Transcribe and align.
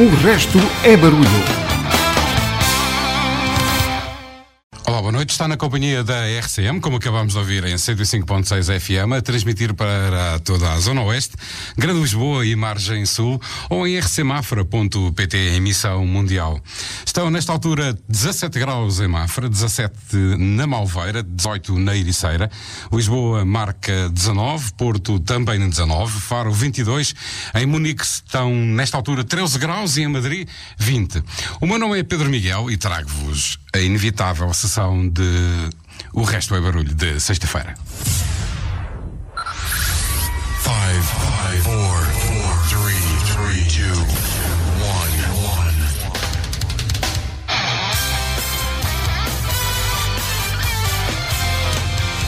O 0.00 0.08
resto 0.08 0.58
é 0.82 0.96
barulho. 0.96 1.63
Noite. 5.14 5.30
Está 5.30 5.46
na 5.46 5.56
companhia 5.56 6.02
da 6.02 6.26
RCM, 6.40 6.80
como 6.80 6.96
acabamos 6.96 7.34
de 7.34 7.38
ouvir 7.38 7.64
em 7.64 7.76
105.6 7.76 8.80
FM, 8.80 9.12
a 9.16 9.22
transmitir 9.22 9.72
para 9.72 10.40
toda 10.40 10.72
a 10.72 10.80
Zona 10.80 11.02
Oeste, 11.02 11.36
Grande 11.78 12.00
Lisboa 12.00 12.44
e 12.44 12.56
Margem 12.56 13.06
Sul, 13.06 13.40
ou 13.70 13.86
em 13.86 13.96
rcmafra.pt, 14.00 15.36
emissão 15.36 16.04
mundial. 16.04 16.60
Estão 17.06 17.30
nesta 17.30 17.52
altura 17.52 17.96
17 18.08 18.58
graus 18.58 18.98
em 18.98 19.06
Mafra, 19.06 19.48
17 19.48 19.94
na 20.36 20.66
Malveira, 20.66 21.22
18 21.22 21.78
na 21.78 21.96
Ericeira, 21.96 22.50
Lisboa 22.92 23.44
marca 23.44 24.08
19, 24.10 24.72
Porto 24.72 25.20
também 25.20 25.60
19, 25.68 26.20
Faro 26.20 26.52
22, 26.52 27.14
em 27.54 27.66
Munique 27.66 28.04
estão 28.04 28.52
nesta 28.52 28.96
altura 28.96 29.22
13 29.22 29.60
graus 29.60 29.96
e 29.96 30.02
em 30.02 30.08
Madrid 30.08 30.48
20. 30.76 31.22
O 31.60 31.66
meu 31.66 31.78
nome 31.78 32.00
é 32.00 32.02
Pedro 32.02 32.28
Miguel 32.28 32.68
e 32.68 32.76
trago-vos 32.76 33.60
a 33.74 33.78
inevitável 33.78 34.52
sessão 34.54 35.03
de 35.08 35.70
O 36.12 36.22
Resto 36.22 36.54
é 36.54 36.60
Barulho 36.60 36.94
de 36.94 37.20
sexta-feira. 37.20 37.74
Five, 40.62 41.02
five, 41.02 41.62
four, 41.62 41.98
four, 42.04 42.52
three, 42.68 43.04
three, 43.32 43.64
two, 43.68 43.98
one, 44.80 45.18
one. 45.44 45.74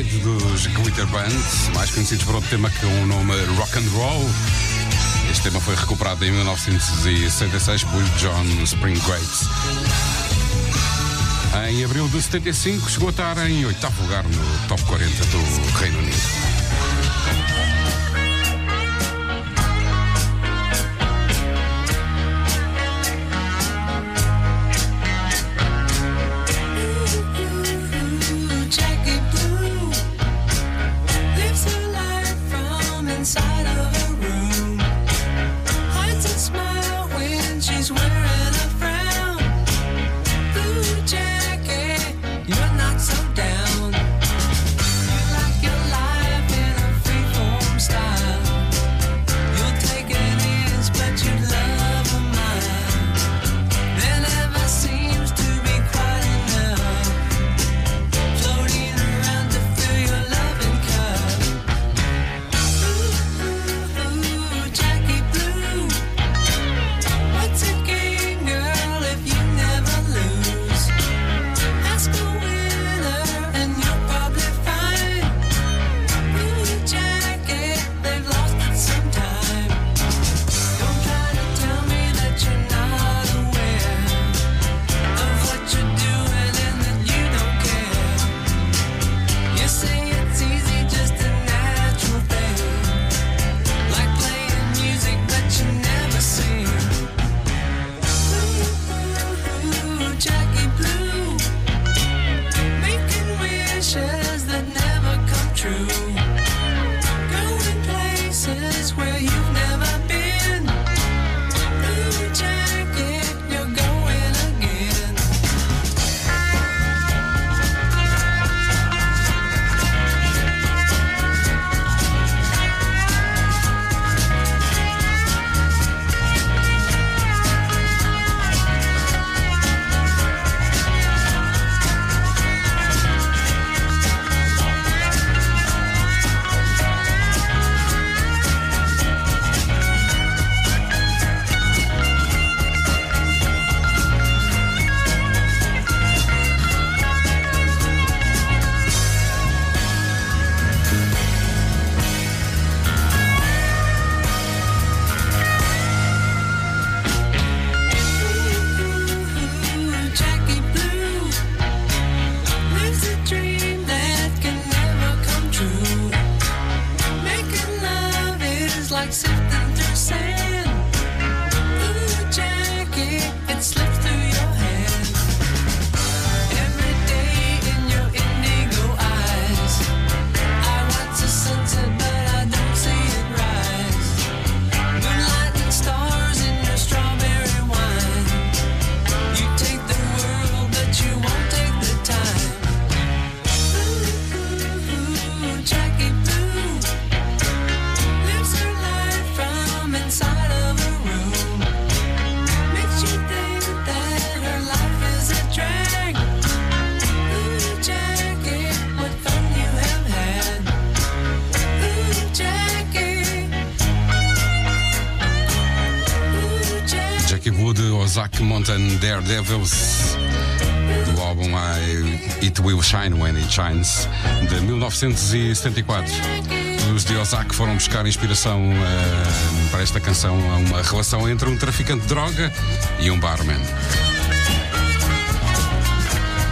Ride 0.01 0.17
dos 0.17 0.65
Glitter 0.65 1.05
Band, 1.07 1.29
mais 1.75 1.91
conhecidos 1.91 2.25
por 2.25 2.33
outro 2.33 2.49
tema 2.49 2.71
que 2.71 2.85
o 2.87 3.05
nome 3.05 3.35
Rock 3.55 3.77
and 3.77 3.87
Roll. 3.91 4.27
Este 5.29 5.43
tema 5.43 5.61
foi 5.61 5.75
recuperado 5.75 6.25
em 6.25 6.31
1966 6.31 7.83
por 7.83 8.03
John 8.17 8.63
Springgraves. 8.63 9.47
Em 11.69 11.83
abril 11.83 12.07
de 12.07 12.19
75 12.19 12.89
chegou 12.89 13.09
a 13.09 13.11
estar 13.11 13.37
em 13.47 13.63
oitavo 13.63 14.01
lugar 14.01 14.23
no 14.23 14.67
top 14.67 14.81
40 14.85 15.23
do 15.25 15.77
Reino 15.77 15.99
Unido. 15.99 16.40
Daredevils 219.31 220.17
do 221.15 221.21
álbum 221.21 221.51
I, 221.55 222.45
It 222.45 222.61
Will 222.61 222.81
Shine 222.81 223.13
When 223.13 223.37
It 223.37 223.49
Shines 223.49 224.09
de 224.49 224.59
1974. 224.59 226.13
Os 226.93 227.05
de 227.05 227.13
foram 227.53 227.75
buscar 227.75 228.05
inspiração 228.05 228.59
eh, 228.59 229.69
para 229.71 229.83
esta 229.83 230.01
canção 230.01 230.35
a 230.51 230.57
uma 230.57 230.81
relação 230.83 231.29
entre 231.29 231.47
um 231.47 231.57
traficante 231.57 232.01
de 232.01 232.07
droga 232.09 232.51
e 232.99 233.09
um 233.09 233.17
barman. 233.17 233.61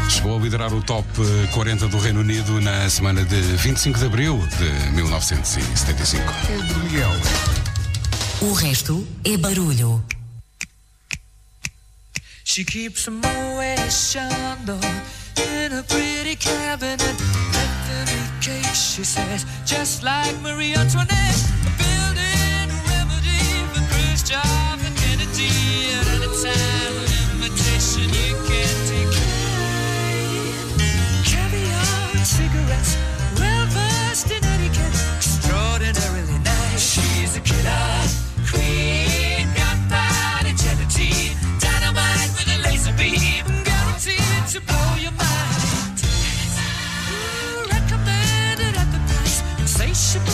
Chegou 0.09 0.37
a 0.37 0.41
liderar 0.41 0.73
o 0.73 0.81
top 0.81 1.05
eh, 1.19 1.47
40 1.51 1.89
do 1.89 1.99
Reino 1.99 2.21
Unido 2.21 2.61
na 2.61 2.89
semana 2.89 3.25
de 3.25 3.41
25 3.41 3.99
de 3.99 4.05
abril 4.05 4.41
de 4.57 4.91
1975. 4.91 6.23
Pedro 6.47 6.79
Miguel. 6.79 7.11
O 8.39 8.53
resto 8.53 9.05
é 9.25 9.35
barulho. 9.35 10.01
She 12.59 12.65
keeps 12.65 13.07
a 13.07 13.11
Moet 13.11 13.89
Chandon 13.89 14.83
in 15.37 15.71
a 15.71 15.81
pretty 15.81 16.35
cabinet. 16.35 16.99
Every 16.99 18.41
cake, 18.41 18.75
she 18.75 19.05
says, 19.05 19.45
just 19.65 20.03
like 20.03 20.37
Marie 20.41 20.75
Antoinette. 20.75 21.48
Avoid 50.09 50.25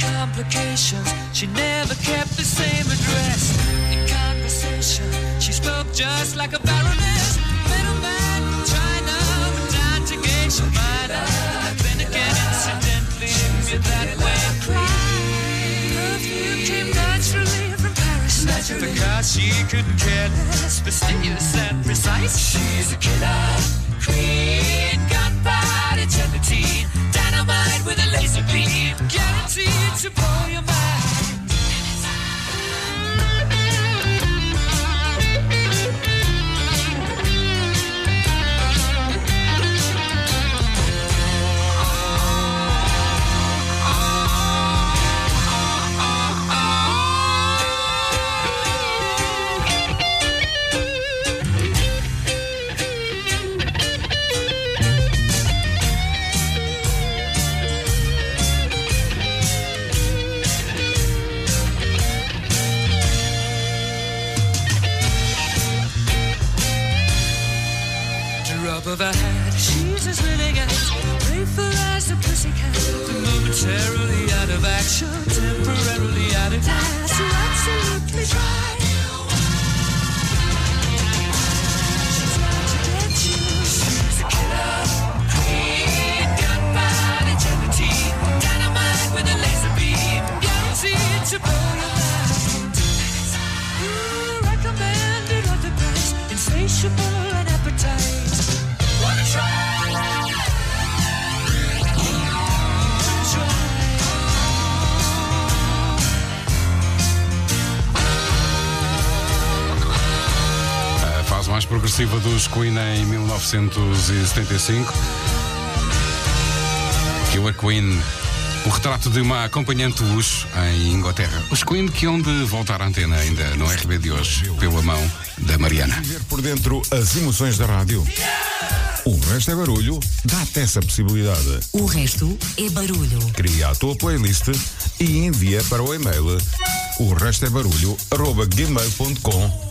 complications, 0.00 1.12
she 1.34 1.46
never 1.48 1.94
kept 1.96 2.30
the 2.38 2.42
same 2.42 2.86
address. 2.86 3.52
In 3.92 4.08
conversation, 4.08 5.04
she 5.38 5.52
spoke 5.52 5.92
just 5.92 6.36
like 6.36 6.54
a 6.54 6.57
Because 18.92 19.32
she 19.32 19.50
couldn't 19.70 19.98
care 19.98 20.28
less, 20.28 20.80
fastidious 20.80 21.56
and 21.56 21.84
precise. 21.84 22.38
She's 22.38 22.92
a 22.92 22.96
killer 22.96 23.88
queen, 24.04 24.98
body 25.44 26.06
gelatine. 26.06 26.86
Dynamite 27.12 27.84
with 27.84 27.98
a 27.98 28.08
laser 28.12 28.44
beam, 28.52 28.96
guaranteed 29.08 29.94
to 30.02 30.10
blow 30.10 30.46
your 30.48 30.62
mind. 30.62 30.77
Share. 73.58 73.97
Mais 111.58 111.66
progressiva 111.66 112.20
dos 112.20 112.46
Queen 112.46 112.76
em 112.78 113.04
1975. 113.06 114.92
Killer 117.32 117.52
Queen, 117.54 118.00
o 118.64 118.68
retrato 118.68 119.10
de 119.10 119.20
uma 119.20 119.44
acompanhante 119.44 120.00
luxo 120.04 120.46
em 120.70 120.92
Inglaterra. 120.92 121.42
Os 121.50 121.64
Queen 121.64 121.88
que 121.88 122.06
hão 122.06 122.20
de 122.22 122.44
voltar 122.44 122.80
à 122.80 122.86
antena 122.86 123.16
ainda 123.16 123.56
no 123.56 123.66
RB 123.66 123.98
de 123.98 124.12
hoje, 124.12 124.48
pela 124.60 124.80
mão 124.82 125.10
da 125.38 125.58
Mariana. 125.58 126.00
Viver 126.00 126.22
por 126.28 126.40
dentro 126.40 126.80
as 126.92 127.16
emoções 127.16 127.58
da 127.58 127.66
rádio. 127.66 128.06
O 129.04 129.18
resto 129.32 129.50
é 129.50 129.56
barulho, 129.56 129.98
dá-te 130.26 130.60
essa 130.60 130.80
possibilidade. 130.80 131.58
O 131.72 131.86
resto 131.86 132.38
é 132.56 132.70
barulho. 132.70 133.18
Cria 133.32 133.70
a 133.70 133.74
tua 133.74 133.96
playlist 133.96 134.46
e 135.00 135.26
envia 135.26 135.60
para 135.64 135.82
o 135.82 135.92
e-mail 135.92 136.38
o 137.00 137.14
resto 137.14 137.46
é 137.46 137.50
barulho 137.50 137.96
arroba 138.10 138.44
gmail.com 138.44 139.67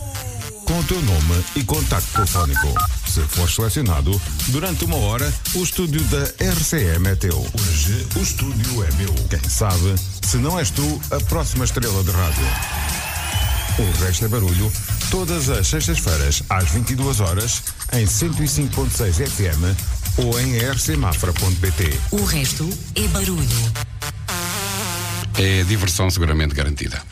com 0.68 0.78
o 0.80 0.84
teu 0.84 1.00
nome 1.00 1.44
e 1.56 1.64
contacto 1.64 2.12
telefónico. 2.12 2.74
Se 3.06 3.22
for 3.22 3.50
selecionado, 3.50 4.20
durante 4.48 4.84
uma 4.84 4.96
hora, 4.96 5.32
o 5.54 5.62
estúdio 5.62 5.98
da 6.04 6.24
RCM 6.38 7.08
é 7.08 7.14
teu. 7.14 7.38
Hoje, 7.38 8.06
o 8.14 8.18
estúdio 8.20 8.84
é 8.84 8.92
meu. 8.92 9.14
Quem 9.30 9.48
sabe, 9.48 9.94
se 10.22 10.36
não 10.36 10.58
és 10.58 10.70
tu, 10.70 11.00
a 11.10 11.18
próxima 11.20 11.64
estrela 11.64 12.04
de 12.04 12.10
rádio. 12.10 12.44
O 13.78 14.04
resto 14.04 14.26
é 14.26 14.28
barulho, 14.28 14.70
todas 15.10 15.48
as 15.48 15.66
sextas-feiras, 15.68 16.42
às 16.50 16.68
22 16.70 17.20
horas, 17.20 17.62
em 17.94 18.04
105.6 18.04 19.26
FM 19.26 20.18
ou 20.18 20.38
em 20.38 20.58
rcmafra.pt. 20.58 21.98
O 22.10 22.24
resto 22.24 22.68
é 22.94 23.08
barulho. 23.08 23.72
É 25.38 25.64
diversão 25.64 26.10
seguramente 26.10 26.54
garantida. 26.54 27.02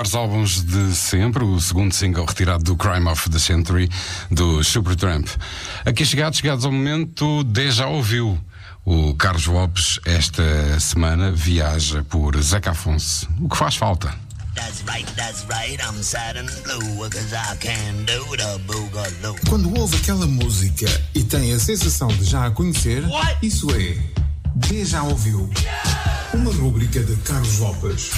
Melhores 0.00 0.14
álbuns 0.14 0.62
de 0.64 0.94
sempre, 0.94 1.44
o 1.44 1.60
segundo 1.60 1.92
single 1.94 2.24
retirado 2.24 2.64
do 2.64 2.74
Crime 2.74 3.06
of 3.06 3.28
the 3.28 3.38
Century 3.38 3.90
do 4.30 4.64
Supertramp. 4.64 5.28
Aqui 5.84 6.06
chegados, 6.06 6.38
chegados 6.38 6.64
ao 6.64 6.72
momento, 6.72 7.44
Deja 7.44 7.86
ouviu. 7.86 8.38
O 8.84 9.14
Carlos 9.14 9.46
Lopes, 9.46 10.00
esta 10.06 10.80
semana, 10.80 11.30
viaja 11.32 12.02
por 12.04 12.40
Zeca 12.40 12.70
Afonso. 12.70 13.28
O 13.40 13.48
que 13.48 13.56
faz 13.56 13.76
falta? 13.76 14.14
That's 14.54 14.82
right, 14.88 15.06
that's 15.16 15.44
right, 15.50 15.78
I'm 15.82 16.02
sad 16.02 16.38
and 16.38 16.46
blue, 16.62 17.08
cause 17.10 17.34
I 17.34 17.56
can 17.58 18.04
do 18.06 18.36
the 18.36 18.58
boogaloo. 18.66 19.36
Quando 19.48 19.78
ouve 19.78 19.96
aquela 19.96 20.26
música 20.26 20.86
e 21.14 21.22
tem 21.22 21.52
a 21.52 21.58
sensação 21.58 22.08
de 22.08 22.24
já 22.24 22.46
a 22.46 22.50
conhecer, 22.50 23.04
isso 23.42 23.68
é 23.72 23.98
Deja 24.54 25.02
ouviu. 25.02 25.50
Uma 26.32 26.52
rúbrica 26.52 27.00
de 27.00 27.16
Carlos 27.16 27.58
Lopes. 27.58 28.10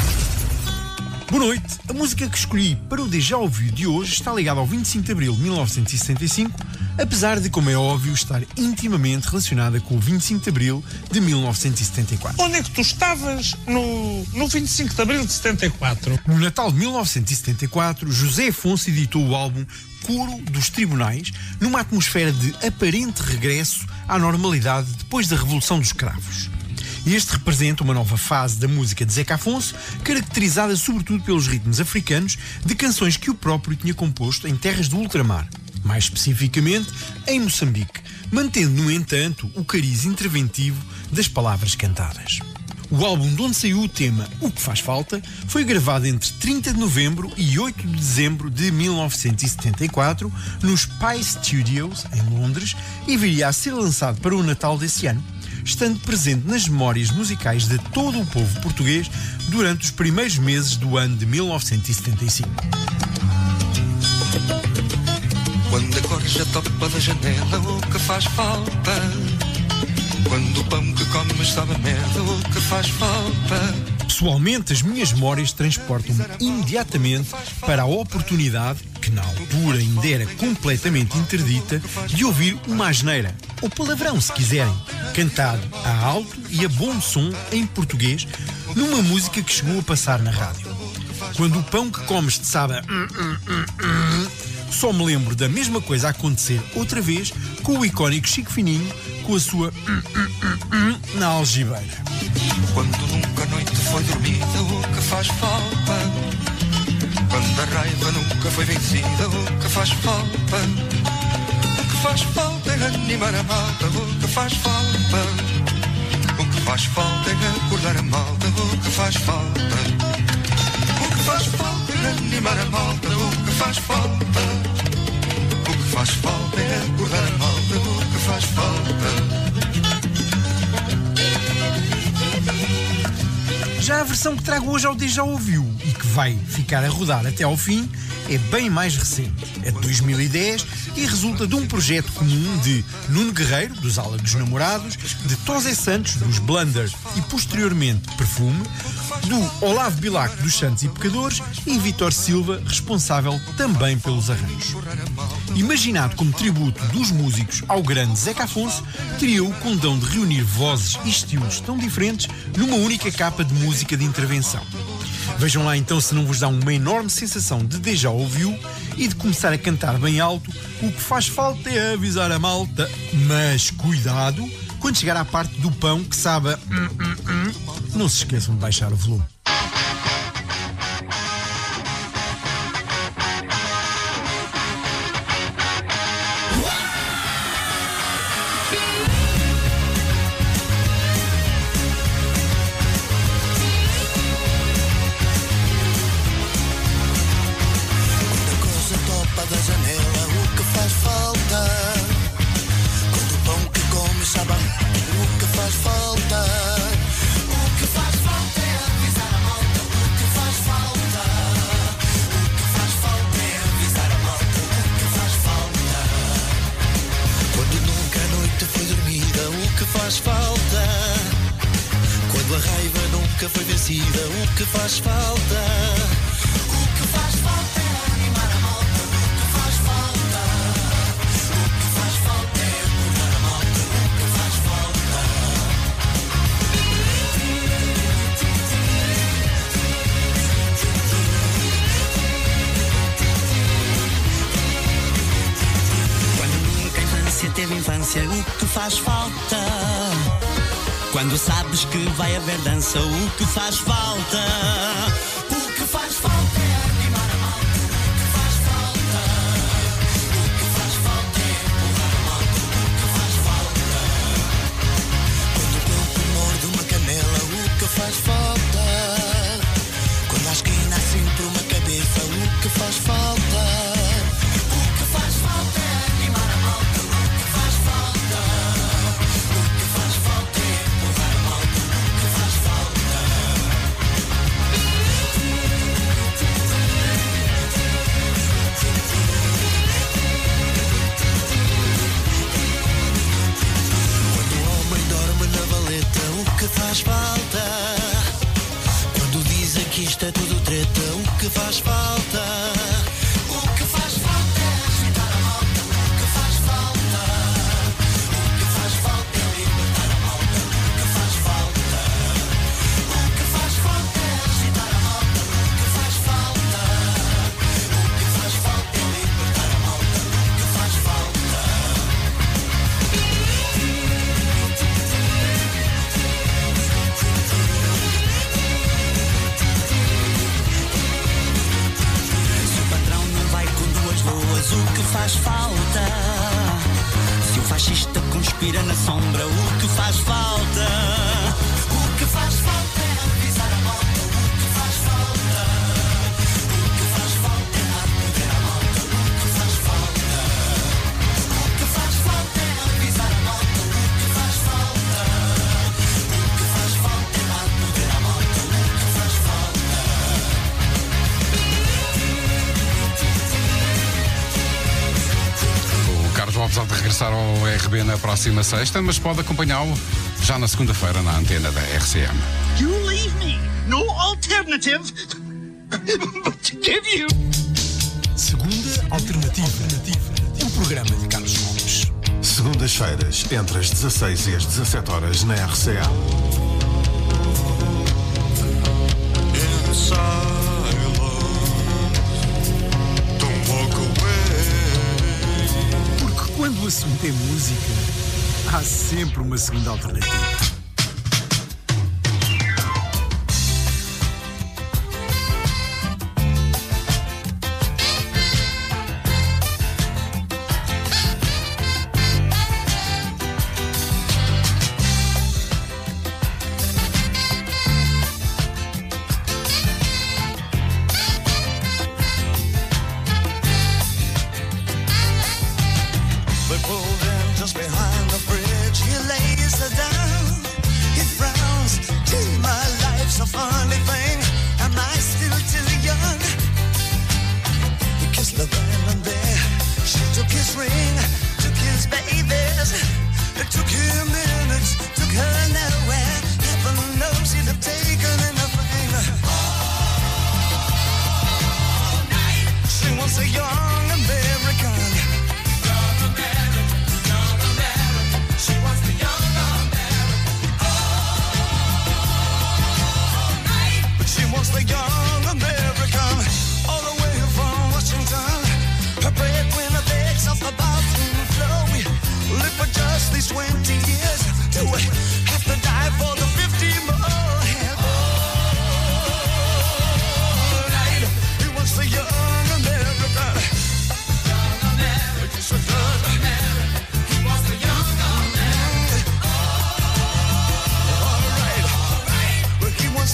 Boa 1.33 1.47
noite. 1.47 1.79
A 1.88 1.95
música 1.95 2.29
que 2.29 2.37
escolhi 2.37 2.77
para 2.90 3.01
o 3.01 3.09
Déjà 3.09 3.38
Ouviu 3.38 3.73
de 3.73 3.87
hoje 3.87 4.12
está 4.12 4.31
ligada 4.35 4.61
ao 4.61 4.66
25 4.66 5.03
de 5.03 5.12
Abril 5.12 5.35
de 5.35 5.40
1965, 5.40 6.61
apesar 7.01 7.40
de, 7.40 7.49
como 7.49 7.71
é 7.71 7.75
óbvio, 7.75 8.12
estar 8.12 8.42
intimamente 8.55 9.29
relacionada 9.29 9.81
com 9.81 9.97
o 9.97 9.99
25 9.99 10.42
de 10.42 10.49
Abril 10.51 10.85
de 11.11 11.23
1974. 11.23 12.45
Onde 12.45 12.57
é 12.57 12.62
que 12.62 12.71
tu 12.71 12.83
estavas 12.83 13.57
no, 13.66 14.27
no 14.35 14.47
25 14.47 14.95
de 14.95 15.01
Abril 15.01 15.25
de 15.25 15.33
74? 15.33 16.21
No 16.27 16.38
Natal 16.38 16.71
de 16.71 16.77
1974, 16.77 18.12
José 18.12 18.49
Afonso 18.49 18.90
editou 18.90 19.27
o 19.27 19.35
álbum 19.35 19.64
Coro 20.03 20.37
dos 20.51 20.68
Tribunais, 20.68 21.33
numa 21.59 21.81
atmosfera 21.81 22.31
de 22.31 22.55
aparente 22.66 23.23
regresso 23.23 23.87
à 24.07 24.18
normalidade 24.18 24.92
depois 24.99 25.29
da 25.29 25.37
Revolução 25.37 25.79
dos 25.79 25.95
Cravos. 25.95 26.51
Este 27.07 27.33
representa 27.33 27.83
uma 27.83 27.95
nova 27.95 28.17
fase 28.17 28.59
da 28.61 28.69
música 28.69 29.05
de 29.05 29.12
Zeca 29.12 29.35
Afonso, 29.35 29.75
caracterizada 30.05 30.77
sobretudo 30.77 31.25
pelos 31.25 31.49
ritmos 31.49 31.81
africanos 31.81 32.38
de 32.65 32.75
canções 32.77 33.17
que 33.17 33.31
o 33.31 33.35
próprio 33.35 33.77
tinha 33.77 33.93
composto 33.93 34.47
em 34.47 34.55
terras 34.55 34.87
do 34.87 34.97
ultramar, 34.99 35.49
mais 35.83 36.05
especificamente 36.05 36.88
em 37.27 37.41
Moçambique, 37.41 38.01
mantendo, 38.31 38.83
no 38.83 38.91
entanto, 38.91 39.51
o 39.57 39.65
cariz 39.65 40.05
interventivo 40.05 40.81
das 41.11 41.27
palavras 41.27 41.75
cantadas. 41.75 42.38
O 42.88 43.05
álbum 43.05 43.35
de 43.35 43.41
onde 43.41 43.57
saiu 43.57 43.81
o 43.81 43.88
tema 43.88 44.29
O 44.38 44.51
que 44.51 44.61
faz 44.61 44.79
falta 44.79 45.21
foi 45.49 45.65
gravado 45.65 46.07
entre 46.07 46.31
30 46.35 46.75
de 46.75 46.79
novembro 46.79 47.33
e 47.38 47.59
8 47.59 47.88
de 47.88 47.97
dezembro 47.97 48.51
de 48.51 48.71
1974 48.71 50.31
nos 50.62 50.85
Pi 50.85 51.25
Studios, 51.25 52.05
em 52.12 52.38
Londres, 52.38 52.77
e 53.09 53.17
viria 53.17 53.49
a 53.49 53.53
ser 53.53 53.73
lançado 53.73 54.21
para 54.21 54.37
o 54.37 54.43
Natal 54.43 54.77
desse 54.77 55.07
ano, 55.07 55.25
estando 55.64 55.98
presente 56.01 56.46
nas 56.46 56.68
memórias 56.68 57.11
musicais 57.11 57.66
de 57.66 57.79
todo 57.90 58.20
o 58.20 58.27
povo 58.27 58.61
português 58.61 59.11
durante 59.48 59.85
os 59.85 59.90
primeiros 59.90 60.38
meses 60.38 60.77
do 60.77 60.96
ano 60.96 61.16
de 61.16 61.27
1975. 61.27 62.48
Quando 65.70 65.98
acordes 65.98 66.40
a 66.40 66.44
topa 66.46 66.88
da 66.88 67.01
janela, 67.01 67.59
o 67.59 67.81
que 67.81 67.98
faz 67.98 68.25
falta? 68.27 68.72
Quando 70.29 70.61
o 70.61 70.64
pão 70.64 70.92
que 70.94 71.05
comes 71.07 71.48
sabe 71.48 71.75
a 71.75 71.79
merda, 71.79 72.22
o 72.22 72.42
que 72.51 72.61
faz 72.61 72.88
falta? 72.88 74.03
Pessoalmente, 74.07 74.72
as 74.72 74.83
minhas 74.83 75.12
memórias 75.12 75.53
transportam-me 75.53 76.25
imediatamente 76.40 77.31
para 77.61 77.83
a 77.83 77.87
oportunidade, 77.87 78.81
que 79.03 79.11
na 79.11 79.23
altura 79.23 79.79
ainda 79.79 80.09
era 80.09 80.27
completamente 80.37 81.19
interdita, 81.19 81.83
de 82.07 82.25
ouvir 82.25 82.57
uma 82.69 82.88
asneira, 82.88 83.35
ou 83.61 83.69
palavrão 83.69 84.21
se 84.21 84.33
quiserem, 84.33 84.73
cantado 85.12 85.61
a 85.85 86.05
alto 86.05 86.38
e 86.49 86.65
a 86.65 86.69
bom 86.69 87.01
som 87.01 87.33
em 87.51 87.67
português, 87.67 88.29
numa 88.77 89.03
música 89.03 89.43
que 89.43 89.53
chegou 89.53 89.81
a 89.81 89.83
passar 89.83 90.23
na 90.23 90.31
rádio. 90.31 90.71
Quando 91.37 91.59
o 91.59 91.62
pão 91.65 91.91
que 91.91 92.01
comes 92.05 92.38
te 92.38 92.47
sabe 92.47 92.75
hum, 92.75 93.09
hum, 93.19 93.37
hum, 93.49 94.27
só 94.71 94.93
me 94.93 95.05
lembro 95.05 95.35
da 95.35 95.49
mesma 95.49 95.81
coisa 95.81 96.09
acontecer 96.09 96.62
outra 96.75 97.01
vez 97.01 97.33
com 97.62 97.79
o 97.79 97.85
icónico 97.85 98.29
Chico 98.29 98.53
Fininho 98.53 98.93
com 99.25 99.35
a 99.35 99.41
sua 99.41 99.73
na 101.15 101.27
algibeira. 101.27 102.03
Quando 102.73 102.97
nunca 103.09 103.43
a 103.43 103.47
noite 103.47 103.77
foi 103.77 104.03
dormida, 104.05 104.45
o 104.62 104.95
que 104.95 105.03
faz 105.03 105.27
falta? 105.27 106.52
Quando 107.33 107.61
a 107.62 107.64
raiva 107.64 108.12
nunca 108.12 108.51
foi 108.51 108.66
vencida, 108.66 109.27
o 109.27 109.59
que 109.59 109.68
faz 109.71 109.88
falta? 109.88 110.57
O 111.81 111.85
que 111.88 111.97
faz 112.03 112.21
falta 112.21 112.71
é 112.71 112.87
animar 112.88 113.35
a 113.35 113.42
malta, 113.45 113.87
o 113.87 114.21
que 114.21 114.29
faz 114.29 114.53
falta? 114.53 115.23
O 116.38 116.45
que 116.45 116.61
faz 116.61 116.85
falta 116.85 117.31
é 117.31 117.66
acordar 117.66 117.97
a 117.97 118.03
malta, 118.03 118.47
o 118.49 118.77
que 118.77 118.90
faz 118.90 119.16
falta? 119.16 119.62
O 121.01 121.09
que 121.09 121.23
faz 121.25 121.47
falta 121.47 121.92
é 121.95 122.11
animar 122.11 122.59
a 122.59 122.66
malta, 122.66 123.09
o 123.09 123.45
que 123.47 123.51
faz 123.53 123.79
falta? 123.79 124.40
O 125.71 125.73
que 125.73 125.90
faz 125.90 126.11
falta 126.11 126.61
é 126.61 126.83
acordar 126.95 127.25
a 127.29 127.38
malta, 127.38 127.77
o 127.79 128.12
que 128.12 128.18
faz 128.27 128.45
falta? 128.45 129.41
Já 133.83 134.01
a 134.01 134.05
versão 134.05 134.37
que 134.37 134.45
trago 134.45 134.71
hoje 134.71 134.87
ao 134.87 134.95
Deja 134.95 135.25
Ouviu 135.25 135.68
e 135.85 135.90
que 135.90 136.07
vai 136.07 136.38
ficar 136.47 136.85
a 136.85 136.88
rodar 136.88 137.27
até 137.27 137.42
ao 137.42 137.57
fim 137.57 137.90
é 138.31 138.38
bem 138.38 138.71
mais 138.71 138.97
recente. 138.97 139.45
É 139.64 139.73
de 139.73 139.81
2010 139.81 140.64
e 140.97 141.05
resulta 141.05 141.49
de 141.49 141.57
um 141.57 141.66
projeto 141.66 142.12
comum 142.12 142.59
de 142.59 142.85
Nuno 143.09 143.33
Guerreiro, 143.33 143.75
dos 143.75 143.99
Ala 143.99 144.16
dos 144.18 144.35
Namorados, 144.35 144.97
de 145.27 145.37
Tosé 145.38 145.75
Santos, 145.75 146.14
dos 146.14 146.38
Blunder 146.38 146.88
e 147.16 147.21
posteriormente 147.23 148.09
Perfume, 148.14 148.62
do 149.27 149.66
Olavo 149.66 150.01
Bilac, 150.01 150.40
dos 150.40 150.55
Santos 150.55 150.85
e 150.85 150.88
Pecadores 150.88 151.42
e 151.66 151.77
Vitor 151.77 152.12
Silva, 152.12 152.62
responsável 152.64 153.40
também 153.57 153.99
pelos 153.99 154.31
arranjos. 154.31 154.77
Imaginado 155.57 156.14
como 156.14 156.33
tributo 156.33 156.81
dos 156.87 157.11
músicos 157.11 157.64
ao 157.66 157.83
grande 157.83 158.16
Zeca 158.16 158.45
Afonso, 158.45 158.85
teria 159.18 159.42
o 159.42 159.53
condão 159.55 159.99
de 159.99 160.07
reunir 160.07 160.42
vozes 160.42 160.97
e 161.05 161.11
estilos 161.11 161.61
tão 161.61 161.77
diferentes 161.77 162.29
numa 162.57 162.77
única 162.77 163.11
capa 163.11 163.45
de 163.45 163.53
música 163.55 163.72
de 163.97 164.05
intervenção. 164.05 164.61
Vejam 165.39 165.65
lá 165.65 165.77
então 165.77 166.01
se 166.01 166.15
não 166.15 166.27
vos 166.27 166.41
dá 166.41 166.49
uma 166.49 166.73
enorme 166.73 167.11
sensação 167.11 167.65
de 167.65 167.79
déjà 167.79 168.11
ouviu 168.11 168.57
e 168.97 169.09
de 169.09 169.15
começar 169.15 169.53
a 169.53 169.59
cantar 169.59 169.99
bem 169.99 170.21
alto. 170.21 170.51
O 170.83 170.93
que 170.93 171.01
faz 171.01 171.27
falta 171.27 171.69
é 171.71 171.95
avisar 171.95 172.31
a 172.31 172.39
malta, 172.39 172.91
mas 173.27 173.71
cuidado 173.71 174.49
quando 174.79 174.99
chegar 174.99 175.17
à 175.17 175.25
parte 175.25 175.59
do 175.61 175.71
pão 175.71 176.05
que 176.05 176.15
sabe. 176.15 176.57
não 177.95 178.09
se 178.09 178.19
esqueçam 178.19 178.55
de 178.55 178.61
baixar 178.61 178.93
o 178.93 178.97
volume. 178.97 179.32
próxima 368.42 368.64
sexta, 368.64 369.00
mas 369.00 369.20
pode 369.20 369.38
acompanhá-lo 369.38 369.96
já 370.42 370.59
na 370.59 370.66
segunda-feira 370.66 371.22
na 371.22 371.38
antena 371.38 371.70
da 371.70 371.81
RCM. 371.81 372.37
You 372.81 372.90
leave 373.07 373.33
me 373.38 373.57
no 373.87 373.98
alternative 374.11 375.12
but 375.88 376.62
to 376.64 376.76
give 376.83 377.07
you. 377.16 377.28
Segunda 378.37 379.14
alternativa. 379.14 379.64
alternativa. 379.64 380.33
O 380.61 380.70
programa 380.72 381.11
de 381.11 381.28
Carlos 381.28 381.57
Gomes. 381.57 382.12
Segundas-feiras, 382.42 383.44
entre 383.52 383.78
as 383.78 383.90
16 383.90 384.46
e 384.48 384.57
as 384.57 384.66
17 384.66 385.11
horas 385.12 385.44
na 385.44 385.55
RCM. 385.55 386.00
Porque 396.18 396.52
quando 396.57 396.83
o 396.83 396.88
assunto 396.88 397.24
é 397.24 397.31
música 397.31 398.22
Há 398.75 398.81
sempre 398.81 399.43
uma 399.43 399.59
segunda 399.59 399.91
alternativa. 399.91 400.72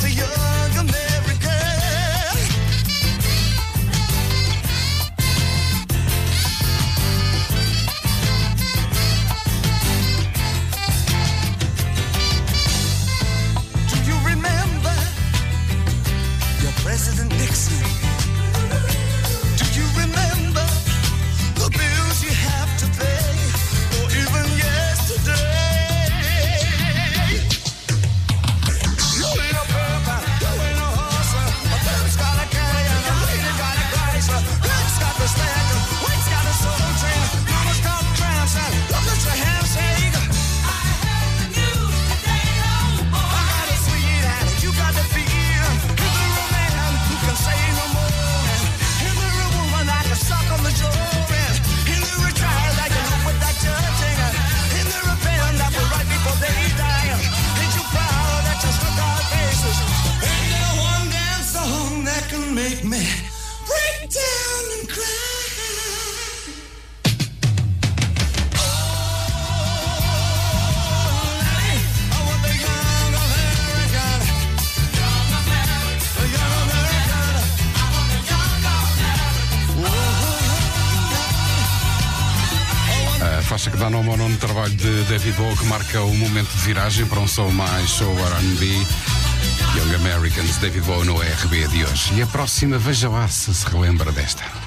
to 0.08 0.14
you. 0.14 0.47
viragem 86.68 87.06
para 87.06 87.20
um 87.20 87.26
som 87.26 87.50
mais 87.50 87.88
show 87.88 88.12
R&B. 88.12 88.66
Young 89.74 89.94
Americans, 89.94 90.58
David 90.58 90.84
Bowie 90.84 91.06
no 91.06 91.16
RB 91.16 91.66
de 91.68 91.82
hoje. 91.82 92.12
E 92.12 92.20
a 92.20 92.26
próxima, 92.26 92.76
veja 92.76 93.08
lá 93.08 93.26
se 93.26 93.54
se 93.54 93.66
relembra 93.66 94.12
desta. 94.12 94.57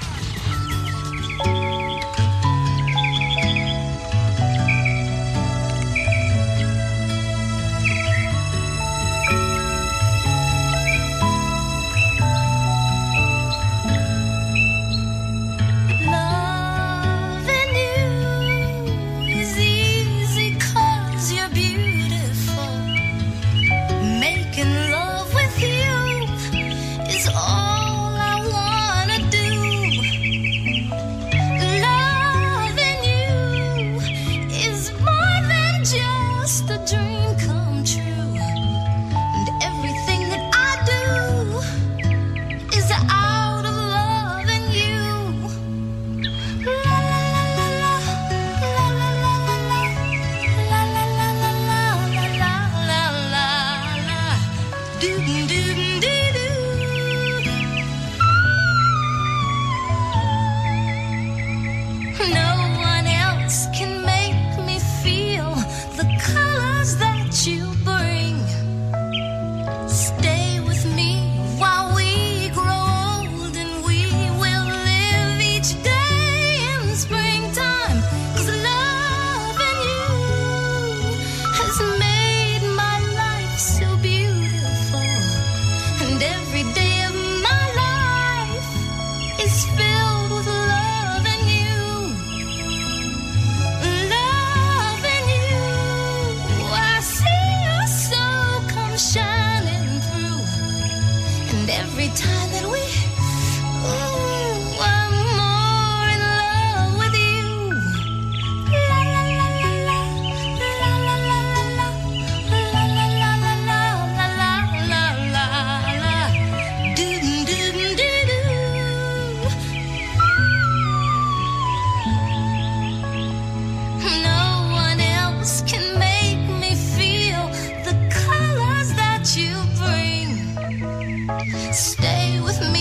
Stay 131.72 132.38
with 132.40 132.60
me 132.60 132.71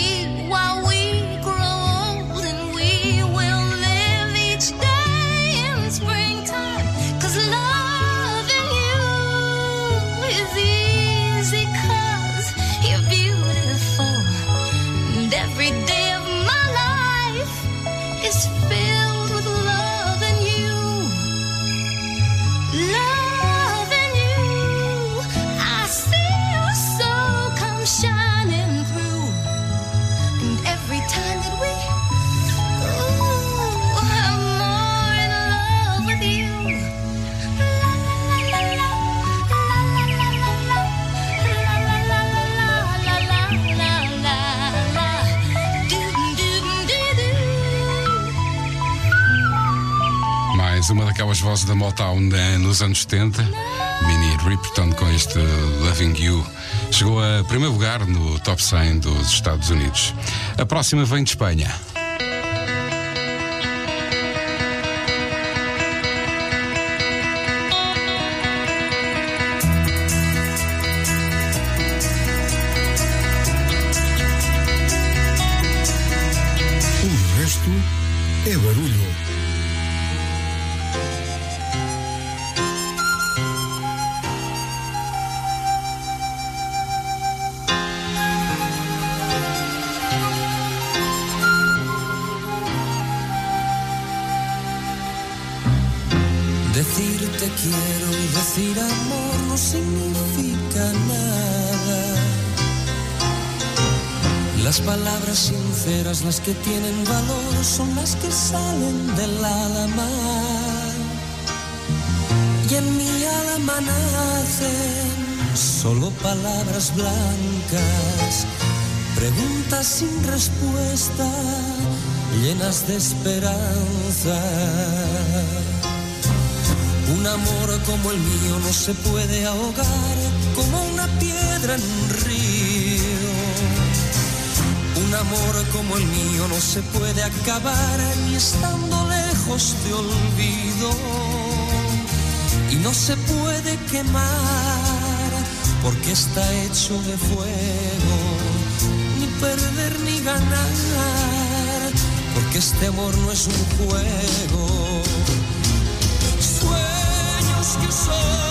vozes 51.51 51.65
da 51.65 51.75
Motown 51.75 52.29
eh, 52.33 52.57
nos 52.59 52.81
anos 52.81 53.01
70, 53.01 53.43
Minnie 53.43 54.37
Riperton 54.47 54.89
com 54.93 55.09
este 55.09 55.37
Loving 55.81 56.15
You. 56.17 56.45
Chegou 56.91 57.19
a 57.19 57.43
primeiro 57.43 57.73
lugar 57.73 58.07
no 58.07 58.39
top 58.39 58.63
100 58.63 58.99
dos 58.99 59.27
Estados 59.27 59.69
Unidos. 59.69 60.13
A 60.57 60.65
próxima 60.65 61.03
vem 61.03 61.25
de 61.25 61.31
Espanha. 61.31 61.90
Que 106.45 106.53
tienen 106.55 107.03
valor, 107.03 107.63
son 107.63 107.95
las 107.95 108.15
que 108.15 108.31
salen 108.31 109.15
del 109.15 109.45
alma. 109.45 110.07
Y 112.69 112.75
en 112.75 112.97
mi 112.97 113.23
alma 113.25 113.73
nacen 113.81 115.55
solo 115.55 116.09
palabras 116.23 116.93
blancas, 116.95 118.45
preguntas 119.15 119.85
sin 119.85 120.23
respuesta, 120.23 121.27
llenas 122.41 122.87
de 122.87 122.95
esperanza. 122.95 124.41
Un 127.17 127.27
amor 127.27 127.79
como 127.85 128.11
el 128.11 128.17
mío 128.17 128.57
no 128.63 128.73
se 128.73 128.93
puede 128.93 129.45
ahogar 129.45 130.17
como 130.55 130.85
una 130.93 131.07
piedra 131.19 131.75
en 131.75 132.09
amor 135.21 135.65
como 135.71 135.97
el 135.97 136.05
mío 136.05 136.47
no 136.47 136.59
se 136.59 136.81
puede 136.81 137.23
acabar 137.23 137.99
ni 138.25 138.35
estando 138.35 139.07
lejos 139.07 139.75
te 139.83 139.93
olvido. 139.93 140.89
Y 142.71 142.75
no 142.75 142.93
se 142.93 143.15
puede 143.15 143.77
quemar 143.91 145.31
porque 145.83 146.11
está 146.11 146.43
hecho 146.63 146.93
de 147.03 147.17
fuego. 147.17 148.15
Ni 149.19 149.27
perder 149.39 149.99
ni 150.05 150.19
ganar 150.21 151.91
porque 152.33 152.57
este 152.57 152.87
amor 152.87 153.15
no 153.19 153.31
es 153.31 153.47
un 153.47 153.61
juego. 153.77 154.67
Sueños 156.59 157.67
que 157.81 157.91
son 157.91 158.50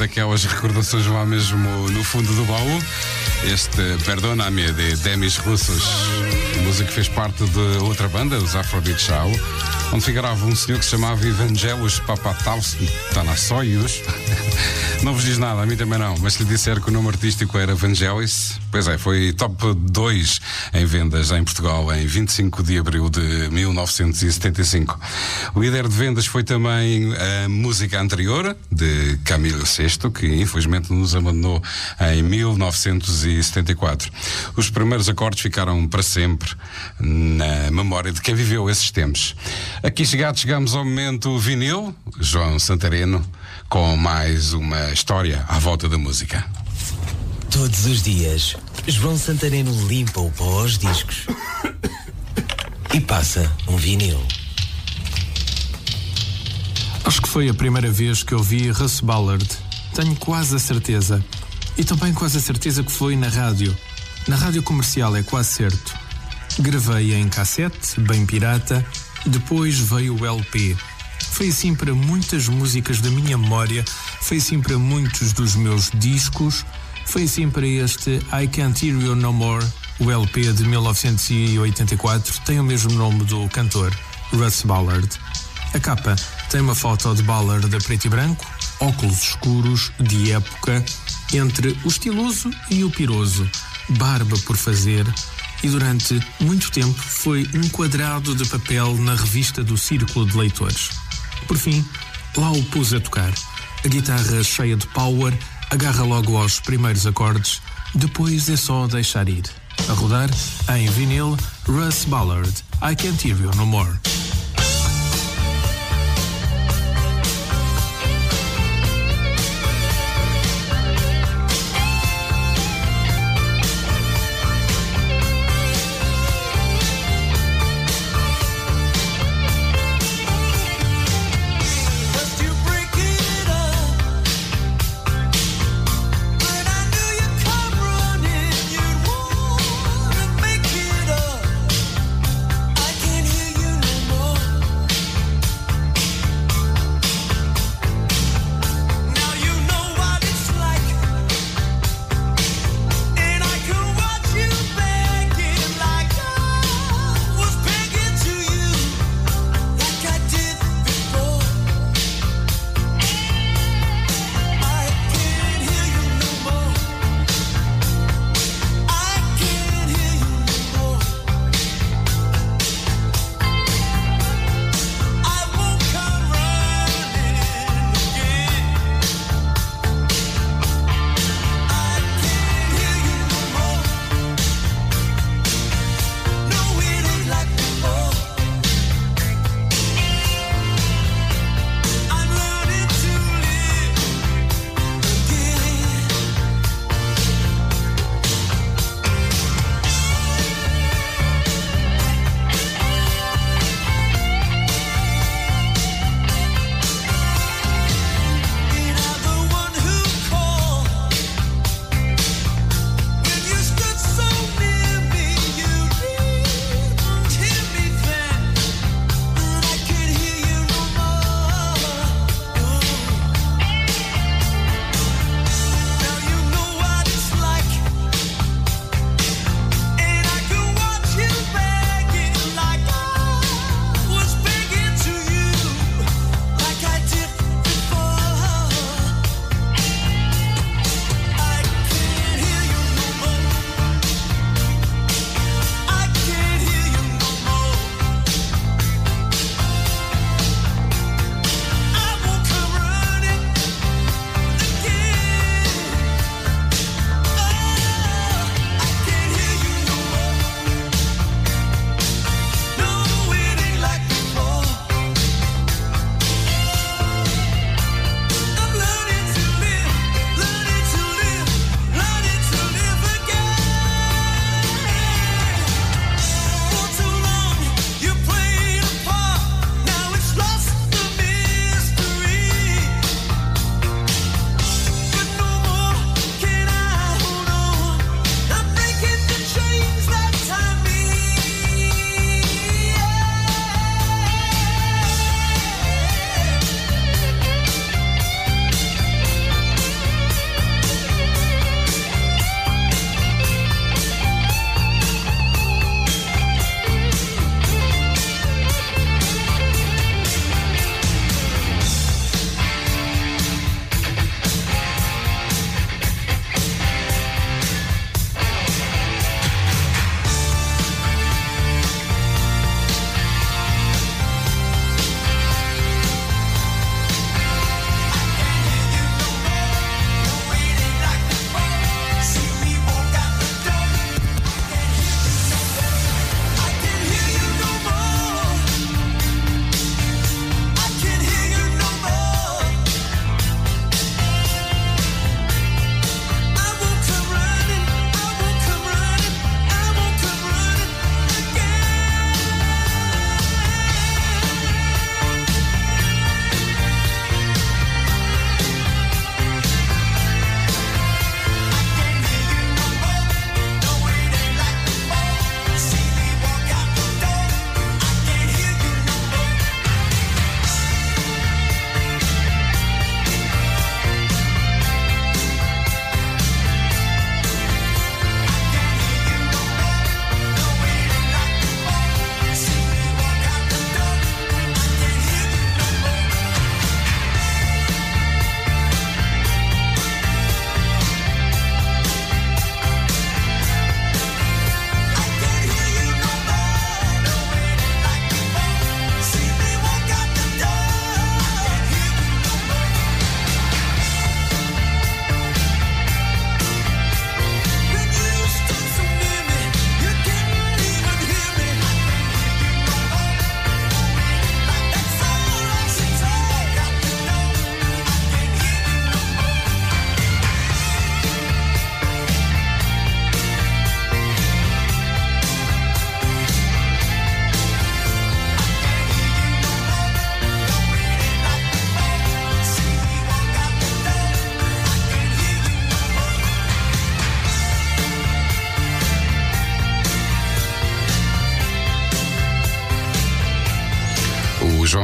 daquelas 0.00 0.44
recordações 0.44 1.06
lá 1.06 1.26
mesmo 1.26 1.58
no 1.90 2.02
fundo 2.02 2.34
do 2.34 2.44
baú. 2.46 2.82
Este 3.44 4.02
Perdona-me 4.04 4.72
de 4.72 4.96
Demis 4.96 5.36
Russos, 5.36 5.84
música 6.64 6.88
que 6.88 6.94
fez 6.94 7.08
parte 7.08 7.44
de 7.44 7.78
outra 7.82 8.08
banda, 8.08 8.38
os 8.38 8.56
Aphrodite 8.56 9.02
Show, 9.02 9.30
onde 9.92 10.04
figurava 10.04 10.44
um 10.46 10.54
senhor 10.54 10.78
que 10.78 10.84
se 10.84 10.92
chamava 10.92 11.26
Evangelos 11.26 11.98
Papataus 12.00 12.76
Tanassoius. 13.12 14.02
Não 15.02 15.14
vos 15.14 15.24
diz 15.24 15.38
nada, 15.38 15.62
a 15.62 15.66
mim 15.66 15.76
também 15.76 15.98
não, 15.98 16.14
mas 16.18 16.34
se 16.34 16.42
lhe 16.42 16.48
disser 16.48 16.78
que 16.78 16.90
o 16.90 16.92
nome 16.92 17.08
artístico 17.08 17.56
era 17.56 17.72
Evangelis, 17.72 18.60
pois 18.70 18.86
é, 18.86 18.98
foi 18.98 19.32
top 19.32 19.74
2 19.74 20.40
em 20.74 20.84
vendas 20.84 21.30
em 21.30 21.42
Portugal 21.42 21.90
em 21.94 22.06
25 22.06 22.62
de 22.62 22.76
abril 22.76 23.08
de 23.08 23.48
1975. 23.50 25.00
O 25.54 25.62
líder 25.62 25.88
de 25.88 25.96
vendas 25.96 26.26
foi 26.26 26.44
também 26.44 27.14
a 27.16 27.48
música 27.48 27.98
anterior, 27.98 28.54
de 28.70 29.18
Camilo 29.24 29.64
VI, 29.64 30.10
que 30.10 30.26
infelizmente 30.26 30.92
nos 30.92 31.16
abandonou 31.16 31.62
em 32.12 32.22
1974. 32.22 34.12
Os 34.54 34.68
primeiros 34.68 35.08
acordes 35.08 35.40
ficaram 35.40 35.88
para 35.88 36.02
sempre 36.02 36.50
na 36.98 37.70
memória 37.70 38.12
de 38.12 38.20
quem 38.20 38.34
viveu 38.34 38.68
esses 38.68 38.90
tempos. 38.90 39.34
Aqui 39.82 40.04
chegados, 40.04 40.42
chegamos 40.42 40.74
ao 40.74 40.84
momento 40.84 41.38
vinil, 41.38 41.94
João 42.18 42.58
Santareno, 42.58 43.24
com 43.66 43.96
mais 43.96 44.52
uma 44.52 44.92
história 44.92 45.42
à 45.48 45.58
volta 45.58 45.88
da 45.88 45.96
música. 45.96 46.44
Todos 47.50 47.86
os 47.86 48.02
dias, 48.02 48.56
João 48.86 49.16
Santareno 49.16 49.72
limpa 49.88 50.20
o 50.20 50.30
pó 50.32 50.60
aos 50.60 50.76
discos 50.76 51.26
e 52.92 53.00
passa 53.00 53.50
um 53.68 53.76
vinil. 53.76 54.22
Acho 57.06 57.22
que 57.22 57.28
foi 57.28 57.48
a 57.48 57.54
primeira 57.54 57.90
vez 57.90 58.22
que 58.22 58.34
ouvi 58.34 58.70
Russ 58.70 59.00
Ballard. 59.00 59.48
Tenho 59.94 60.14
quase 60.16 60.56
a 60.56 60.58
certeza. 60.58 61.24
E 61.78 61.84
também 61.84 62.12
quase 62.12 62.36
a 62.36 62.40
certeza 62.40 62.82
que 62.82 62.92
foi 62.92 63.16
na 63.16 63.28
rádio. 63.28 63.74
Na 64.28 64.36
rádio 64.36 64.62
comercial 64.62 65.16
é 65.16 65.22
quase 65.22 65.54
certo. 65.54 65.98
Gravei 66.58 67.14
em 67.14 67.28
cassete, 67.30 67.98
bem 68.00 68.26
pirata. 68.26 68.84
Depois 69.26 69.78
veio 69.78 70.16
o 70.16 70.26
LP. 70.26 70.76
Foi 71.32 71.48
assim 71.48 71.74
para 71.74 71.94
muitas 71.94 72.48
músicas 72.48 73.00
da 73.00 73.10
minha 73.10 73.36
memória. 73.36 73.84
Foi 74.20 74.38
assim 74.38 74.60
para 74.60 74.78
muitos 74.78 75.32
dos 75.32 75.54
meus 75.54 75.90
discos. 75.94 76.64
Foi 77.06 77.24
assim 77.24 77.50
para 77.50 77.66
este 77.66 78.20
I 78.32 78.46
Can't 78.48 78.86
Hear 78.86 79.00
You 79.00 79.14
No 79.14 79.32
More. 79.32 79.66
O 79.98 80.10
LP 80.10 80.52
de 80.52 80.64
1984 80.64 82.40
tem 82.46 82.58
o 82.58 82.64
mesmo 82.64 82.92
nome 82.94 83.24
do 83.24 83.48
cantor, 83.50 83.94
Russ 84.32 84.62
Ballard. 84.62 85.08
A 85.74 85.78
capa 85.78 86.16
tem 86.48 86.60
uma 86.60 86.74
foto 86.74 87.14
de 87.14 87.22
Ballard 87.22 87.74
a 87.74 87.78
preto 87.78 88.06
e 88.06 88.08
branco, 88.08 88.44
óculos 88.80 89.22
escuros, 89.22 89.92
de 90.00 90.32
época, 90.32 90.84
entre 91.32 91.78
o 91.84 91.88
estiloso 91.88 92.50
e 92.70 92.82
o 92.82 92.90
piroso, 92.90 93.48
barba 93.90 94.36
por 94.46 94.56
fazer, 94.56 95.06
e 95.62 95.68
durante 95.68 96.20
muito 96.40 96.70
tempo 96.70 96.98
foi 96.98 97.48
um 97.54 97.68
quadrado 97.68 98.34
de 98.34 98.48
papel 98.48 98.94
na 98.98 99.14
revista 99.14 99.62
do 99.62 99.76
Círculo 99.76 100.26
de 100.26 100.36
Leitores. 100.36 100.90
Por 101.46 101.56
fim, 101.56 101.84
lá 102.36 102.50
o 102.50 102.62
pus 102.64 102.92
a 102.94 103.00
tocar. 103.00 103.32
A 103.84 103.88
guitarra 103.88 104.42
cheia 104.42 104.76
de 104.76 104.86
power 104.88 105.36
agarra 105.70 106.04
logo 106.04 106.36
aos 106.36 106.60
primeiros 106.60 107.06
acordes, 107.06 107.60
depois 107.94 108.48
é 108.48 108.56
só 108.56 108.86
deixar 108.86 109.28
ir. 109.28 109.44
A 109.88 109.92
rodar, 109.92 110.28
em 110.76 110.88
vinil, 110.90 111.36
Russ 111.66 112.04
Ballard, 112.04 112.52
I 112.82 112.94
Can't 112.94 113.26
Hear 113.26 113.40
You 113.40 113.50
No 113.56 113.66
More. 113.66 113.90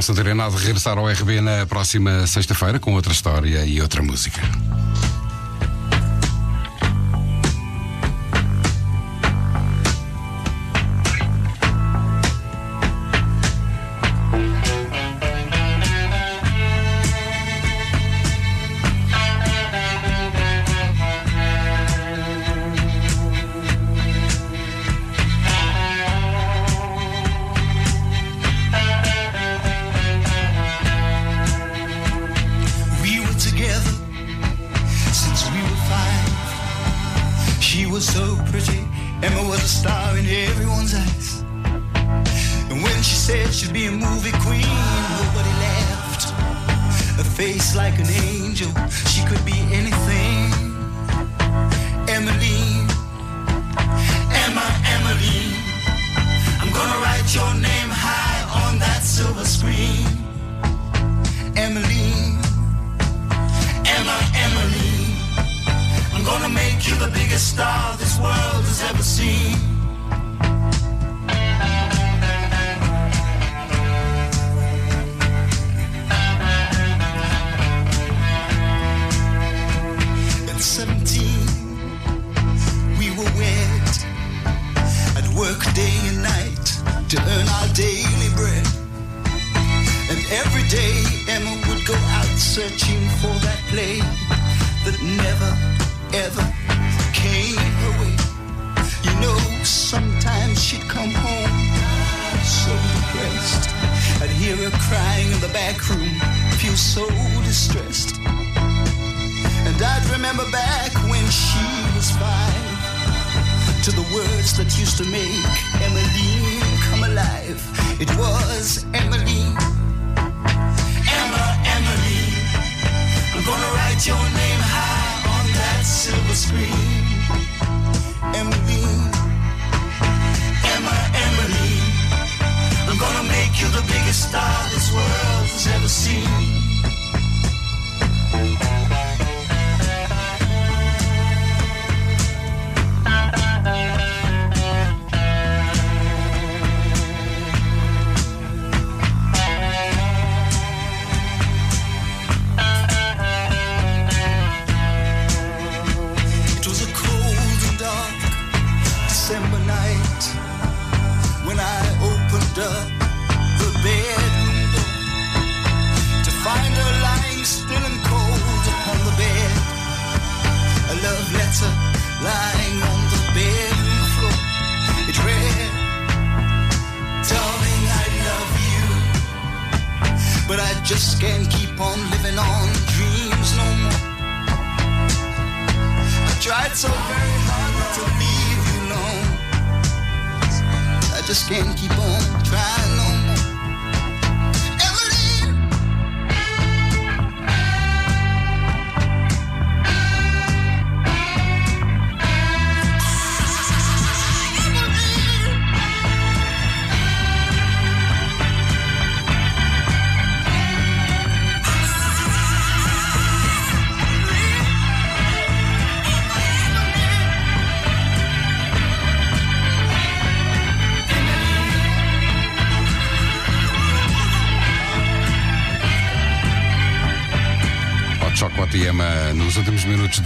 Santarém 0.06 0.40
a 0.40 0.48
regressar 0.48 0.98
ao 0.98 1.08
RB 1.08 1.40
na 1.40 1.66
próxima 1.66 2.28
sexta-feira 2.28 2.78
com 2.78 2.94
outra 2.94 3.12
história 3.12 3.66
e 3.66 3.82
outra 3.82 4.00
música. 4.00 4.40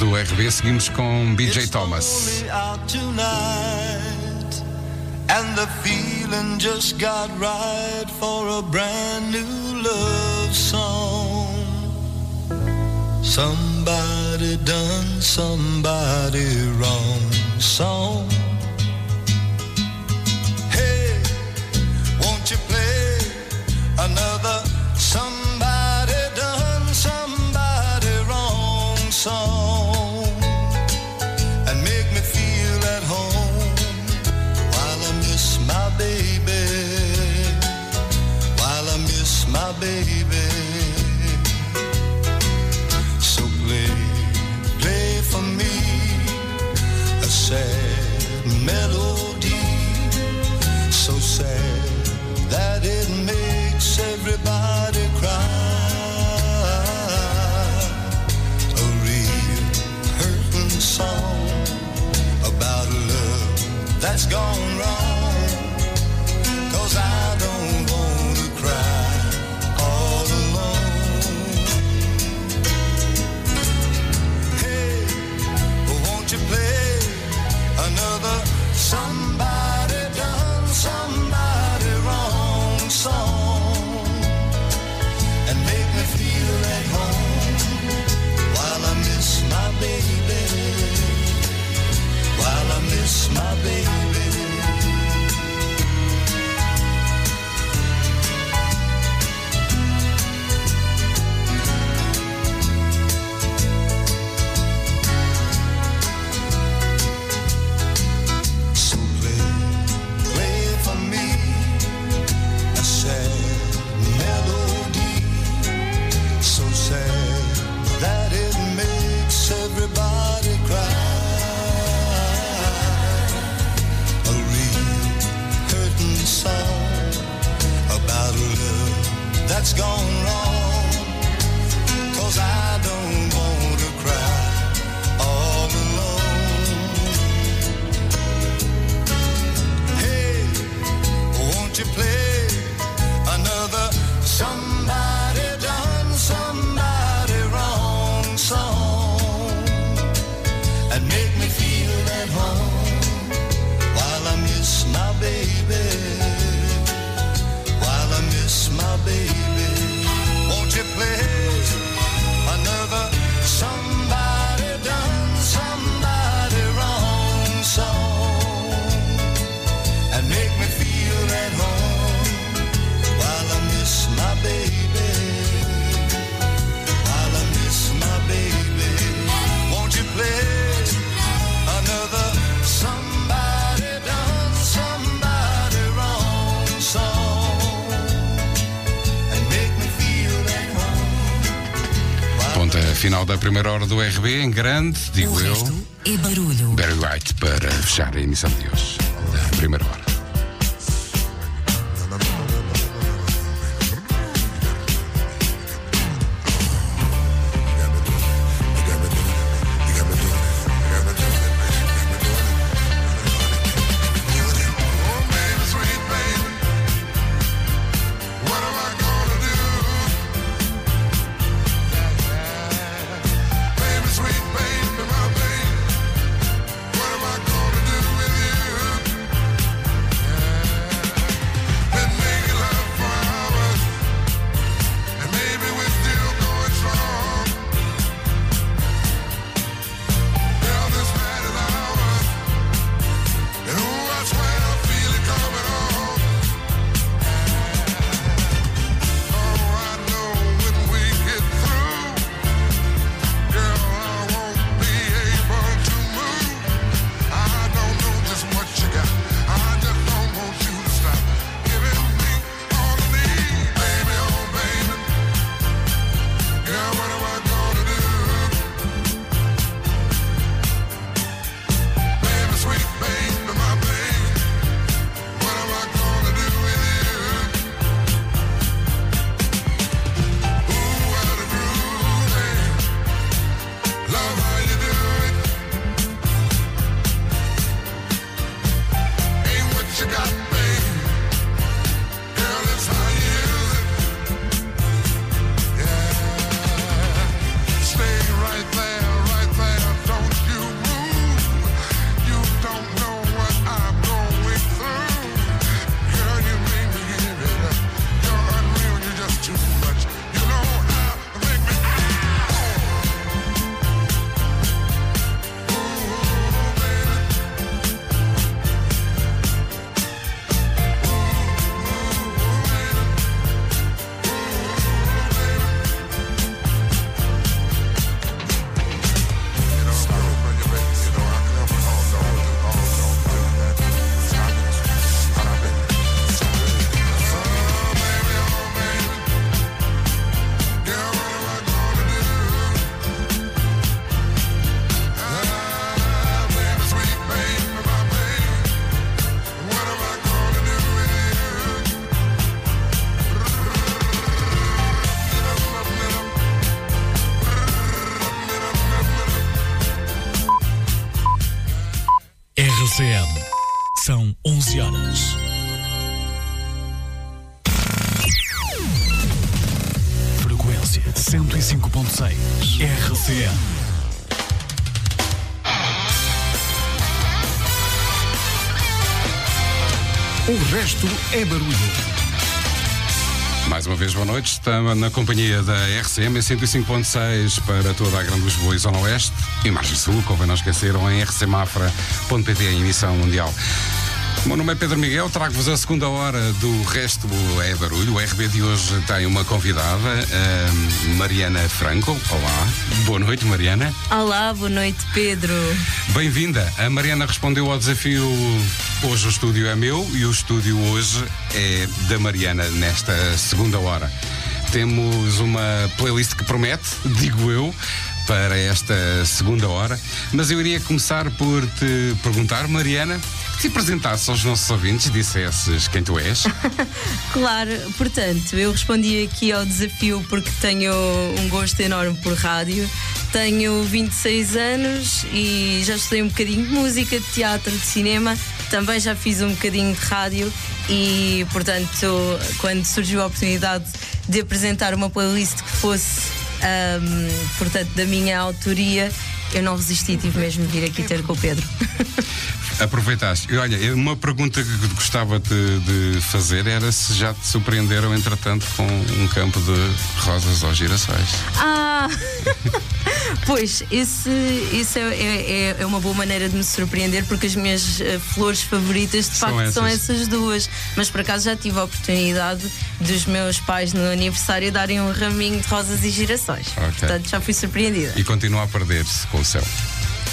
do 0.00 0.16
RB, 0.16 0.50
seguimos 0.50 0.88
com 0.88 1.36
BJ 1.36 1.68
Thomas. 1.68 2.42
And 5.28 5.54
the 5.54 5.66
feeling 5.84 6.58
just 6.58 6.98
got 6.98 7.28
right 7.38 8.06
for 8.18 8.48
a 8.48 8.62
brand 8.62 9.30
new 9.30 9.82
love 9.82 10.52
song. 10.52 11.54
Somebody 13.22 14.56
done 14.64 15.20
somebody 15.20 16.48
wrong 16.80 17.30
song. 17.60 18.26
Do 194.00 194.18
RB, 194.18 194.40
em 194.42 194.50
grande, 194.50 194.98
digo 195.12 195.34
O 195.36 195.40
eu. 195.40 195.52
resto 195.52 195.86
é 196.06 196.16
barulho. 196.16 196.68
Barry 196.70 196.94
White 196.94 197.34
para 197.34 197.70
fechar 197.70 198.16
a 198.16 198.20
emissão 198.20 198.48
de 198.50 198.66
hoje, 198.66 198.69
é 381.32 381.44
barulho. 381.44 381.76
Mais 383.68 383.86
uma 383.86 383.94
vez, 383.94 384.12
boa 384.12 384.26
noite. 384.26 384.52
Estamos 384.52 384.96
na 384.98 385.10
companhia 385.10 385.62
da 385.62 385.76
RCM 386.00 386.36
em 386.38 386.42
105.6 386.42 387.60
para 387.64 387.94
toda 387.94 388.18
a 388.18 388.22
Grande 388.22 388.42
Lisboa 388.42 388.74
e 388.74 388.78
Zona 388.78 388.98
Oeste 388.98 389.32
e 389.64 389.70
Margem 389.70 389.94
Sul, 389.94 390.20
convém 390.26 390.48
não 390.48 390.54
esquecer, 390.54 390.96
ou 390.96 391.08
em 391.08 391.22
rcmafra.pt 391.22 392.64
em 392.64 392.80
emissão 392.80 393.14
mundial. 393.16 393.52
O 394.44 394.48
meu 394.48 394.56
nome 394.56 394.72
é 394.72 394.74
Pedro 394.74 394.98
Miguel, 394.98 395.28
trago-vos 395.30 395.68
a 395.68 395.76
segunda 395.76 396.08
hora 396.08 396.52
do 396.54 396.82
Resto 396.84 397.28
é 397.62 397.74
Barulho. 397.76 398.14
O 398.14 398.18
RB 398.18 398.48
de 398.48 398.62
hoje 398.62 399.00
tem 399.06 399.26
uma 399.26 399.44
convidada, 399.44 400.08
a 400.08 401.14
Mariana 401.14 401.60
Franco. 401.68 402.18
Olá, 402.30 402.68
boa 403.04 403.18
noite, 403.20 403.44
Mariana. 403.44 403.94
Olá, 404.10 404.52
boa 404.54 404.70
noite, 404.70 404.98
Pedro. 405.12 405.54
Bem-vinda. 406.08 406.72
A 406.78 406.90
Mariana 406.90 407.26
respondeu 407.26 407.70
ao 407.70 407.78
desafio. 407.78 408.26
Hoje 409.02 409.26
o 409.26 409.30
estúdio 409.30 409.66
é 409.66 409.74
meu 409.74 410.06
e 410.12 410.26
o 410.26 410.30
estúdio 410.30 410.78
hoje 410.78 411.24
é 411.54 411.88
da 412.06 412.18
Mariana 412.18 412.68
nesta 412.68 413.14
segunda 413.38 413.78
hora. 413.78 414.12
Temos 414.72 415.38
uma 415.40 415.90
playlist 415.96 416.34
que 416.34 416.44
promete, 416.44 416.84
digo 417.18 417.50
eu, 417.50 417.74
para 418.26 418.58
esta 418.58 418.94
segunda 419.24 419.68
hora. 419.68 419.98
Mas 420.32 420.50
eu 420.50 420.60
iria 420.60 420.78
começar 420.80 421.30
por 421.30 421.66
te 421.66 422.14
perguntar, 422.22 422.68
Mariana, 422.68 423.18
te 423.58 423.68
apresentasses 423.68 424.28
aos 424.28 424.44
nossos 424.44 424.70
ouvintes, 424.70 425.10
dissesses 425.10 425.88
quem 425.88 426.02
tu 426.02 426.18
és. 426.18 426.44
Claro, 427.32 427.70
portanto, 427.96 428.54
eu 428.54 428.72
respondi 428.72 429.22
aqui 429.24 429.52
ao 429.52 429.64
desafio 429.64 430.24
porque 430.28 430.50
tenho 430.60 430.92
um 431.38 431.48
gosto 431.48 431.80
enorme 431.80 432.16
por 432.22 432.34
rádio. 432.34 432.88
Tenho 433.32 433.82
26 433.84 434.56
anos 434.56 435.24
e 435.32 435.82
já 435.84 435.94
estudei 435.94 436.22
um 436.22 436.28
bocadinho 436.28 436.66
de 436.66 436.72
música, 436.72 437.18
de 437.18 437.26
teatro, 437.26 437.70
de 437.70 437.86
cinema. 437.86 438.36
Também 438.70 439.00
já 439.00 439.16
fiz 439.16 439.42
um 439.42 439.50
bocadinho 439.50 439.92
de 439.94 440.00
rádio 440.00 440.52
e, 440.88 441.46
portanto, 441.52 442.38
quando 442.58 442.84
surgiu 442.84 443.20
a 443.20 443.26
oportunidade 443.26 443.84
de 444.28 444.40
apresentar 444.40 444.94
uma 444.94 445.10
playlist 445.10 445.56
que 445.56 445.70
fosse, 445.70 446.20
ahm, 446.62 447.28
portanto, 447.58 447.90
da 447.94 448.04
minha 448.04 448.38
autoria, 448.38 449.10
eu 449.52 449.62
não 449.62 449.76
resisti, 449.76 450.16
tive 450.16 450.38
mesmo 450.38 450.64
de 450.66 450.72
vir 450.72 450.84
aqui 450.88 451.02
ter 451.02 451.22
com 451.24 451.32
o 451.32 451.36
Pedro. 451.36 451.66
Aproveitaste. 452.78 453.54
Olha, 453.56 453.94
uma 453.94 454.16
pergunta 454.16 454.62
que 454.62 454.94
gostava 454.94 455.38
de, 455.38 455.80
de 455.80 456.20
fazer 456.20 456.66
era 456.66 456.90
se 456.90 457.12
já 457.14 457.34
te 457.34 457.46
surpreenderam, 457.46 458.14
entretanto, 458.14 458.64
com 458.76 458.86
um 458.86 459.28
campo 459.28 459.60
de 459.60 460.22
rosas 460.22 460.62
ou 460.62 460.72
girassóis. 460.72 461.28
Ah! 461.56 462.08
pois, 463.46 463.82
esse, 463.90 464.30
esse 464.72 464.98
é, 464.98 465.02
é- 465.02 465.76
é 465.80 465.86
uma 465.86 466.00
boa 466.00 466.14
maneira 466.14 466.48
de 466.48 466.56
me 466.56 466.64
surpreender 466.64 467.24
porque 467.26 467.46
as 467.46 467.54
minhas 467.54 468.00
eh, 468.00 468.18
flores 468.34 468.62
favoritas 468.62 469.28
de 469.28 469.36
São 469.36 469.48
facto 469.50 469.72
são 469.72 469.86
essas. 469.86 470.10
essas 470.10 470.28
duas. 470.28 470.68
Mas 470.96 471.10
por 471.10 471.20
acaso 471.20 471.44
já 471.44 471.56
tive 471.56 471.78
a 471.78 471.84
oportunidade 471.84 472.62
dos 473.00 473.26
meus 473.26 473.58
pais 473.60 473.92
no 473.92 474.02
aniversário 474.10 474.70
darem 474.72 475.00
um 475.00 475.12
raminho 475.12 475.60
de 475.60 475.66
rosas 475.68 476.04
e 476.04 476.10
girassóis. 476.10 476.68
Ok. 476.76 476.92
Portanto, 476.98 477.28
já 477.28 477.40
fui 477.40 477.54
surpreendida. 477.54 478.12
E 478.16 478.24
continua 478.24 478.64
a 478.64 478.66
perder-se 478.68 479.26
com 479.28 479.38
o 479.40 479.44
céu. 479.44 479.62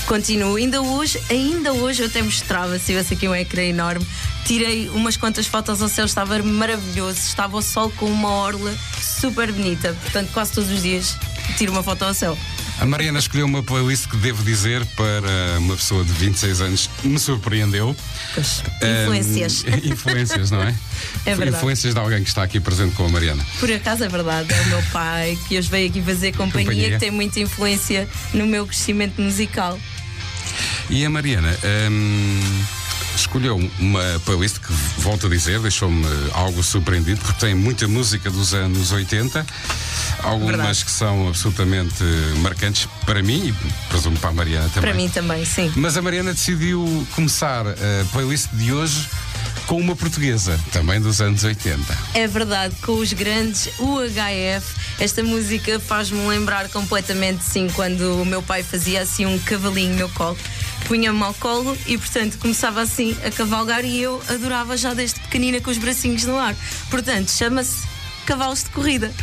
Continuo. 0.06 0.56
Ainda 0.56 0.82
hoje, 0.82 1.22
ainda 1.30 1.74
hoje 1.74 2.02
eu 2.04 2.08
até 2.08 2.22
mostrava, 2.22 2.80
se 2.80 2.86
tivesse 2.86 3.14
aqui 3.14 3.28
um 3.28 3.36
ecrã 3.36 3.62
enorme, 3.64 4.06
tirei 4.45 4.88
umas 4.89 5.18
quantas 5.18 5.48
fotos 5.48 5.82
ao 5.82 5.89
céu, 5.89 6.06
estava 6.06 6.41
maravilhoso, 6.41 7.20
estava 7.20 7.58
o 7.58 7.62
sol 7.62 7.91
com 7.98 8.06
uma 8.06 8.30
orla 8.30 8.74
super 9.02 9.52
bonita. 9.52 9.93
Portanto, 10.04 10.30
quase 10.34 10.54
todos 10.54 10.70
os 10.72 10.82
dias 10.82 11.18
tiro 11.58 11.74
uma 11.74 11.84
foto 11.84 12.04
ao 12.04 12.14
céu. 12.14 12.38
A 12.80 12.86
Mariana 12.86 13.17
escolheu 13.17 13.47
uma 13.47 13.63
playlist 13.63 14.07
que 14.07 14.15
devo 14.17 14.43
dizer 14.43 14.86
para 14.95 15.57
uma 15.57 15.75
pessoa 15.75 16.03
de 16.03 16.11
26 16.13 16.61
anos 16.61 16.89
me 17.03 17.17
surpreendeu. 17.17 17.95
influências. 18.38 19.65
Ahm, 19.65 19.80
influências, 19.91 20.51
não 20.51 20.61
é? 20.61 20.75
É 21.25 21.36
verdade. 21.36 21.57
Influências 21.57 21.93
de 21.93 21.99
alguém 21.99 22.23
que 22.23 22.30
está 22.30 22.43
aqui 22.43 22.59
presente 22.59 22.95
com 22.95 23.05
a 23.05 23.09
Mariana. 23.09 23.45
Por 23.59 23.71
acaso 23.71 24.03
é 24.03 24.07
verdade, 24.07 24.53
é 24.53 24.61
o 24.61 24.65
meu 24.67 24.82
pai 24.91 25.38
que 25.47 25.57
hoje 25.57 25.69
veio 25.69 25.89
aqui 25.89 26.01
fazer 26.01 26.32
companhia, 26.34 26.65
Companhia. 26.69 26.91
que 26.91 26.99
tem 26.99 27.11
muita 27.11 27.39
influência 27.39 28.07
no 28.34 28.45
meu 28.45 28.65
crescimento 28.65 29.19
musical. 29.21 29.78
E 30.89 31.03
a 31.03 31.09
Mariana 31.09 31.57
hum, 31.91 32.63
escolheu 33.22 33.57
uma 33.80 34.22
playlist 34.26 34.59
que, 34.59 34.72
volto 34.99 35.28
a 35.28 35.30
dizer, 35.30 35.59
deixou-me 35.59 36.05
algo 36.34 36.63
surpreendido, 36.63 37.20
porque 37.22 37.39
tem 37.45 37.55
muita 37.55 37.88
música 37.88 38.30
dos 38.30 38.53
anos 38.53 38.91
80, 38.91 39.45
algumas 40.24 40.55
Verdade. 40.55 40.86
que 40.86 40.91
são 40.91 41.28
absolutamente 41.28 42.03
marcantes 42.41 42.88
para 43.05 43.22
mim 43.22 43.47
e 43.47 43.88
presumo 43.89 44.18
para 44.18 44.30
a 44.30 44.34
Mariana 44.34 44.70
também. 44.70 44.82
Para 44.82 44.93
mim 44.93 45.09
também, 45.09 45.45
sim. 45.45 45.72
Mas 45.76 45.97
a 45.97 46.01
Mariana 46.01 46.34
decidiu 46.34 47.07
começar 47.15 47.65
a 47.68 48.05
playlist 48.11 48.49
de 48.53 48.72
hoje 48.72 49.07
com 49.65 49.80
uma 49.80 49.95
portuguesa, 49.95 50.57
também 50.72 50.99
dos 51.01 51.20
anos 51.20 51.43
80. 51.43 51.97
É 52.13 52.26
verdade, 52.26 52.76
com 52.82 52.93
os 52.93 53.11
grandes 53.11 53.70
UHF, 53.78 54.65
esta 54.99 55.24
música 55.24 55.80
faz-me 55.80 56.26
lembrar 56.28 56.70
completamente, 56.70 57.43
sim, 57.43 57.68
quando 57.76 58.22
o 58.22 58.26
meu 58.26 58.41
pai 58.41 58.63
fazia 58.63 59.01
assim 59.01 59.26
um 59.26 59.38
cavalinho 59.39 59.95
no 59.99 60.09
colo. 60.09 60.38
Punha-me 60.88 61.21
ao 61.21 61.33
colo 61.33 61.77
e, 61.85 61.97
portanto, 61.97 62.38
começava 62.38 62.81
assim 62.81 63.15
a 63.25 63.29
cavalgar 63.29 63.83
e 63.83 64.01
eu 64.01 64.21
adorava 64.29 64.77
já 64.77 64.93
desde 64.93 65.19
pequenina 65.19 65.59
com 65.59 65.69
os 65.69 65.77
bracinhos 65.77 66.23
no 66.23 66.38
ar. 66.38 66.55
Portanto, 66.89 67.29
chama-se 67.29 67.85
Cavalos 68.25 68.63
de 68.63 68.69
Corrida. 68.69 69.13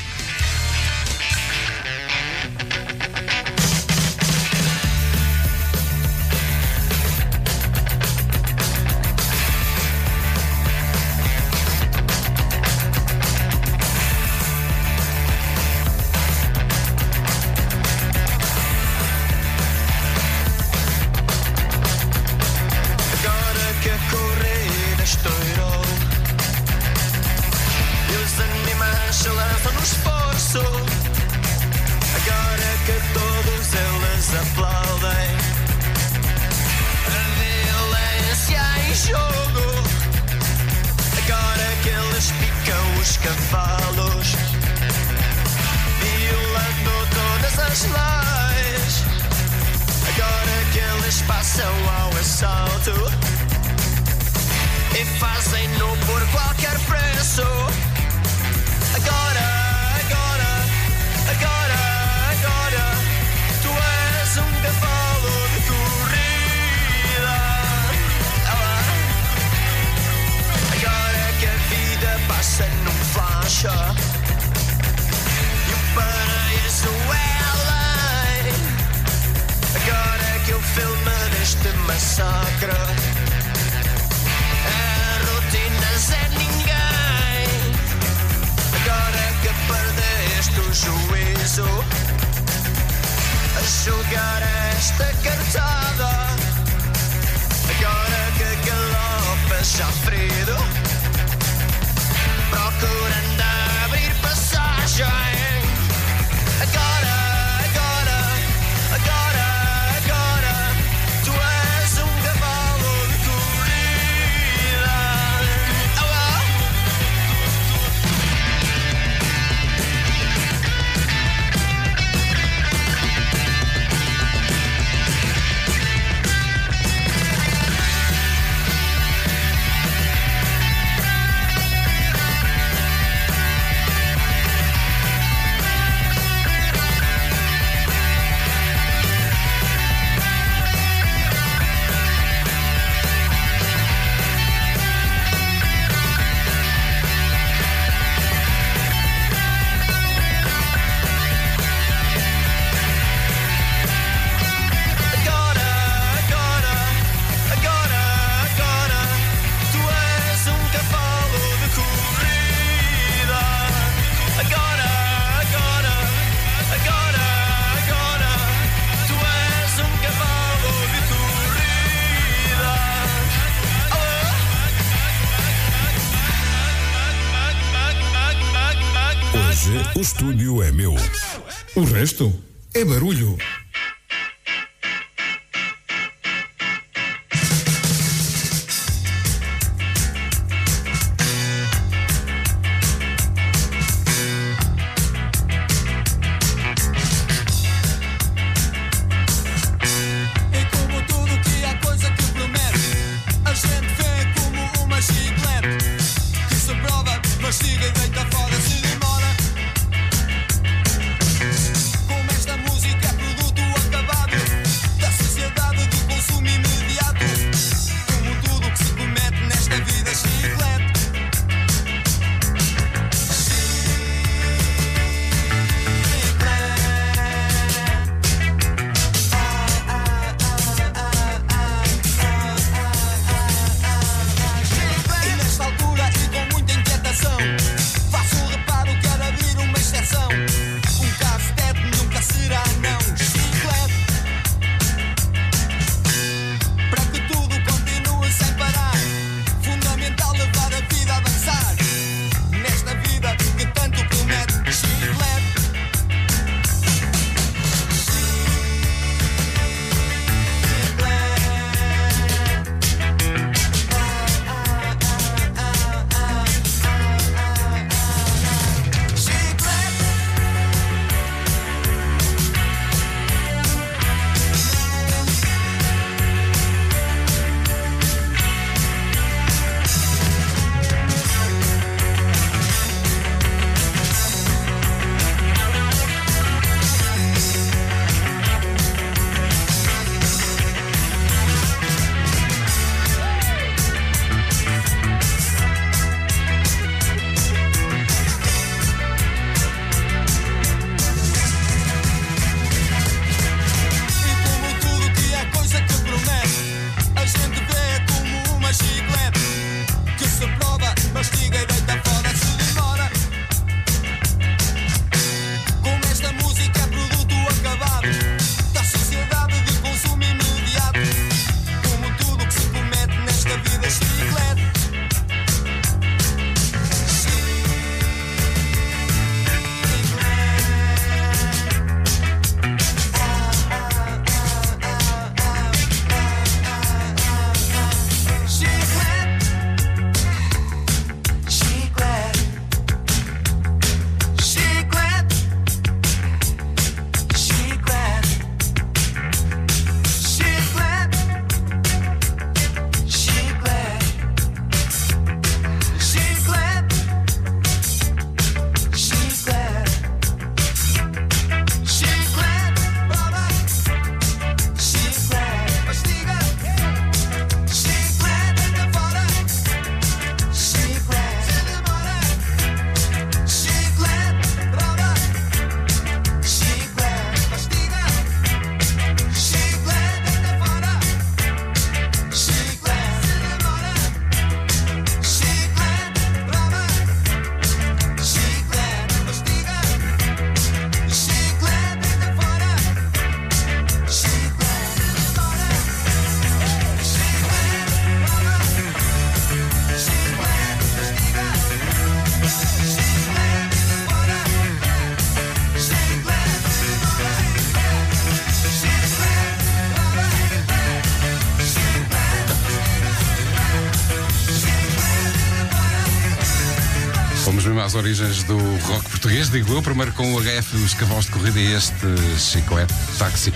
Origens 418.05 418.43
do 418.43 418.59
rock 418.59 419.09
português, 419.09 419.49
digo 419.49 419.73
eu, 419.73 419.83
primeiro 419.83 420.13
com 420.13 420.35
o 420.35 420.39
HF, 420.39 420.77
os 420.77 420.93
cavalos 420.93 421.25
de 421.25 421.31
corrida 421.31 421.59
e 421.59 421.73
este 421.73 421.95
chiclete, 422.39 422.93
táxi. 423.19 423.51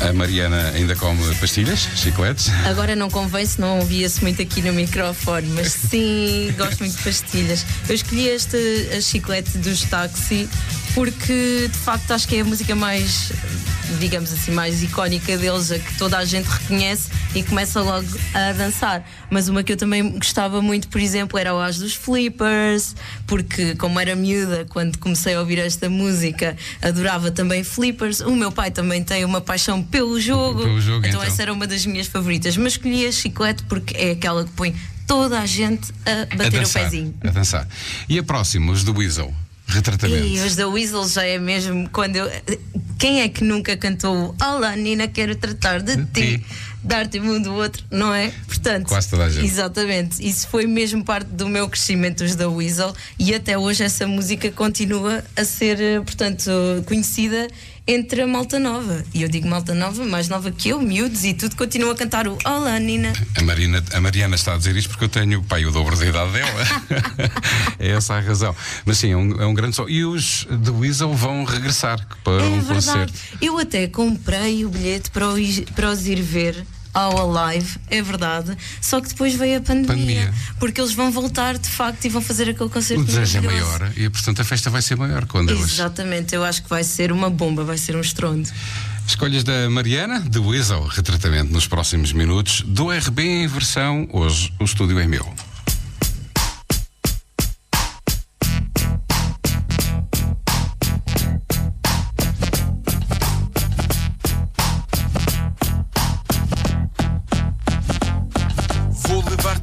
A 0.00 0.12
Mariana 0.12 0.70
ainda 0.76 0.94
come 0.94 1.34
pastilhas, 1.34 1.88
chicletes. 1.96 2.52
Agora 2.64 2.94
não 2.94 3.10
convém, 3.10 3.44
se 3.44 3.60
não 3.60 3.80
ouvia-se 3.80 4.22
muito 4.22 4.40
aqui 4.40 4.62
no 4.62 4.72
microfone, 4.72 5.48
mas 5.48 5.72
sim, 5.72 6.54
gosto 6.56 6.78
muito 6.78 6.96
de 6.96 7.02
pastilhas. 7.02 7.66
Eu 7.88 7.96
escolhi 7.96 8.28
este 8.28 9.02
chiclete 9.02 9.58
dos 9.58 9.82
táxi 9.82 10.48
porque 10.94 11.68
de 11.70 11.78
facto 11.78 12.12
acho 12.12 12.28
que 12.28 12.36
é 12.36 12.40
a 12.42 12.44
música 12.44 12.76
mais, 12.76 13.32
digamos 13.98 14.32
assim, 14.32 14.52
mais 14.52 14.84
icónica 14.84 15.36
deles, 15.36 15.72
a 15.72 15.80
que 15.80 15.94
toda 15.98 16.16
a 16.16 16.24
gente 16.24 16.46
reconhece 16.46 17.08
e 17.34 17.42
começa 17.42 17.82
logo 17.82 18.06
a 18.34 18.52
dançar. 18.52 19.04
Mas 19.30 19.48
uma 19.48 19.62
que 19.62 19.72
eu 19.72 19.76
também 19.76 20.12
gostava 20.12 20.62
muito, 20.62 20.88
por 20.88 21.00
exemplo, 21.00 21.38
era 21.38 21.54
o 21.54 21.60
As 21.60 21.78
dos 21.78 21.94
Flippers, 21.94 22.94
porque 23.26 23.74
como 23.74 23.98
era 23.98 24.14
miúda, 24.14 24.66
quando 24.68 24.98
comecei 24.98 25.34
a 25.34 25.40
ouvir 25.40 25.58
esta 25.58 25.88
música, 25.90 26.56
adorava 26.80 27.30
também 27.30 27.64
Flippers. 27.64 28.20
O 28.20 28.36
meu 28.36 28.52
pai 28.52 28.70
também 28.70 29.02
tem 29.02 29.24
uma 29.24 29.40
paixão 29.40 29.82
pelo 29.82 30.20
jogo, 30.20 30.62
Pelo 30.62 30.80
jogo, 30.80 31.06
então, 31.06 31.20
então. 31.20 31.22
essa 31.22 31.42
era 31.42 31.52
uma 31.52 31.66
das 31.66 31.84
minhas 31.86 32.06
favoritas. 32.06 32.56
Mas 32.56 32.74
escolhi 32.74 33.06
a 33.06 33.12
chiclete 33.12 33.62
porque 33.64 33.96
é 33.96 34.12
aquela 34.12 34.44
que 34.44 34.50
põe 34.52 34.74
toda 35.06 35.40
a 35.40 35.46
gente 35.46 35.92
a 36.04 36.22
a 36.22 36.36
bater 36.36 36.48
o 36.48 36.60
dançar, 36.60 36.82
pezinho. 36.84 37.14
A 37.22 37.30
dançar. 37.30 37.68
E 38.08 38.18
a 38.18 38.22
próxima, 38.22 38.72
os 38.72 38.84
do 38.84 38.96
Weasel. 38.96 39.32
Retratamento. 39.68 40.24
E 40.24 40.38
os 40.40 40.54
da 40.54 40.68
Weasel 40.68 41.08
já 41.08 41.24
é 41.24 41.38
mesmo 41.40 41.88
quando 41.90 42.14
eu. 42.16 42.30
Quem 42.98 43.20
é 43.22 43.28
que 43.28 43.42
nunca 43.42 43.76
cantou 43.76 44.34
Olá 44.40 44.76
Nina, 44.76 45.08
quero 45.08 45.34
tratar 45.34 45.82
de 45.82 46.04
ti? 46.06 46.44
Dar-te 46.86 47.18
o 47.18 47.24
mundo 47.24 47.44
do 47.44 47.54
outro, 47.54 47.84
não 47.90 48.14
é? 48.14 48.32
Portanto, 48.46 48.86
Quase 48.88 49.10
toda 49.10 49.24
a 49.24 49.28
gente. 49.28 49.44
Exatamente. 49.44 50.26
Isso 50.26 50.48
foi 50.48 50.66
mesmo 50.66 51.04
parte 51.04 51.26
do 51.28 51.48
meu 51.48 51.68
crescimento 51.68 52.24
os 52.24 52.34
da 52.36 52.48
Weasel 52.48 52.94
e 53.18 53.34
até 53.34 53.58
hoje 53.58 53.82
essa 53.82 54.06
música 54.06 54.50
continua 54.52 55.24
a 55.36 55.44
ser, 55.44 55.80
eh, 55.80 56.00
portanto, 56.00 56.50
conhecida 56.86 57.48
entre 57.88 58.22
a 58.22 58.26
malta 58.26 58.58
nova. 58.58 59.04
E 59.14 59.22
eu 59.22 59.28
digo 59.28 59.46
malta 59.48 59.74
nova, 59.74 60.04
mais 60.04 60.28
nova 60.28 60.50
que 60.50 60.70
eu, 60.70 60.80
miúdos 60.80 61.24
e 61.24 61.34
tudo, 61.34 61.54
continua 61.56 61.92
a 61.92 61.96
cantar 61.96 62.26
o 62.26 62.36
Olá 62.44 62.78
Nina. 62.80 63.12
A, 63.36 63.42
Marina, 63.42 63.82
a 63.92 64.00
Mariana 64.00 64.34
está 64.34 64.54
a 64.54 64.56
dizer 64.56 64.74
isto 64.76 64.88
porque 64.90 65.04
eu 65.04 65.08
tenho 65.08 65.42
pai, 65.44 65.64
o 65.64 65.70
dobro 65.70 65.96
da 65.96 66.04
idade 66.06 66.32
dela. 66.32 66.66
é 67.78 67.90
essa 67.90 68.14
a 68.14 68.20
razão. 68.20 68.54
Mas 68.84 68.98
sim, 68.98 69.12
é 69.12 69.16
um, 69.16 69.40
é 69.40 69.46
um 69.46 69.54
grande 69.54 69.76
som. 69.76 69.88
E 69.88 70.04
os 70.04 70.46
The 70.46 70.70
Weasel 70.70 71.14
vão 71.14 71.44
regressar 71.44 72.04
para 72.24 72.42
É 72.44 72.46
um 72.46 72.60
verdade. 72.60 72.86
concerto. 72.86 73.12
Eu 73.40 73.58
até 73.58 73.86
comprei 73.86 74.64
o 74.64 74.68
bilhete 74.68 75.10
para, 75.10 75.28
o 75.28 75.36
para 75.74 75.90
os 75.90 76.06
ir 76.06 76.20
ver 76.20 76.64
ao 76.96 77.38
Alive, 77.38 77.78
é 77.90 78.00
verdade. 78.00 78.56
Só 78.80 79.02
que 79.02 79.08
depois 79.08 79.34
veio 79.34 79.58
a 79.58 79.60
pandemia, 79.60 79.86
Pandemia. 79.86 80.34
Porque 80.58 80.80
eles 80.80 80.94
vão 80.94 81.12
voltar 81.12 81.58
de 81.58 81.68
facto 81.68 82.06
e 82.06 82.08
vão 82.08 82.22
fazer 82.22 82.48
aquele 82.48 82.70
concerto. 82.70 83.02
O 83.02 83.04
desejo 83.04 83.38
é 83.38 83.40
maior 83.42 83.92
e, 83.94 84.08
portanto, 84.08 84.40
a 84.40 84.44
festa 84.44 84.70
vai 84.70 84.80
ser 84.80 84.96
maior 84.96 85.26
quando 85.26 85.50
eles. 85.50 85.74
Exatamente, 85.74 86.34
eu 86.34 86.42
acho 86.42 86.62
que 86.62 86.70
vai 86.70 86.82
ser 86.82 87.12
uma 87.12 87.28
bomba, 87.28 87.64
vai 87.64 87.76
ser 87.76 87.96
um 87.96 88.00
estrondo. 88.00 88.48
Escolhas 89.06 89.44
da 89.44 89.68
Mariana, 89.68 90.20
de 90.20 90.38
Weasel, 90.38 90.84
retratamento 90.86 91.52
nos 91.52 91.68
próximos 91.68 92.12
minutos. 92.12 92.62
Do 92.62 92.90
RB 92.90 93.22
em 93.22 93.46
versão, 93.46 94.08
hoje 94.10 94.52
o 94.58 94.64
estúdio 94.64 94.98
é 94.98 95.06
meu. 95.06 95.32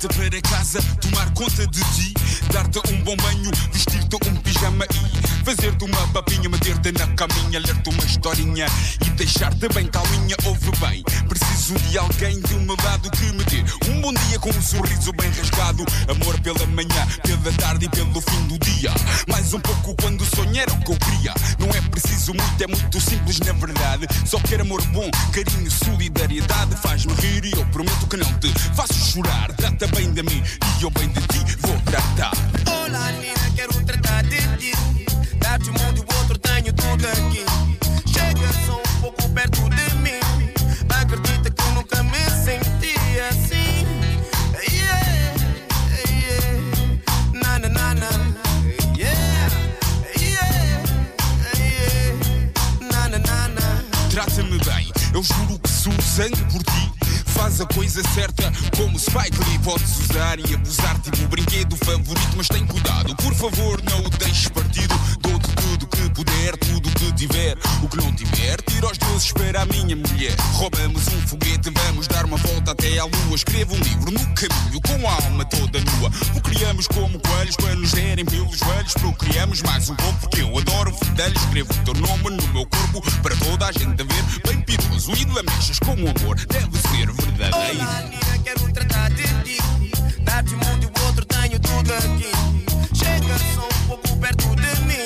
Vou 0.03 0.09
levar-te 0.11 0.41
para 0.41 0.41
casa, 0.41 0.79
tomar 0.99 1.33
conta 1.33 1.65
de 1.67 1.79
ti, 1.79 2.13
dar-te 2.51 2.79
um 2.91 3.03
bom 3.03 3.15
banho, 3.17 3.51
vestir-te 3.71 4.15
um 4.15 4.35
pijama 4.37 4.85
e 4.85 5.43
fazer-te 5.43 5.83
uma 5.85 6.07
papinha, 6.07 6.49
meter-te 6.49 6.91
na 6.91 7.07
caminha, 7.15 7.59
ler-te 7.59 7.89
uma 7.89 8.03
historinha 8.03 8.65
e 9.05 9.09
deixar-te 9.11 9.67
bem 9.69 9.87
calminha. 9.87 10.35
Ouve 10.45 10.71
bem, 10.77 11.03
preciso 11.27 11.75
de 11.89 11.97
alguém 11.97 12.39
do 12.41 12.59
meu 12.61 12.77
lado 12.83 13.09
que 13.11 13.25
me 13.25 13.43
dê 13.45 13.63
um 13.89 14.01
bom 14.01 14.13
dia 14.13 14.39
com 14.39 14.49
um 14.49 14.61
sorriso 14.61 15.11
bem 15.13 15.29
rasgado. 15.31 15.85
Amor 16.09 16.39
pela 16.41 16.65
manhã, 16.67 17.07
pela 17.23 17.57
tarde 17.57 17.85
e 17.85 17.89
pelo 17.89 18.21
fim 18.21 18.47
do 18.47 18.57
dia. 18.59 18.91
Mais 19.27 19.53
um 19.53 19.59
pouco 19.59 19.95
quando 20.01 20.25
sonho 20.25 20.53
o 20.53 20.83
que 20.83 20.91
eu 20.91 20.97
queria. 20.97 21.33
Não 21.59 21.69
é 21.69 21.81
preciso 21.89 22.33
muito, 22.33 22.63
é 22.63 22.67
muito 22.67 23.01
simples 23.01 23.39
na 23.39 23.53
verdade. 23.53 24.07
Só 24.25 24.39
quero 24.39 24.63
amor 24.63 24.81
bom, 24.87 25.09
carinho, 25.31 25.71
solidariedade. 25.71 26.75
Faz-me 26.77 27.13
rir 27.15 27.45
e 27.45 27.51
eu 27.51 27.65
prometo 27.67 28.07
que 28.07 28.17
não 28.17 28.39
te 28.39 28.49
faço 28.75 28.93
chorar. 28.93 29.51
Trata 29.53 29.87
bem 29.87 30.11
de 30.11 30.23
mim 30.23 30.43
e 30.79 30.83
eu 30.83 30.89
bem 30.91 31.07
de 31.09 31.21
ti 31.27 31.57
vou 31.61 31.79
tratar. 31.81 32.42
Olá, 32.85 33.11
Nina, 33.13 33.49
quero 33.55 33.73
tratar 33.85 34.23
de 34.23 34.41
ti. 34.57 34.73
Dar-te 35.39 35.69
um 35.69 35.73
mundo 35.73 36.05
e 36.05 36.15
outro, 36.17 36.37
tenho 36.37 36.73
tudo 36.73 37.07
aqui. 37.07 37.45
Chega 38.11 38.51
só 38.65 38.77
um 38.77 39.01
pouco 39.01 39.29
perto 39.29 39.61
de 39.69 39.95
mim. 39.95 40.19
Acredita 40.89 41.49
que 41.49 41.61
eu 41.61 41.71
nunca 41.75 42.03
me 42.03 42.19
senti 42.43 42.93
assim. 43.29 43.85
Yeah, 44.69 45.33
yeah. 46.09 46.59
Na, 47.33 47.59
na, 47.59 47.69
na, 47.69 47.93
na. 47.93 48.09
Yeah, 48.97 49.49
yeah, 50.19 50.83
yeah. 51.57 52.17
Na, 52.91 53.07
na, 53.09 53.17
na, 53.19 53.47
na. 53.47 53.83
Trata-me 54.09 54.57
bem, 54.59 54.91
eu 55.13 55.23
juro 55.23 55.57
que 55.59 55.69
sou 55.69 55.93
sangue 56.01 56.43
por 56.51 56.61
ti. 56.63 56.92
Faz 57.43 57.59
a 57.59 57.65
coisa 57.65 58.01
certa, 58.13 58.49
como 58.77 58.97
Spike 58.97 59.37
Lee 59.49 59.59
podes 59.59 59.99
usar 59.99 60.39
e 60.39 60.53
abusar, 60.53 60.97
tipo 61.01 61.25
o 61.25 61.27
brinquedo 61.27 61.75
favorito. 61.75 62.37
Mas 62.37 62.47
tem 62.47 62.65
cuidado, 62.65 63.13
por 63.17 63.35
favor, 63.35 63.83
não 63.83 63.99
o 63.99 64.09
deixes 64.11 64.47
partido. 64.47 64.95
Dou-te 65.19 65.49
tudo 65.49 65.87
que 65.87 66.09
puder, 66.11 66.55
tudo 66.55 66.89
que 66.91 67.11
tiver. 67.11 67.57
O 67.83 67.89
que 67.89 67.97
não 67.97 68.13
tiver, 68.15 68.61
tira 68.61 68.89
os 68.89 68.97
deuses 68.97 69.33
para 69.33 69.63
a 69.63 69.65
minha 69.65 69.93
mulher. 69.93 70.33
Roubamos 70.53 71.05
um 71.09 71.27
foguete, 71.27 71.69
vamos 71.69 72.07
dar 72.07 72.23
uma 72.23 72.37
volta 72.37 72.71
até 72.71 72.97
à 72.97 73.03
lua. 73.03 73.35
Escrevo 73.35 73.75
um 73.75 73.79
livro 73.79 74.11
no 74.11 74.25
caminho, 74.35 74.81
com 74.81 75.09
a 75.09 75.25
alma 75.25 75.43
toda 75.43 75.81
nua. 75.81 76.09
O 76.37 76.41
criamos 76.41 76.87
como 76.87 77.19
coelhos 77.19 77.57
para 77.57 77.75
nos 77.75 77.91
derem 77.91 78.23
pelos 78.23 78.57
joelhos. 78.57 78.93
Procriamos 78.93 79.61
mais 79.63 79.89
um 79.89 79.95
pouco, 79.95 80.19
porque 80.21 80.41
eu 80.43 80.57
adoro 80.57 80.93
fedelhos. 80.93 81.43
Escrevo 81.43 81.73
o 81.73 81.83
teu 81.83 81.93
nome 81.95 82.37
no 82.37 82.53
meu 82.53 82.65
corpo 82.67 83.01
para 83.21 83.35
toda 83.35 83.67
a 83.67 83.71
gente 83.73 84.01
ver. 84.01 84.23
Bem 84.47 84.61
piroso 84.61 85.11
e 85.11 85.25
lamechas 85.25 85.79
com 85.79 85.91
o 85.91 86.09
amor, 86.09 86.37
deve 86.47 86.77
ser 86.87 87.11
verdadeiro. 87.11 87.32
Olá, 87.35 88.01
Nina, 88.03 88.37
quero 88.43 88.71
tratar 88.71 89.09
de 89.09 89.23
ti. 89.43 89.57
Dar-te 90.21 90.55
mundo 90.55 90.91
o 90.95 91.05
outro, 91.07 91.25
tenho 91.25 91.59
tudo 91.59 91.91
aqui. 91.93 92.31
Chega 92.93 93.37
só 93.55 93.65
um 93.65 93.87
pouco 93.87 94.17
perto 94.17 94.55
de 94.55 94.81
mim. 94.85 95.05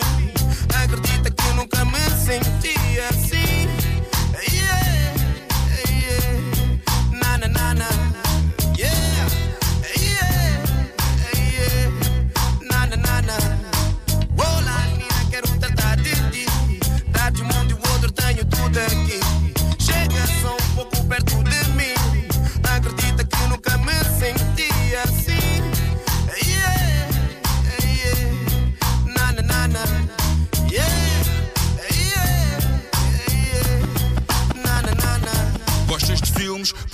Acredita 0.84 1.32
que 1.32 1.48
eu 1.48 1.54
nunca 1.56 1.86
me 1.86 2.00
senti 2.26 2.76
assim. 3.10 3.68
Yeah, 4.52 5.14
yeah. 5.90 6.82
Na, 7.14 7.38
na, 7.38 7.48
na, 7.48 7.74
na. 7.74 7.90
Yeah, 8.78 9.28
yeah, 9.98 10.64
yeah. 11.34 11.92
Na, 12.70 12.88
na, 12.88 12.98
na, 12.98 13.22
na. 13.22 13.38
Olá, 14.38 14.86
Nina, 14.98 15.30
quero 15.32 15.48
tratar 15.60 15.96
de 15.98 16.14
ti. 16.32 16.46
Dar-te 17.08 17.42
mundo 17.44 17.80
o 17.82 17.92
outro, 17.94 18.12
tenho 18.12 18.44
tudo 18.46 18.78
aqui. 18.80 19.20
Chega 19.80 20.28
só 20.42 20.54
um 20.56 20.76
pouco 20.76 21.04
perto 21.06 21.44
de 21.44 21.47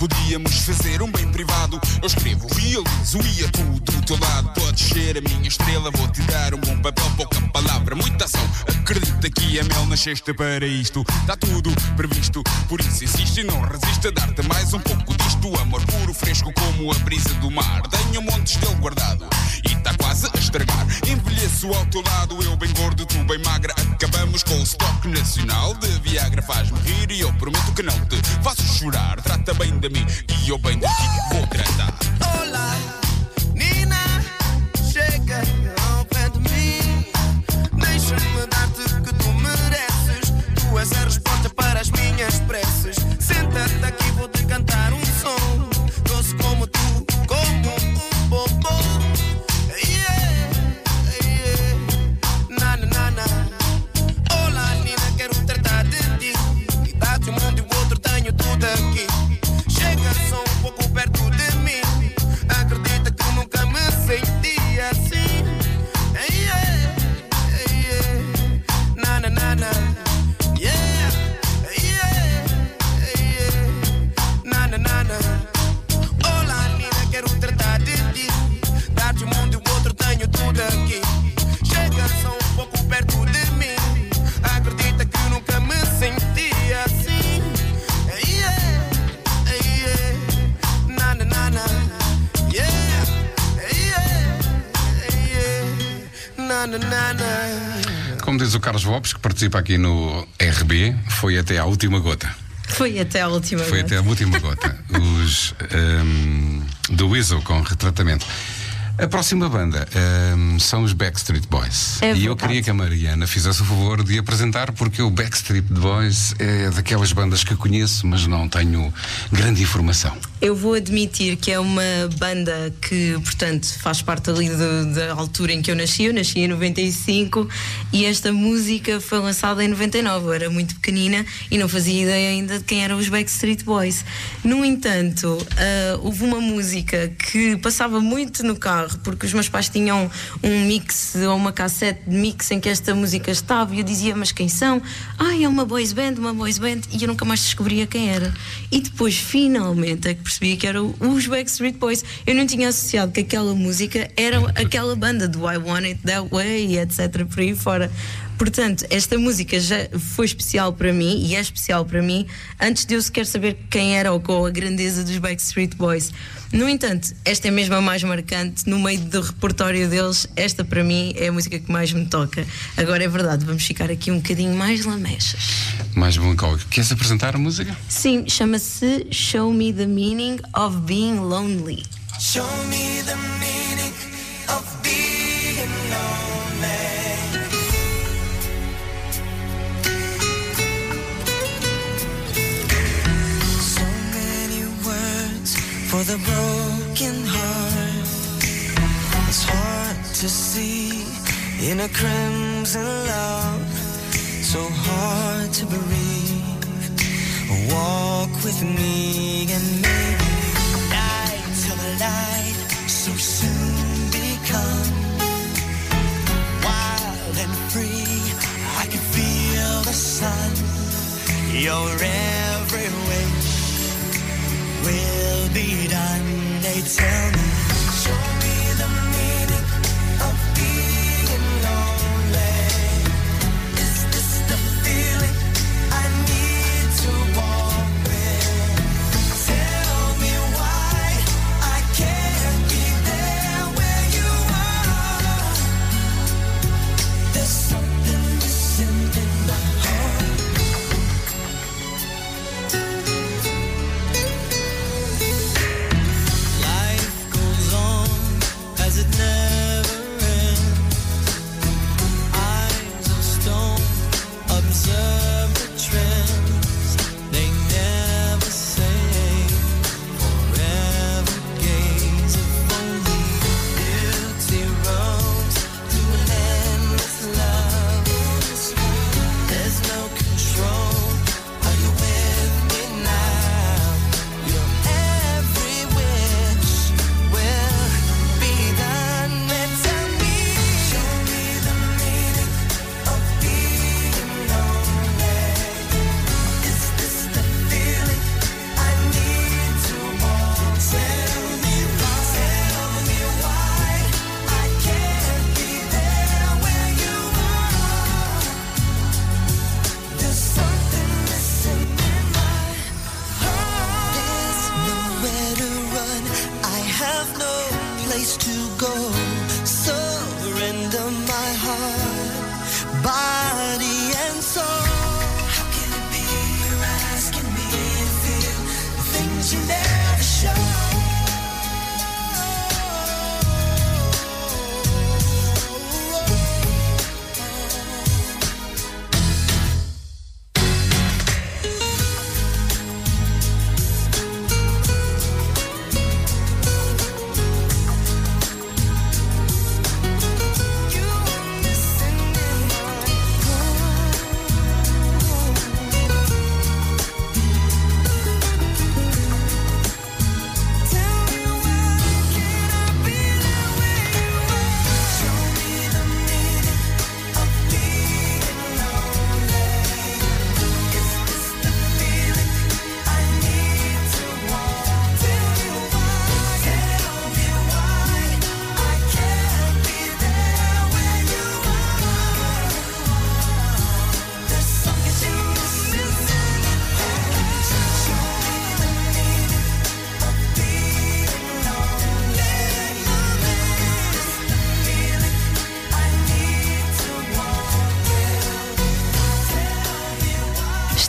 Podíamos 0.04 0.58
fazer 0.66 1.00
um 1.00 1.10
bem 1.10 1.26
privado. 1.28 1.80
Eu 2.02 2.06
escrevo, 2.06 2.46
realizo 2.48 3.18
e 3.22 3.42
atuo 3.42 3.80
do 3.80 4.02
teu 4.02 4.18
lado. 4.20 4.52
Podes 4.52 4.88
ser 4.88 5.16
a 5.16 5.20
minha 5.22 5.48
estrela, 5.48 5.90
vou-te 5.92 6.20
dar 6.24 6.52
um 6.52 6.58
bom 6.58 6.76
papel, 6.82 7.10
pouca 7.16 7.40
palavra, 7.48 7.94
muita 7.94 8.26
ação. 8.26 8.46
Acredita 8.68 9.30
que 9.30 9.58
é 9.58 9.62
mel 9.62 9.86
nasceste 9.86 10.34
para 10.34 10.66
isto. 10.66 11.06
Está 11.22 11.38
tudo 11.38 11.70
previsto, 11.96 12.42
por 12.68 12.80
isso 12.80 13.02
insiste 13.02 13.38
e 13.38 13.44
não 13.44 13.58
resiste 13.62 14.08
a 14.08 14.10
dar-te 14.10 14.42
mais 14.42 14.74
um 14.74 14.80
pouco 14.80 15.16
disto. 15.16 15.58
Amor 15.58 15.80
puro, 15.86 16.12
fresco 16.12 16.52
como 16.52 16.92
a 16.92 16.94
brisa 16.98 17.32
do 17.34 17.50
mar. 17.50 17.80
Tenho 17.88 18.20
montes 18.20 18.56
dele 18.56 18.74
guardado 18.74 19.26
e 19.64 19.72
está 19.72 19.94
quase 19.94 20.26
a 20.26 20.38
estragar. 20.38 20.86
Envelheço 21.08 21.72
ao 21.72 21.86
teu 21.86 22.02
lado, 22.02 22.42
eu 22.42 22.54
bem 22.58 22.72
gordo, 22.74 23.06
tu 23.06 23.16
bem 23.24 23.38
magra. 23.38 23.74
Acabamos 23.92 24.42
com 24.42 24.54
o 24.54 24.62
estoque 24.62 25.08
nacional 25.08 25.72
de 25.74 25.88
Viagra. 26.00 26.42
Faz-me 26.42 26.78
rir 26.80 27.10
e 27.10 27.20
eu 27.20 27.32
prometo 27.34 27.72
que 27.72 27.82
não 27.82 27.98
te 28.06 28.16
faço 28.42 28.62
chorar. 28.78 29.22
Trata 29.22 29.54
bem 29.54 29.78
de 29.78 29.93
mim 29.94 30.06
e 30.44 30.48
eu 30.48 30.58
bem 30.58 30.78
de 30.78 30.86
vou. 31.30 31.94
Olá, 32.40 32.76
Nina, 33.54 33.96
chega 34.92 35.40
ao 35.88 36.04
pé 36.06 36.28
de 36.30 36.38
mim. 36.40 37.06
Deixa-me 37.74 38.46
dar-te 38.48 38.82
o 38.82 39.02
que 39.02 39.14
tu 39.14 39.32
mereces. 39.34 40.32
Tu 40.54 40.78
és 40.78 40.92
a 40.92 41.04
resposta 41.04 41.50
para 41.50 41.80
as 41.80 41.90
minhas 41.90 42.40
preces. 42.40 42.96
Senta-te 43.20 43.84
aqui, 43.84 44.10
vou-te 44.16 44.44
cantar 44.44 44.92
um 44.92 45.03
Como 98.22 98.38
diz 98.38 98.54
o 98.54 98.60
Carlos 98.60 98.84
Lopes, 98.84 99.12
que 99.12 99.20
participa 99.20 99.58
aqui 99.58 99.76
no 99.76 100.26
RB, 100.40 100.96
foi 101.10 101.38
até 101.38 101.58
à 101.58 101.64
última 101.66 101.98
gota. 101.98 102.34
Foi 102.68 102.98
até 102.98 103.20
a 103.20 103.28
última 103.28 103.62
Foi 103.62 103.82
gota. 103.82 103.94
até 103.94 103.96
a 103.96 104.08
última 104.08 104.38
gota. 104.38 104.78
Os 105.22 105.54
ehm, 105.70 106.62
do 106.90 107.08
Weasel 107.08 107.42
com 107.42 107.60
retratamento. 107.60 108.26
A 108.96 109.08
próxima 109.08 109.48
banda 109.48 109.88
ehm, 109.92 110.56
são 110.60 110.84
os 110.84 110.92
Backstreet 110.92 111.48
Boys. 111.48 112.00
É 112.00 112.06
e 112.06 112.10
eu 112.10 112.14
verdade. 112.14 112.36
queria 112.46 112.62
que 112.62 112.70
a 112.70 112.74
Mariana 112.74 113.26
fizesse 113.26 113.60
o 113.60 113.64
favor 113.64 114.04
de 114.04 114.16
apresentar, 114.18 114.70
porque 114.70 115.02
o 115.02 115.10
Backstreet 115.10 115.64
Boys 115.64 116.32
é 116.38 116.70
daquelas 116.70 117.12
bandas 117.12 117.42
que 117.42 117.56
conheço, 117.56 118.06
mas 118.06 118.24
não 118.28 118.48
tenho 118.48 118.94
grande 119.32 119.60
informação. 119.64 120.16
Eu 120.40 120.54
vou 120.54 120.74
admitir 120.74 121.36
que 121.36 121.50
é 121.50 121.58
uma 121.58 121.82
banda 122.18 122.72
que, 122.82 123.18
portanto, 123.24 123.66
faz 123.80 124.00
parte 124.00 124.30
ali 124.30 124.48
do- 124.48 124.94
da 124.94 125.12
altura 125.14 125.52
em 125.54 125.60
que 125.60 125.72
eu 125.72 125.74
nasci. 125.76 126.04
Eu 126.04 126.14
nasci 126.14 126.38
em 126.40 126.48
95 126.48 127.48
e 127.92 128.04
esta 128.04 128.32
música 128.32 129.00
foi 129.00 129.18
lançada 129.18 129.64
em 129.64 129.68
99. 129.68 130.26
Eu 130.26 130.32
era 130.34 130.50
muito 130.50 130.74
pequenina 130.76 131.26
e 131.50 131.58
não 131.58 131.68
fazia 131.68 132.00
ideia 132.02 132.30
ainda 132.30 132.58
de 132.58 132.64
quem 132.64 132.84
eram 132.84 132.96
os 132.98 133.08
Backstreet 133.08 133.64
Boys. 133.64 134.04
No 134.44 134.64
entanto, 134.64 135.36
ah, 135.56 135.98
houve 136.00 136.22
uma 136.22 136.40
música 136.40 137.08
que 137.18 137.56
passava 137.56 137.98
muito 138.00 138.44
no 138.44 138.54
carro 138.54 138.83
porque 139.02 139.26
os 139.26 139.32
meus 139.32 139.48
pais 139.48 139.68
tinham 139.68 140.10
um 140.42 140.66
mix 140.66 141.14
ou 141.14 141.36
uma 141.36 141.52
cassete 141.52 142.08
de 142.08 142.16
mix 142.16 142.50
em 142.50 142.60
que 142.60 142.68
esta 142.68 142.94
música 142.94 143.30
estava 143.30 143.74
e 143.74 143.78
eu 143.78 143.84
dizia, 143.84 144.14
mas 144.14 144.32
quem 144.32 144.48
são? 144.48 144.80
Ah, 145.18 145.40
é 145.40 145.48
uma 145.48 145.64
boys 145.64 145.92
band, 145.92 146.14
uma 146.18 146.32
boys 146.32 146.58
band 146.58 146.80
e 146.92 147.02
eu 147.02 147.08
nunca 147.08 147.24
mais 147.24 147.40
descobria 147.40 147.86
quem 147.86 148.10
era. 148.10 148.32
E 148.70 148.80
depois, 148.80 149.16
finalmente, 149.16 150.08
é 150.08 150.14
que 150.14 150.22
percebi 150.22 150.56
que 150.56 150.66
eram 150.66 150.94
os 151.00 151.26
Backstreet 151.26 151.76
Boys. 151.76 152.04
Eu 152.26 152.34
não 152.34 152.46
tinha 152.46 152.68
associado 152.68 153.12
que 153.12 153.20
aquela 153.20 153.54
música 153.54 154.10
era 154.16 154.38
aquela 154.54 154.94
banda 154.96 155.28
do 155.28 155.40
I 155.50 155.56
Want 155.56 155.84
It 155.84 156.00
That 156.02 156.28
Way 156.30 156.78
etc. 156.78 157.24
por 157.26 157.40
aí 157.40 157.54
fora. 157.54 157.90
Portanto, 158.44 158.84
esta 158.90 159.16
música 159.16 159.58
já 159.58 159.88
foi 159.98 160.26
especial 160.26 160.70
para 160.70 160.92
mim 160.92 161.24
e 161.24 161.34
é 161.34 161.40
especial 161.40 161.82
para 161.82 162.02
mim 162.02 162.26
antes 162.60 162.84
de 162.84 162.92
eu 162.92 163.00
sequer 163.00 163.24
saber 163.24 163.56
quem 163.70 163.96
era 163.96 164.12
ou 164.12 164.20
qual 164.20 164.44
a 164.44 164.50
grandeza 164.50 165.02
dos 165.02 165.16
Backstreet 165.16 165.74
Boys. 165.76 166.12
No 166.52 166.68
entanto, 166.68 167.14
esta 167.24 167.48
é 167.48 167.50
mesmo 167.50 167.74
a 167.74 167.80
mais 167.80 168.02
marcante. 168.02 168.68
No 168.68 168.78
meio 168.78 169.00
do 169.00 169.22
repertório 169.22 169.88
deles, 169.88 170.26
esta 170.36 170.62
para 170.62 170.84
mim 170.84 171.14
é 171.16 171.28
a 171.28 171.32
música 171.32 171.58
que 171.58 171.72
mais 171.72 171.90
me 171.94 172.04
toca. 172.04 172.46
Agora 172.76 173.02
é 173.02 173.08
verdade, 173.08 173.46
vamos 173.46 173.64
ficar 173.64 173.90
aqui 173.90 174.10
um 174.10 174.16
bocadinho 174.16 174.54
mais 174.54 174.84
lamechas. 174.84 175.40
Mais 175.94 176.18
melancólico. 176.18 176.68
Queres 176.68 176.92
apresentar 176.92 177.34
a 177.34 177.38
música? 177.38 177.74
Sim, 177.88 178.28
chama-se 178.28 179.06
Show 179.10 179.54
Me 179.54 179.72
the 179.72 179.86
Meaning 179.86 180.40
of 180.54 180.80
Being 180.80 181.16
Lonely. 181.18 181.82
Show 182.20 182.44
me 182.68 183.02
the 183.04 183.16
meaning 183.40 183.63
for 195.94 196.02
the 196.12 196.18
broken 196.30 197.16
heart. 197.24 198.08
It's 199.28 199.44
hard 199.44 199.98
to 200.20 200.28
see 200.28 201.06
in 201.70 201.76
a 201.88 201.88
crimson 201.88 202.88
love. 203.12 203.62
So 204.52 204.60
hard 204.86 205.52
to 205.58 205.64
breathe. 205.66 206.64
Walk 207.70 208.32
with 208.46 208.60
me 208.78 209.46
and 209.56 209.66
maybe 209.86 210.30
night 210.98 211.46
till 211.62 211.78
the 211.84 211.92
light 212.06 212.58
so 213.02 213.12
soon 213.38 213.86
become 214.18 214.94
wild 216.66 217.36
and 217.44 217.54
free. 217.70 218.22
I 218.82 218.84
can 218.92 219.04
feel 219.16 219.72
the 219.90 219.96
sun. 220.16 220.50
Your 221.66 221.86
every 222.02 222.88
wish 223.08 223.53
will 224.84 225.48
be 225.54 225.88
done. 225.88 226.60
They 226.62 226.80
tell 226.82 227.32
me. 227.32 228.53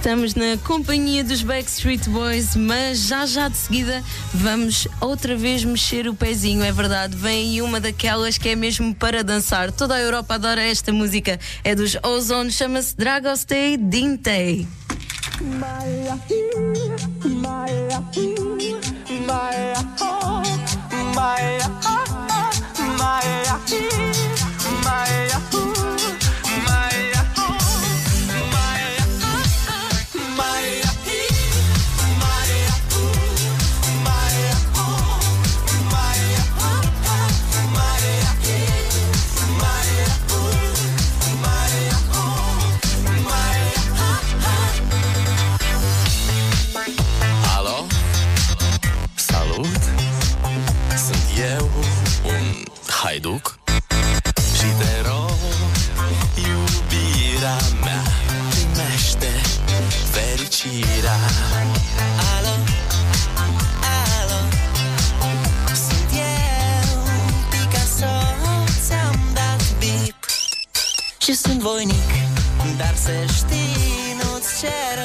Estamos 0.06 0.36
na 0.36 0.56
companhia 0.64 1.23
dos 1.23 1.41
Backstreet 1.41 2.07
Boys, 2.10 2.56
mas 2.56 3.07
já 3.07 3.26
já 3.26 3.49
de 3.49 3.57
seguida 3.57 4.03
vamos 4.36 4.88
outra 5.02 5.36
vez 5.36 5.65
mexer 5.65 6.07
o 6.07 6.14
pezinho, 6.14 6.64
é 6.64 6.72
verdade. 6.72 7.18
Vem 7.18 7.60
uma 7.64 7.80
daquelas 7.80 8.38
que 8.38 8.49
é 8.49 8.56
mesmo 8.56 8.94
para 8.94 9.23
dançar. 9.23 9.72
Toda 9.72 9.95
a 9.95 9.99
Europa 9.99 10.36
adora 10.36 10.61
esta 10.61 10.94
música. 10.94 11.40
É 11.64 11.73
dos 11.73 11.98
Ozone, 12.03 12.52
chama-se 12.52 12.95
Dragostei 12.95 13.77
Dintei. 13.77 14.68
Alo? 17.44 18.34
Sunt 71.45 71.61
voinic 71.61 72.11
Dar 72.77 72.95
să 72.95 73.11
știi, 73.34 74.15
nu-ți 74.22 74.59
cer 74.59 75.05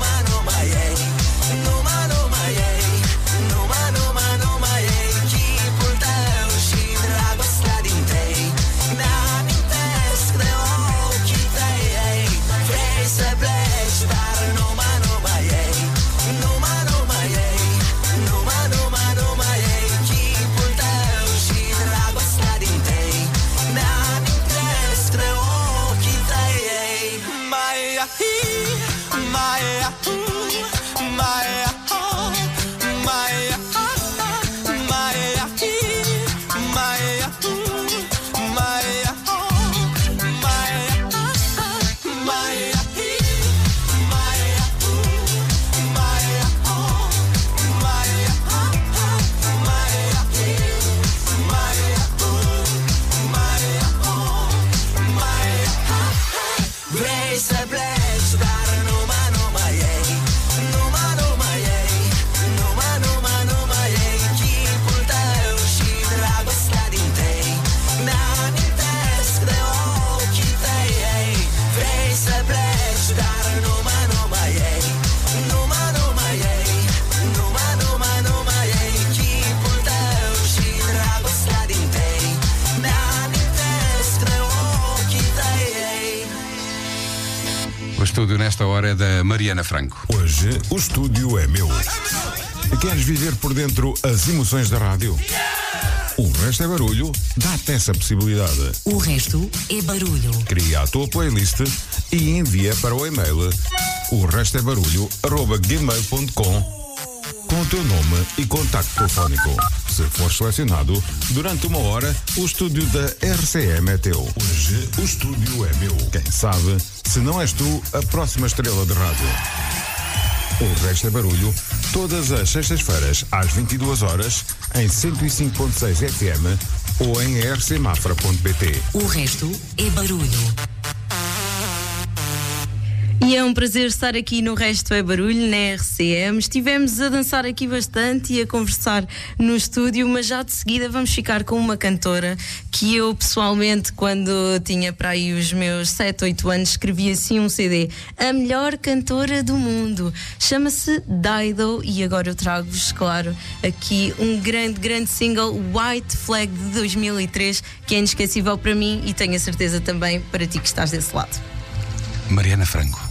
é 88.91 88.95
da 88.95 89.23
Mariana 89.23 89.63
Franco. 89.63 90.05
Hoje 90.13 90.49
o 90.69 90.75
estúdio 90.75 91.37
é 91.39 91.47
meu. 91.47 91.69
Queres 92.81 93.03
viver 93.03 93.33
por 93.35 93.53
dentro 93.53 93.93
as 94.03 94.27
emoções 94.27 94.69
da 94.69 94.77
rádio? 94.77 95.17
O 96.17 96.29
resto 96.43 96.63
é 96.63 96.67
barulho, 96.67 97.11
dá-te 97.37 97.71
essa 97.71 97.93
possibilidade. 97.93 98.71
O 98.83 98.97
resto 98.97 99.49
é 99.69 99.81
barulho. 99.81 100.31
Cria 100.45 100.81
a 100.81 100.87
tua 100.87 101.07
playlist 101.07 101.61
e 102.11 102.31
envia 102.31 102.75
para 102.81 102.93
o 102.93 103.07
e-mail 103.07 103.49
o 104.11 104.25
resto 104.25 104.57
é 104.57 104.61
barulho 104.61 105.07
arroba 105.23 105.57
gmail.com 105.57 106.80
com 107.61 107.63
o 107.63 107.65
teu 107.65 107.83
nome 107.83 108.25
e 108.37 108.45
contacto 108.45 108.95
telefónico. 108.95 109.55
Se 109.87 110.03
for 110.03 110.31
selecionado, 110.31 111.03
durante 111.29 111.67
uma 111.67 111.77
hora, 111.77 112.15
o 112.37 112.45
estúdio 112.45 112.83
da 112.87 113.05
RCM 113.35 113.91
é 113.91 113.97
teu. 113.97 114.19
Hoje 114.19 114.89
o 114.97 115.01
estúdio 115.01 115.65
é 115.65 115.73
meu. 115.75 115.95
Quem 116.11 116.31
sabe, 116.31 116.77
se 117.03 117.19
não 117.19 117.39
és 117.39 117.53
tu, 117.53 117.83
a 117.93 118.01
próxima 118.07 118.47
estrela 118.47 118.85
de 118.85 118.93
rádio. 118.93 119.27
O 120.61 120.87
resto 120.87 121.07
é 121.07 121.09
barulho, 121.09 121.53
todas 121.91 122.31
as 122.31 122.49
sextas-feiras, 122.49 123.25
às 123.31 123.51
22 123.51 124.01
horas, 124.01 124.45
em 124.75 124.87
105.6 124.87 126.09
FM 126.09 126.59
ou 126.99 127.21
em 127.21 127.39
rcmafra.pt. 127.41 128.81
O 128.93 129.05
resto 129.05 129.51
é 129.77 129.89
barulho. 129.91 130.53
E 133.23 133.35
é 133.35 133.43
um 133.43 133.53
prazer 133.53 133.85
estar 133.85 134.15
aqui 134.15 134.41
no 134.41 134.55
Resto 134.55 134.93
é 134.95 135.03
Barulho, 135.03 135.47
na 135.47 135.75
RCM. 135.75 136.39
Estivemos 136.39 136.99
a 136.99 137.07
dançar 137.07 137.45
aqui 137.45 137.67
bastante 137.67 138.33
e 138.33 138.41
a 138.41 138.47
conversar 138.47 139.07
no 139.37 139.55
estúdio, 139.55 140.07
mas 140.09 140.25
já 140.25 140.41
de 140.41 140.51
seguida 140.51 140.89
vamos 140.89 141.13
ficar 141.13 141.43
com 141.43 141.55
uma 141.55 141.77
cantora 141.77 142.35
que 142.71 142.95
eu 142.95 143.13
pessoalmente, 143.13 143.93
quando 143.93 144.31
tinha 144.65 144.91
para 144.91 145.09
aí 145.09 145.33
os 145.33 145.53
meus 145.53 145.89
7, 145.89 146.23
8 146.25 146.49
anos, 146.49 146.69
escrevi 146.69 147.11
assim 147.11 147.39
um 147.39 147.47
CD. 147.47 147.89
A 148.17 148.33
melhor 148.33 148.75
cantora 148.75 149.43
do 149.43 149.55
mundo. 149.55 150.11
Chama-se 150.39 151.01
Dido 151.07 151.81
e 151.85 152.03
agora 152.03 152.31
eu 152.31 152.35
trago-vos, 152.35 152.91
claro, 152.91 153.37
aqui 153.63 154.13
um 154.17 154.39
grande, 154.39 154.79
grande 154.79 155.09
single, 155.09 155.53
White 155.53 156.17
Flag 156.17 156.51
de 156.51 156.69
2003, 156.71 157.63
que 157.85 157.95
é 157.95 157.99
inesquecível 157.99 158.57
para 158.57 158.73
mim 158.73 159.03
e 159.05 159.13
tenho 159.13 159.35
a 159.35 159.39
certeza 159.39 159.79
também 159.79 160.19
para 160.31 160.47
ti 160.47 160.59
que 160.59 160.67
estás 160.67 160.89
desse 160.89 161.15
lado. 161.15 161.39
Mariana 162.31 162.65
Franco. 162.65 163.10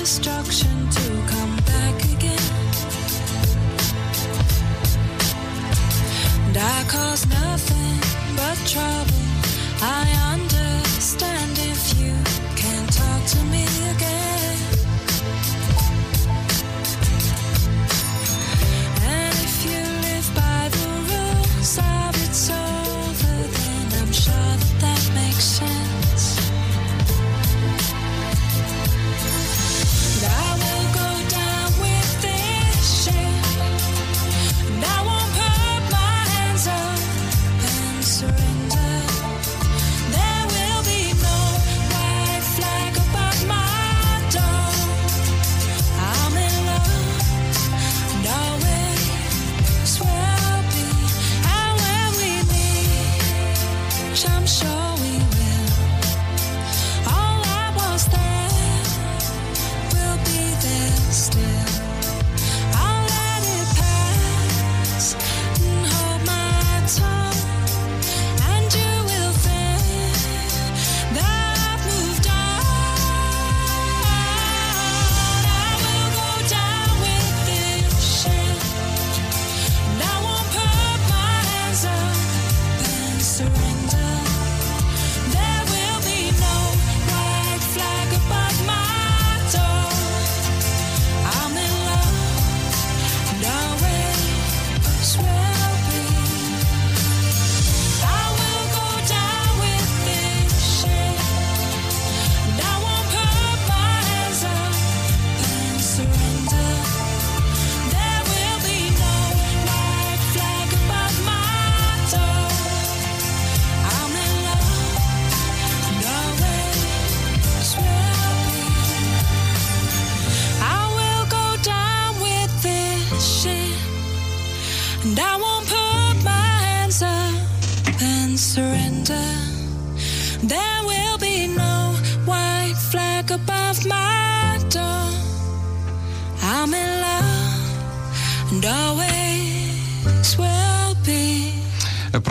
destruction 0.00 0.88
to 0.88 1.08
come 1.26 1.56
back 1.66 1.94
again. 2.14 2.52
And 6.46 6.56
I 6.56 6.84
cause 6.88 7.26
nothing 7.28 7.98
but 8.34 8.56
trouble. 8.66 9.24
I 9.82 10.06
understand 10.32 11.52
if 11.72 12.00
you 12.00 12.14
can't 12.56 12.90
talk 12.90 13.26
to 13.34 13.44
me 13.52 13.64
again. 13.94 14.29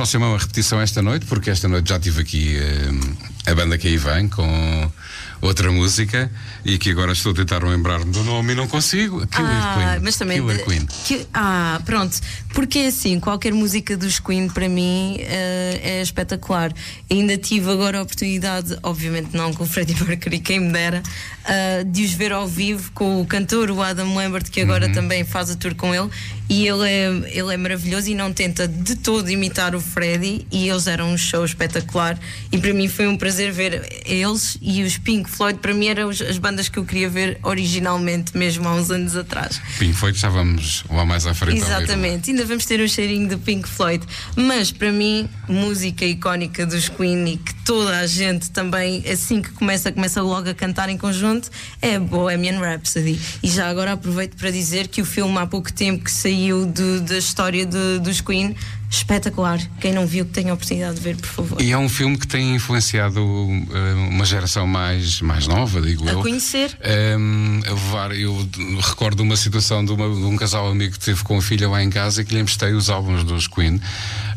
Próxima 0.10 0.26
é 0.26 0.30
uma 0.30 0.38
repetição 0.40 0.81
esta 0.81 1.03
noite, 1.03 1.26
porque 1.27 1.52
esta 1.52 1.68
noite 1.68 1.90
já 1.90 1.99
tive 1.99 2.22
aqui 2.22 2.57
eh, 2.57 3.52
a 3.52 3.53
banda 3.53 3.77
que 3.77 3.88
aí 3.88 3.95
vem 3.98 4.27
com 4.27 4.91
outra 5.40 5.72
música 5.72 6.31
e 6.65 6.80
que 6.80 6.90
agora 6.90 7.11
estou 7.11 7.31
a 7.31 7.36
tentar 7.36 7.64
lembrar-me 7.64 8.11
do 8.11 8.23
nome 8.23 8.53
e 8.53 8.56
não 8.56 8.68
consigo. 8.68 9.26
Killer 9.27 9.52
Ah, 9.52 9.73
Queen. 9.91 9.99
mas 10.03 10.15
também. 10.18 10.40
Killer 10.40 10.65
Queen. 10.65 10.88
que- 11.06 11.27
ah, 11.31 11.80
pronto. 11.86 12.18
Porque 12.53 12.80
assim, 12.80 13.19
qualquer 13.19 13.53
música 13.53 13.95
dos 13.95 14.19
Queen 14.19 14.49
para 14.49 14.67
mim 14.67 15.17
eh, 15.19 15.80
é 15.84 16.01
espetacular. 16.01 16.73
Ainda 17.09 17.38
tive 17.38 17.69
agora 17.71 17.99
a 17.99 18.01
oportunidade, 18.01 18.77
obviamente 18.84 19.30
não 19.35 19.53
com 19.53 19.63
o 19.63 19.67
Freddie 19.67 19.95
Mercury, 20.03 20.39
quem 20.39 20.59
me 20.59 20.71
dera, 20.71 21.01
ah, 21.45 21.84
de 21.85 22.03
os 22.03 22.11
ver 22.13 22.31
ao 22.31 22.47
vivo 22.47 22.91
com 22.93 23.21
o 23.21 23.26
cantor, 23.26 23.69
o 23.71 23.81
Adam 23.81 24.13
Lambert, 24.15 24.49
que 24.49 24.61
agora 24.61 24.88
Uhum. 24.88 24.93
também 24.93 25.23
faz 25.23 25.49
a 25.51 25.55
tour 25.55 25.76
com 25.76 25.93
ele. 25.93 26.09
E 26.49 26.67
ele 26.67 26.89
é, 26.89 27.07
ele 27.38 27.53
é 27.53 27.57
maravilhoso 27.57 28.09
e 28.09 28.15
não 28.15 28.34
tenta 28.34 28.67
de 28.67 28.95
todo 28.95 29.30
imitar 29.30 29.76
o 29.76 29.80
Freddie. 29.80 30.47
E 30.51 30.67
eles 30.67 30.88
eram 30.88 31.13
um 31.13 31.17
show 31.17 31.45
espetacular. 31.45 32.19
E 32.51 32.57
para 32.57 32.73
mim 32.73 32.88
foi 32.88 33.07
um 33.07 33.15
prazer 33.15 33.51
ver 33.51 34.01
eles 34.03 34.57
e 34.59 34.81
os 34.81 34.97
Pink 34.97 35.30
Floyd. 35.30 35.59
Para 35.59 35.76
mim 35.76 35.85
eram 35.88 36.09
as 36.09 36.38
bandas 36.39 36.67
que 36.67 36.80
eu 36.80 36.85
queria 36.85 37.07
ver 37.07 37.38
originalmente, 37.43 38.35
mesmo 38.35 38.67
há 38.67 38.73
uns 38.73 38.89
anos 38.89 39.15
atrás. 39.15 39.61
Pink 39.77 39.93
Floyd, 39.93 40.15
estávamos 40.17 40.84
lá 40.89 41.05
mais 41.05 41.27
à 41.27 41.35
frente. 41.35 41.61
ouvir. 41.61 41.71
Exatamente, 41.71 42.31
ainda 42.31 42.45
vamos 42.49 42.65
ter 42.65 42.81
um 42.81 42.88
cheirinho 42.88 43.30
do 43.30 43.38
Pink 43.39 43.67
Floyd. 43.69 44.05
Mas 44.35 44.71
para 44.71 44.91
mim, 44.91 45.30
música 45.47 46.03
icónica 46.05 46.65
dos 46.65 46.89
Queen 46.89 47.26
e 47.34 47.38
que 47.38 47.53
toda 47.63 47.97
a 47.99 48.07
gente 48.07 48.49
também, 48.51 49.03
assim 49.09 49.41
que 49.41 49.51
começa, 49.51 49.91
começa 49.91 50.21
logo 50.21 50.49
a 50.49 50.53
cantar 50.53 50.89
em 50.89 50.97
conjunto, 50.97 51.49
é 51.81 51.97
Bohemian 51.99 52.59
Rhapsody. 52.59 53.19
E 53.41 53.47
já 53.49 53.69
agora 53.69 53.93
aproveito 53.93 54.35
para 54.35 54.51
dizer 54.51 54.88
que 54.88 55.01
o 55.01 55.05
filme 55.05 55.38
há 55.38 55.45
pouco 55.45 55.71
tempo 55.71 56.03
que 56.03 56.11
saiu 56.11 56.65
do- 56.65 57.01
da 57.01 57.17
história 57.17 57.65
de- 57.65 57.99
dos 57.99 58.19
Queen 58.21 58.55
espetacular. 58.90 59.60
Quem 59.80 59.94
não 59.94 60.06
viu, 60.07 60.26
que 60.26 60.32
tenha 60.32 60.52
a 60.52 60.53
oportunidade 60.56 60.95
de 60.95 61.02
ver, 61.02 61.16
por 61.16 61.28
favor. 61.28 61.61
E 61.61 61.72
é 61.72 61.78
um 61.78 61.88
filme 61.88 62.18
que 62.18 62.28
tem 62.28 62.56
influenciado 62.56 63.20
eh, 63.20 63.94
uma 64.10 64.26
geração 64.26 64.66
mais, 64.66 65.22
mais 65.22 65.48
nova, 65.48 65.80
digo 65.82 66.07
A 66.07 66.14
eu. 66.14 66.22
conhecer. 66.22 66.78
Um, 67.18 67.61
a 67.66 67.70
levar, 67.70 68.11
eu 68.18 68.49
recordo 68.82 69.22
uma 69.22 69.36
situação 69.36 69.84
de, 69.86 69.91
uma- 69.91 70.10
de 70.10 70.24
um 70.26 70.36
casal 70.36 70.70
amigo 70.70 70.94
que 70.94 70.99
teve 71.06 71.24
com 71.24 71.38
a 71.38 71.41
filha 71.41 71.70
lá 71.70 71.84
em 71.84 71.90
casa 71.90 72.22
e 72.22 72.26
que 72.26 72.34
lhe 72.34 72.40
emprestei 72.41 72.74
os 72.74 72.90
álbuns 72.90 73.24
dos 73.24 73.48
Queen, 73.48 73.80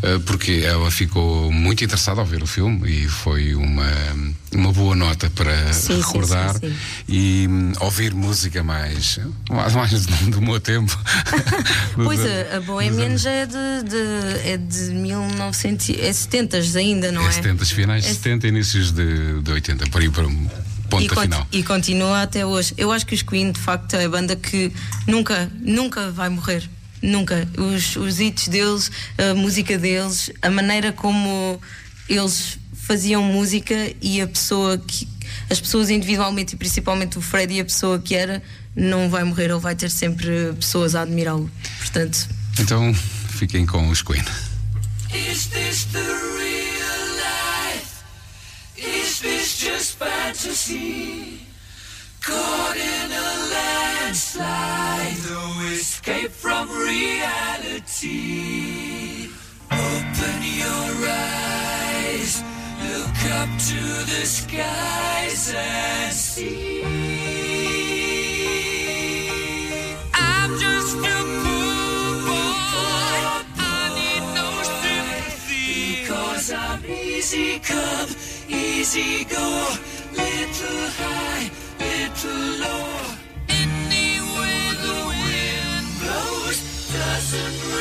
eh, 0.02 0.18
porque 0.26 0.62
ela 0.64 0.90
ficou 0.90 1.50
muito 1.50 1.82
interessada 1.82 2.20
ao 2.20 2.26
ver 2.26 2.42
o 2.42 2.46
filme 2.46 2.88
e 2.90 3.08
foi 3.08 3.54
uma, 3.54 3.90
uma 4.54 4.72
boa 4.72 4.94
nota 4.94 5.30
para 5.30 5.72
Sim, 5.72 5.96
recordar 5.96 6.54
sim, 6.54 6.68
sim. 6.68 6.76
e 7.08 7.46
hum, 7.48 7.72
ouvir 7.80 8.14
música 8.14 8.62
mais, 8.62 9.18
mais, 9.48 9.74
mais 9.74 10.06
do, 10.06 10.40
meu 10.40 10.60
tempo. 10.60 10.96
Pois 11.94 12.20
a, 12.20 12.56
a 12.56 12.60
Bohemian 12.60 13.16
já 13.16 13.30
é 13.30 13.46
de, 13.46 13.82
de, 13.88 14.48
é 14.48 14.56
de 14.56 14.94
1970 14.94 16.58
ainda, 16.76 17.12
não 17.12 17.22
é? 17.22 17.28
É 17.28 17.32
70, 17.32 17.64
finais 17.66 18.04
É 18.06 18.08
70, 18.12 18.46
inícios 18.48 18.92
de, 18.92 19.40
de 19.42 19.50
80, 19.50 19.86
por 19.90 20.00
aí 20.00 20.10
para 20.10 20.24
e, 21.00 21.08
final. 21.08 21.46
e 21.50 21.62
continua 21.62 22.22
até 22.22 22.44
hoje. 22.44 22.74
Eu 22.76 22.92
acho 22.92 23.06
que 23.06 23.14
os 23.14 23.22
Queen, 23.22 23.52
de 23.52 23.60
facto, 23.60 23.94
é 23.94 24.04
a 24.04 24.08
banda 24.08 24.36
que 24.36 24.72
nunca, 25.06 25.50
nunca 25.60 26.10
vai 26.10 26.28
morrer. 26.28 26.68
Nunca. 27.00 27.48
Os, 27.56 27.96
os 27.96 28.20
hits 28.20 28.48
deles, 28.48 28.90
a 29.18 29.34
música 29.34 29.78
deles, 29.78 30.30
a 30.40 30.50
maneira 30.50 30.92
como 30.92 31.60
eles 32.08 32.58
faziam 32.86 33.22
música 33.22 33.74
e 34.00 34.20
a 34.20 34.26
pessoa 34.26 34.78
que. 34.78 35.08
As 35.48 35.60
pessoas 35.60 35.88
individualmente 35.90 36.54
e 36.54 36.58
principalmente 36.58 37.18
o 37.18 37.20
Fred 37.20 37.54
e 37.54 37.60
a 37.60 37.64
pessoa 37.64 37.98
que 37.98 38.14
era, 38.14 38.42
não 38.76 39.08
vai 39.08 39.24
morrer, 39.24 39.44
ele 39.44 39.58
vai 39.58 39.74
ter 39.74 39.90
sempre 39.90 40.52
pessoas 40.54 40.94
a 40.94 41.02
admirá-lo. 41.02 41.50
Portanto, 41.78 42.28
Então 42.58 42.92
fiquem 42.94 43.64
com 43.66 43.88
os 43.88 44.02
Queen. 44.02 44.22
Is 45.12 45.46
this 45.46 45.84
the 45.92 46.00
real 46.00 47.06
life? 47.16 48.02
Is 48.76 49.20
this 49.20 49.58
just 49.58 49.98
fantasy? 49.98 51.46
Caught 52.20 52.76
in 52.76 53.12
a 53.12 53.48
landslide, 54.06 55.18
no 55.30 55.62
escape 55.72 56.30
from 56.30 56.68
reality. 58.02 58.10
Open 59.70 60.42
your 60.42 61.08
eyes, 61.08 61.41
up 63.30 63.48
to 63.58 63.80
the 64.10 64.24
skies 64.26 65.52
and 65.54 66.12
see. 66.12 66.82
I'm 70.14 70.50
just 70.58 70.96
a 70.96 71.18
poor 71.42 72.10
boy. 72.26 73.18
I 73.58 73.90
need 73.98 74.24
no 74.34 74.48
sympathy. 74.82 76.02
Because 76.02 76.52
I'm 76.52 76.84
easy 76.84 77.58
come, 77.60 78.10
easy 78.48 79.24
go. 79.24 79.46
Little 80.12 80.84
high, 80.98 81.50
little 81.78 82.44
low. 82.62 82.86
Anyway 83.48 84.62
the 84.84 84.98
wind 85.08 85.86
blows 86.00 86.58
doesn't 86.92 87.71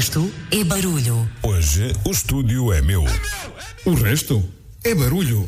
resto 0.00 0.32
é 0.50 0.64
barulho. 0.64 1.28
Hoje 1.42 1.92
o 2.06 2.10
estúdio 2.10 2.72
é 2.72 2.80
meu. 2.80 3.04
O 3.84 3.92
resto 3.92 4.42
é 4.82 4.94
barulho. 4.94 5.46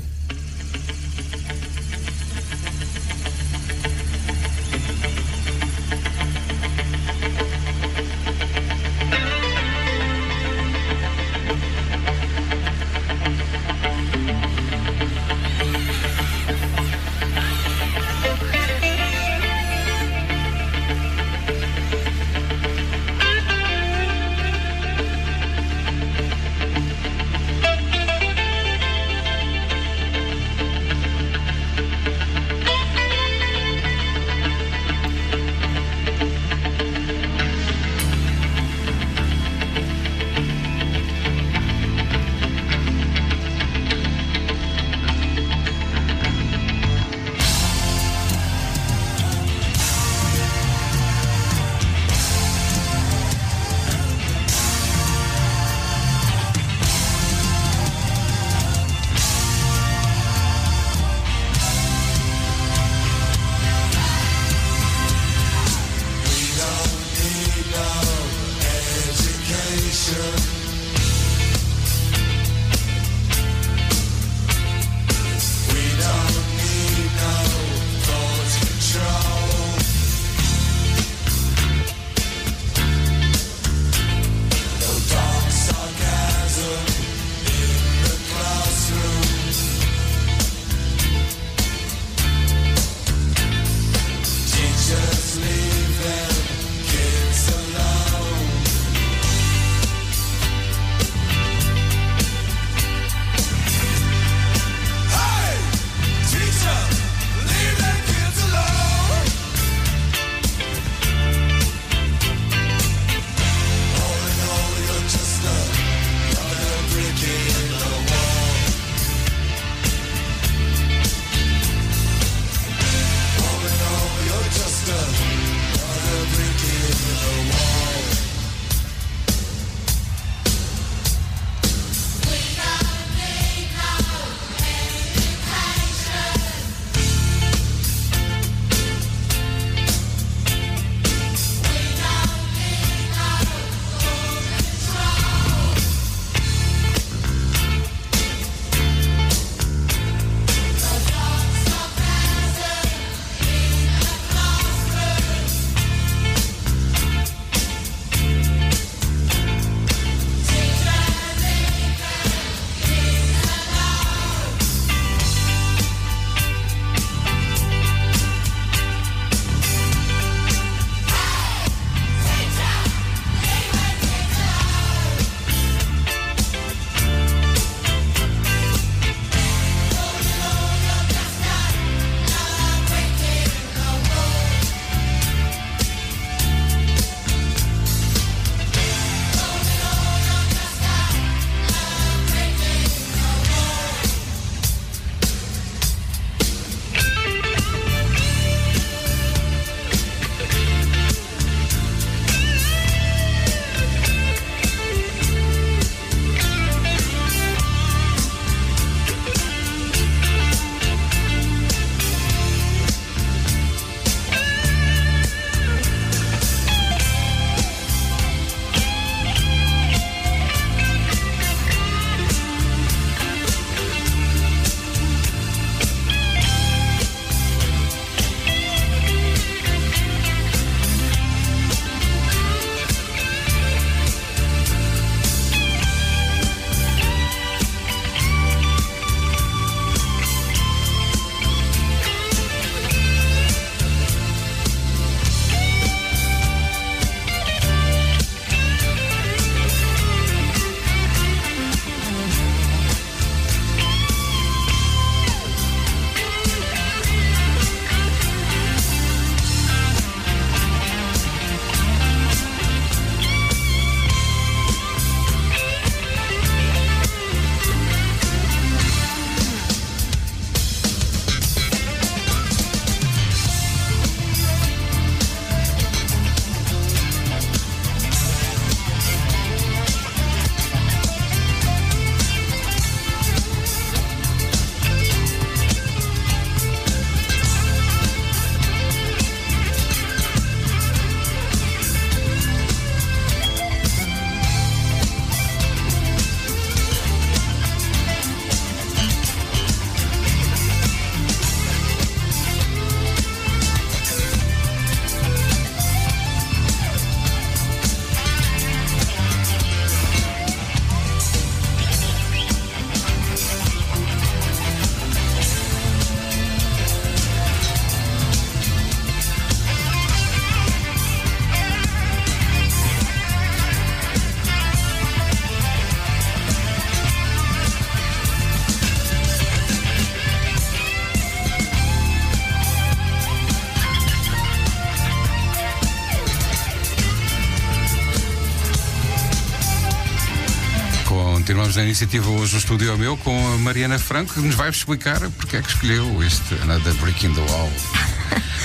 Iniciativa 341.93 342.31
hoje 342.31 342.55
no 342.55 342.59
estúdio 342.59 342.91
ao 342.91 342.97
meu 342.97 343.19
com 343.19 343.53
a 343.53 343.59
Mariana 343.59 343.99
Franco, 343.99 344.33
que 344.33 344.41
nos 344.41 344.55
vai 344.55 344.71
explicar 344.71 345.21
porque 345.33 345.59
é 345.59 345.61
que 345.61 345.69
escolheu 345.69 346.23
este 346.23 346.55
Another 346.63 346.95
Brick 346.95 347.27
in 347.27 347.35
the 347.35 347.41
Wall. 347.43 347.71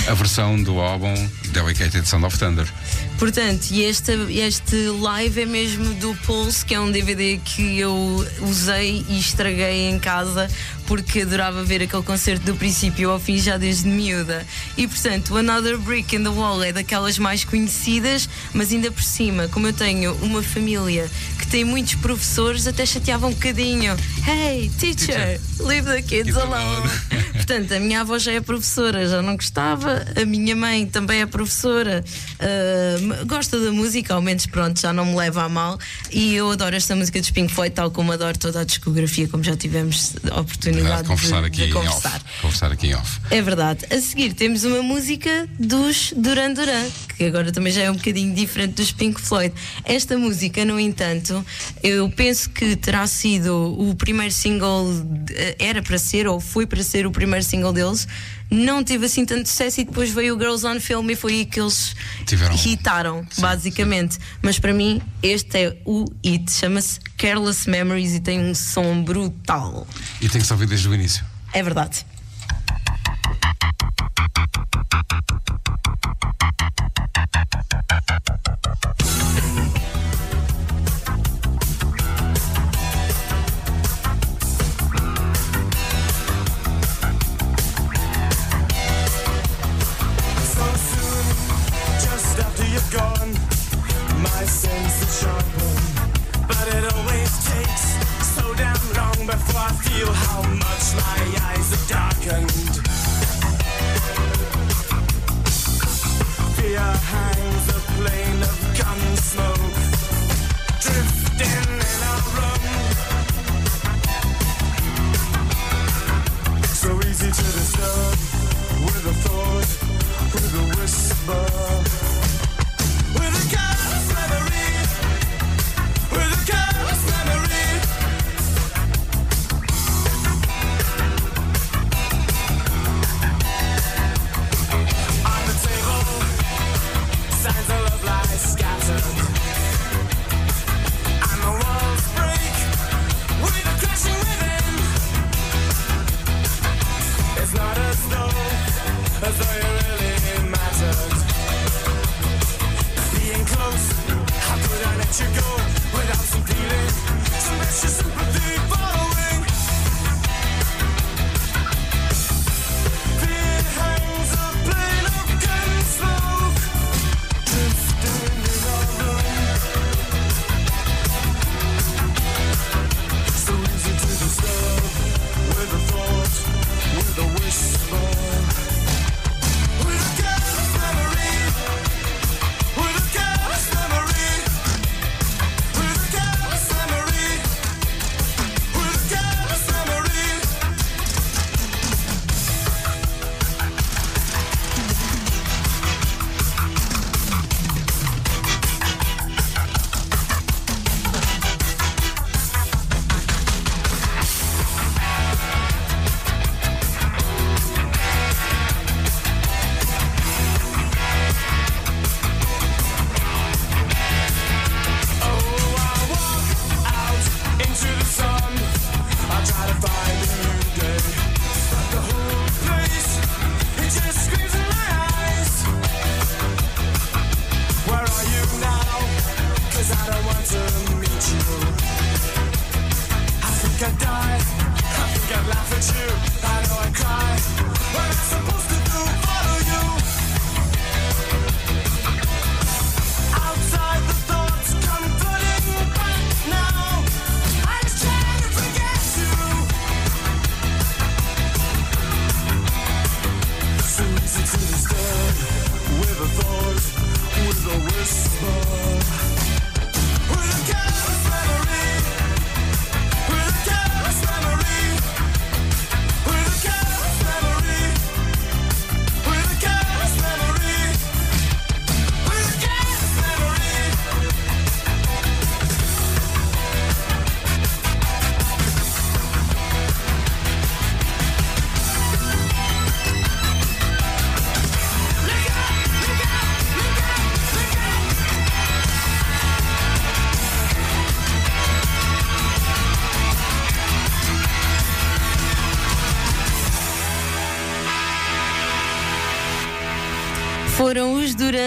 A 0.08 0.14
versão 0.14 0.64
do 0.64 0.80
álbum 0.80 1.14
Delicated 1.50 2.08
Sound 2.08 2.26
of 2.26 2.40
Thunder. 2.40 2.66
Portanto, 3.20 3.68
e 3.72 3.84
este, 3.84 4.14
este 4.32 4.76
live 5.02 5.42
é 5.42 5.46
mesmo 5.46 5.94
do 5.96 6.16
Pulse, 6.26 6.64
que 6.64 6.74
é 6.74 6.80
um 6.80 6.90
DVD 6.90 7.38
que 7.44 7.78
eu 7.78 8.26
usei 8.40 9.06
e 9.10 9.20
estraguei 9.20 9.90
em 9.90 10.00
casa 10.00 10.48
porque 10.88 11.22
adorava 11.22 11.64
ver 11.64 11.84
aquele 11.84 12.02
concerto 12.02 12.46
do 12.46 12.56
princípio 12.56 13.12
ao 13.12 13.20
fim 13.20 13.38
já 13.38 13.58
desde 13.58 13.88
miúda. 13.88 14.46
E 14.78 14.88
portanto, 14.88 15.36
Another 15.36 15.78
Brick 15.78 16.16
in 16.16 16.24
the 16.24 16.30
Wall 16.30 16.64
é 16.64 16.72
daquelas 16.72 17.20
mais 17.20 17.44
conhecidas, 17.44 18.28
mas 18.54 18.72
ainda 18.72 18.90
por 18.90 19.04
cima, 19.04 19.48
como 19.50 19.68
eu 19.68 19.74
tenho 19.74 20.16
uma 20.22 20.42
família 20.42 21.10
que 21.38 21.46
tem 21.48 21.64
muitos 21.64 21.96
professores, 21.96 22.66
até 22.66 22.86
chateava 22.86 23.28
um 23.28 23.34
bocadinho. 23.34 23.96
Hey, 24.26 24.72
teacher, 24.80 25.40
leave 25.60 25.86
the 25.88 26.02
kids 26.02 26.36
alone. 26.36 26.90
Portanto, 27.34 27.74
a 27.74 27.80
minha 27.80 28.02
avó 28.02 28.18
já 28.18 28.34
é 28.34 28.42
professora, 28.42 29.08
já 29.08 29.22
não 29.22 29.36
gostava, 29.36 30.06
a 30.20 30.26
minha 30.26 30.56
mãe 30.56 30.86
também 30.86 31.22
é 31.22 31.26
professora, 31.26 32.04
ah, 32.40 33.26
gosta 33.26 33.60
da 33.60 33.72
música, 33.72 34.14
ao 34.14 34.22
menos 34.22 34.46
pronto, 34.46 34.80
já 34.80 34.92
não 34.92 35.06
me 35.06 35.16
leva 35.16 35.44
a 35.44 35.50
mal. 35.50 35.80
E 36.12 36.36
eu 36.36 36.52
adoro 36.52 36.76
esta 36.76 36.96
música 36.96 37.20
dos 37.20 37.32
Pink 37.32 37.54
Floyd, 37.54 37.74
tal 37.74 37.92
como 37.92 38.12
adoro 38.12 38.38
toda 38.38 38.62
a 38.62 38.64
discografia, 38.64 39.28
como 39.28 39.44
já 39.44 39.56
tivemos 39.56 40.16
a 40.32 40.40
oportunidade 40.82 41.08
Verdade, 41.08 41.08
conversar 41.08 41.42
de, 41.42 41.48
aqui 41.48 41.58
de 41.58 41.70
em 41.70 41.74
conversar. 41.74 42.16
off. 42.16 42.42
Conversar 42.42 42.72
aqui 42.72 42.88
em 42.88 42.96
off. 42.96 43.20
É 43.32 43.42
verdade. 43.42 43.86
A 43.92 44.00
seguir 44.02 44.34
temos 44.34 44.64
uma 44.64 44.82
música 44.82 45.48
dos 45.60 46.14
Duran 46.16 46.54
Duran, 46.54 46.86
que 47.18 47.24
agora 47.26 47.52
também 47.52 47.72
já 47.74 47.82
é 47.84 47.92
um 47.92 47.96
bocadinho 47.96 48.34
diferente 48.34 48.74
dos 48.74 48.92
Pink 48.92 49.20
Floyd. 49.20 49.54
Esta 49.84 50.18
música, 50.18 50.64
no 50.66 50.80
entanto, 50.80 51.46
eu 51.84 52.10
penso 52.10 52.50
que 52.50 52.76
terá 52.76 53.06
sido 53.08 53.76
o 53.80 53.96
primeiro 53.96 54.34
single, 54.34 54.86
de- 55.26 55.56
era 55.60 55.82
para 55.82 55.98
ser, 55.98 56.28
ou 56.28 56.40
foi 56.40 56.66
para 56.66 56.84
ser 56.84 57.06
o 57.08 57.12
primeiro 57.12 57.44
single 57.44 57.74
deles. 57.74 58.08
Não 58.50 58.84
teve 58.84 59.06
assim 59.06 59.26
tanto 59.26 59.48
sucesso 59.50 59.82
e 59.82 59.84
depois 59.84 60.10
veio 60.12 60.36
o 60.36 60.40
Girls 60.40 60.66
on 60.66 60.80
Film 60.80 61.10
e 61.10 61.16
foi 61.16 61.34
aí 61.34 61.46
que 61.46 61.60
eles 61.60 61.96
Tiveram- 62.26 62.56
hitaram, 62.56 63.28
basicamente. 63.40 64.18
Mas 64.42 64.58
para 64.58 64.74
mim, 64.74 65.02
este 65.22 65.58
é 65.58 65.78
o 65.86 66.06
hit. 66.24 66.50
Chama-se 66.52 67.00
Careless 67.18 67.70
Memories 67.70 68.14
e 68.16 68.20
tem 68.22 68.40
um 68.40 68.56
som 68.56 69.04
brutal. 69.04 69.86
E 70.22 70.30
tem 70.30 70.40
que 70.40 70.48
se 70.48 70.54
ouvir 70.54 70.68
desde 70.68 70.88
o 70.88 70.94
início. 70.94 71.26
É 71.54 71.62
verdade. 71.62 72.06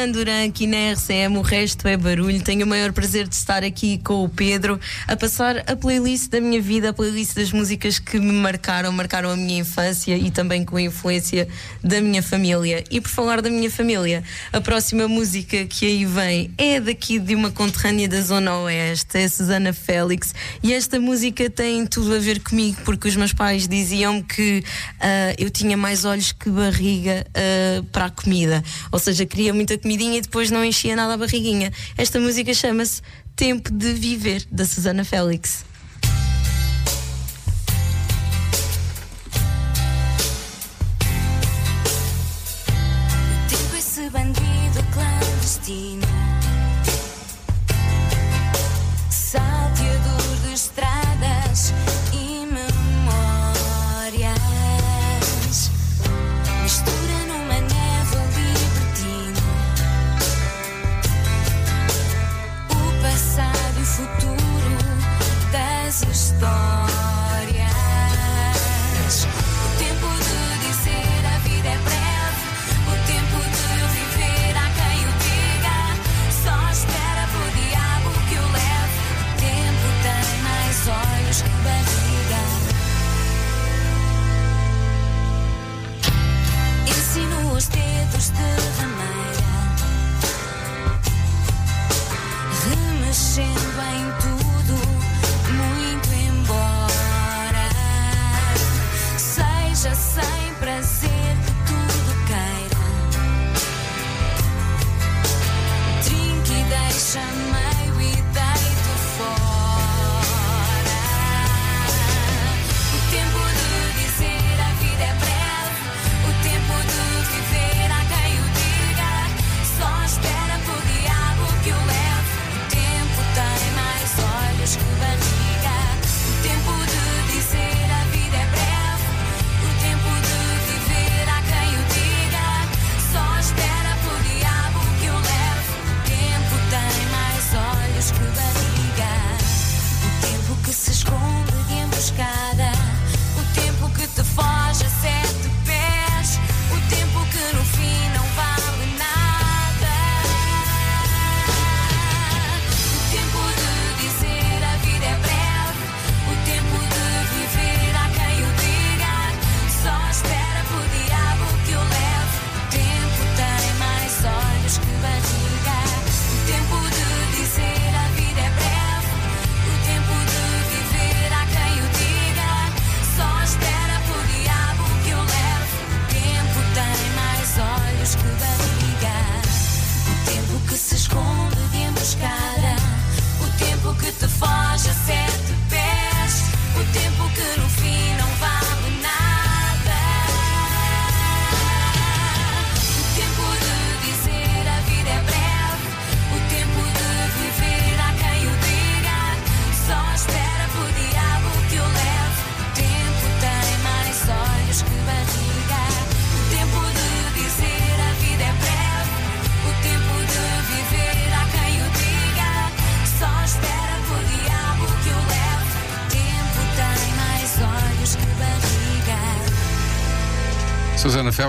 Duran 0.01 0.12
Duran 0.12 0.44
aqui 0.47 0.66
na 0.66 0.93
RCM, 0.93 1.36
o 1.36 1.43
resto 1.43 1.86
é 1.86 1.94
barulho. 1.94 2.43
Tenho 2.43 2.64
o 2.64 2.68
maior 2.68 2.90
prazer 2.90 3.28
de 3.28 3.35
estar 3.35 3.62
aqui 3.62 3.98
com 3.98 4.24
o 4.24 4.28
Pedro 4.31 4.81
a 5.06 5.14
passar 5.14 5.59
a 5.66 5.77
playlist 5.77 6.31
da 6.31 6.40
minha 6.40 6.60
vida, 6.60 6.89
a 6.89 6.93
playlist 6.93 7.35
das 7.35 7.52
músicas 7.52 7.98
que 7.98 8.18
me 8.18 8.32
marcaram, 8.32 8.90
marcaram 8.93 9.28
a 9.28 9.36
minha 9.36 9.59
infância 9.59 10.16
e 10.16 10.31
também 10.31 10.64
com 10.64 10.77
a 10.77 10.82
influência 10.82 11.47
da 11.85 12.01
minha 12.01 12.22
família. 12.22 12.82
E 12.90 12.98
por 12.98 13.10
falar 13.10 13.43
da 13.43 13.51
minha 13.51 13.70
família, 13.70 14.24
a 14.51 14.60
próxima 14.60 15.06
música 15.06 15.66
que 15.66 15.85
aí 15.85 16.06
vem 16.06 16.51
é 16.56 16.81
daqui 16.81 17.18
de 17.18 17.35
uma 17.35 17.51
conterrânea 17.51 18.09
da 18.09 18.22
Zona 18.22 18.56
Oeste, 18.60 19.18
é 19.18 19.28
Susana 19.28 19.74
Félix. 19.74 20.35
E 20.62 20.72
esta 20.72 20.98
música 20.98 21.51
tem 21.51 21.85
tudo 21.86 22.14
a 22.14 22.18
ver 22.18 22.40
comigo, 22.40 22.78
porque 22.86 23.06
os 23.06 23.16
meus 23.16 23.35
pais 23.35 23.68
diziam 23.68 24.22
que 24.22 24.64
ah, 24.98 25.35
eu 25.36 25.51
tinha 25.51 25.77
mais 25.77 26.06
olhos 26.06 26.32
que 26.32 26.48
barriga 26.48 27.27
ah, 27.35 27.85
para 27.93 28.06
a 28.06 28.10
comida. 28.10 28.64
Ou 28.90 28.98
seja, 28.98 29.27
queria 29.27 29.52
muita 29.52 29.77
comidinha 29.91 30.19
e 30.19 30.21
depois 30.21 30.53
não 30.53 30.65
enchia 30.65 30.95
nada 30.95 31.15
a 31.15 31.17
barriguinha. 31.17 31.73
Esta 31.99 32.21
música 32.21 32.55
chama-se 32.55 33.03
Tempo 33.35 33.73
de 33.73 33.93
Viver, 33.93 34.47
da 34.49 34.65
Susana 34.65 35.05
Félix. 35.05 35.65
Remexendo 92.69 93.83
em 93.93 94.05
tudo 94.21 94.40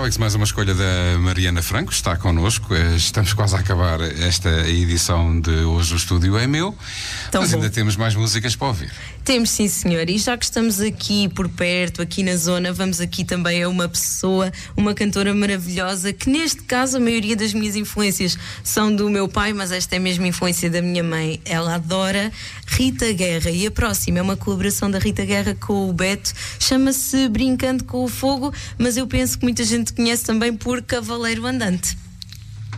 Susana 0.02 0.10
Félix, 0.10 0.18
mais 0.18 0.34
uma 0.34 0.44
escolha 0.44 0.74
da 0.74 1.18
Mariana 1.20 1.62
Franco, 1.62 1.92
está 1.92 2.16
connosco. 2.16 2.74
Eh, 2.74 2.96
Estamos 2.96 3.32
quase 3.34 3.54
a 3.54 3.58
acabar 3.60 4.00
esta 4.00 4.48
edição 4.68 5.40
de 5.40 5.50
hoje 5.50 5.94
o 5.94 5.96
estúdio 5.96 6.36
é 6.36 6.46
meu, 6.46 6.74
Tão 7.30 7.40
mas 7.42 7.50
bom. 7.50 7.58
ainda 7.58 7.70
temos 7.70 7.94
mais 7.96 8.14
músicas 8.14 8.56
para 8.56 8.68
ouvir. 8.68 8.90
Temos 9.24 9.50
sim, 9.50 9.68
senhor. 9.68 10.10
E 10.10 10.18
já 10.18 10.36
que 10.36 10.44
estamos 10.44 10.80
aqui 10.80 11.28
por 11.28 11.48
perto, 11.48 12.02
aqui 12.02 12.24
na 12.24 12.36
zona, 12.36 12.72
vamos 12.72 13.00
aqui 13.00 13.24
também 13.24 13.62
a 13.62 13.68
uma 13.68 13.88
pessoa, 13.88 14.52
uma 14.76 14.94
cantora 14.94 15.32
maravilhosa, 15.32 16.12
que 16.12 16.28
neste 16.28 16.62
caso 16.62 16.96
a 16.96 17.00
maioria 17.00 17.36
das 17.36 17.54
minhas 17.54 17.76
influências 17.76 18.36
são 18.64 18.94
do 18.94 19.08
meu 19.08 19.28
pai, 19.28 19.52
mas 19.52 19.70
esta 19.70 19.94
é 19.94 19.98
mesmo 20.00 20.26
influência 20.26 20.68
da 20.68 20.82
minha 20.82 21.04
mãe. 21.04 21.40
Ela 21.44 21.76
adora 21.76 22.32
Rita 22.66 23.12
Guerra. 23.12 23.50
E 23.50 23.66
a 23.66 23.70
próxima 23.70 24.18
é 24.18 24.22
uma 24.22 24.36
colaboração 24.36 24.90
da 24.90 24.98
Rita 24.98 25.24
Guerra 25.24 25.54
com 25.54 25.88
o 25.88 25.92
Beto, 25.92 26.32
chama-se 26.58 27.28
Brincando 27.28 27.84
com 27.84 28.04
o 28.04 28.08
Fogo, 28.08 28.52
mas 28.76 28.96
eu 28.96 29.06
penso 29.06 29.38
que 29.38 29.44
muita 29.44 29.62
gente 29.62 29.92
conhece 29.92 30.24
também 30.24 30.52
por 30.52 30.82
Cavaleiro 30.82 31.46
Andante. 31.46 31.96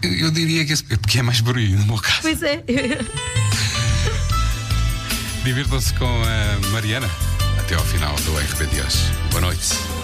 Eu, 0.02 0.12
eu 0.12 0.30
diria 0.30 0.64
que 0.64 0.72
esse, 0.72 0.84
porque 0.84 1.18
é 1.18 1.22
mais 1.22 1.40
barulho 1.40 1.78
no 1.78 1.86
meu 1.86 1.96
caso. 1.96 2.20
Pois 2.20 2.42
é. 2.42 2.62
Divirtam-se 5.44 5.92
com 5.92 6.06
a 6.06 6.68
Mariana 6.70 7.06
até 7.60 7.74
ao 7.74 7.84
final 7.84 8.16
do 8.16 8.34
RP 8.34 8.66
de 8.70 8.80
hoje. 8.80 9.12
Boa 9.30 9.42
noite. 9.42 10.03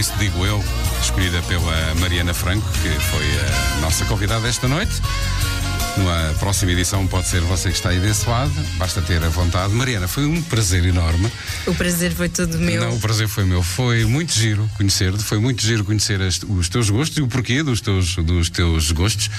Playlist, 0.00 0.12
digo 0.18 0.46
eu, 0.46 0.64
escolhida 1.02 1.42
pela 1.42 1.94
Mariana 1.96 2.32
Franco, 2.32 2.66
que 2.72 2.88
foi 2.88 3.24
a 3.76 3.80
nossa 3.80 4.04
convidada 4.06 4.48
esta 4.48 4.66
noite. 4.66 5.00
Numa 5.96 6.34
próxima 6.38 6.72
edição 6.72 7.06
pode 7.06 7.28
ser 7.28 7.40
você 7.42 7.68
que 7.68 7.76
está 7.76 7.90
aí 7.90 8.00
desse 8.00 8.28
lado, 8.28 8.52
basta 8.78 9.02
ter 9.02 9.22
a 9.22 9.28
vontade. 9.28 9.74
Mariana, 9.74 10.08
foi 10.08 10.24
um 10.24 10.40
prazer 10.42 10.84
enorme. 10.86 11.30
O 11.66 11.74
prazer 11.74 12.12
foi 12.12 12.28
todo 12.28 12.58
meu. 12.58 12.80
Não, 12.80 12.96
o 12.96 13.00
prazer 13.00 13.28
foi 13.28 13.44
meu. 13.44 13.62
Foi 13.62 14.04
muito 14.04 14.32
giro 14.32 14.68
conhecer-te, 14.76 15.22
foi 15.22 15.38
muito 15.38 15.62
giro 15.62 15.84
conhecer 15.84 16.20
as- 16.20 16.40
os 16.42 16.68
teus 16.68 16.88
gostos 16.90 17.18
e 17.18 17.22
o 17.22 17.28
porquê 17.28 17.62
dos 17.62 17.80
teus, 17.80 18.16
dos 18.16 18.48
teus 18.50 18.90
gostos. 18.92 19.30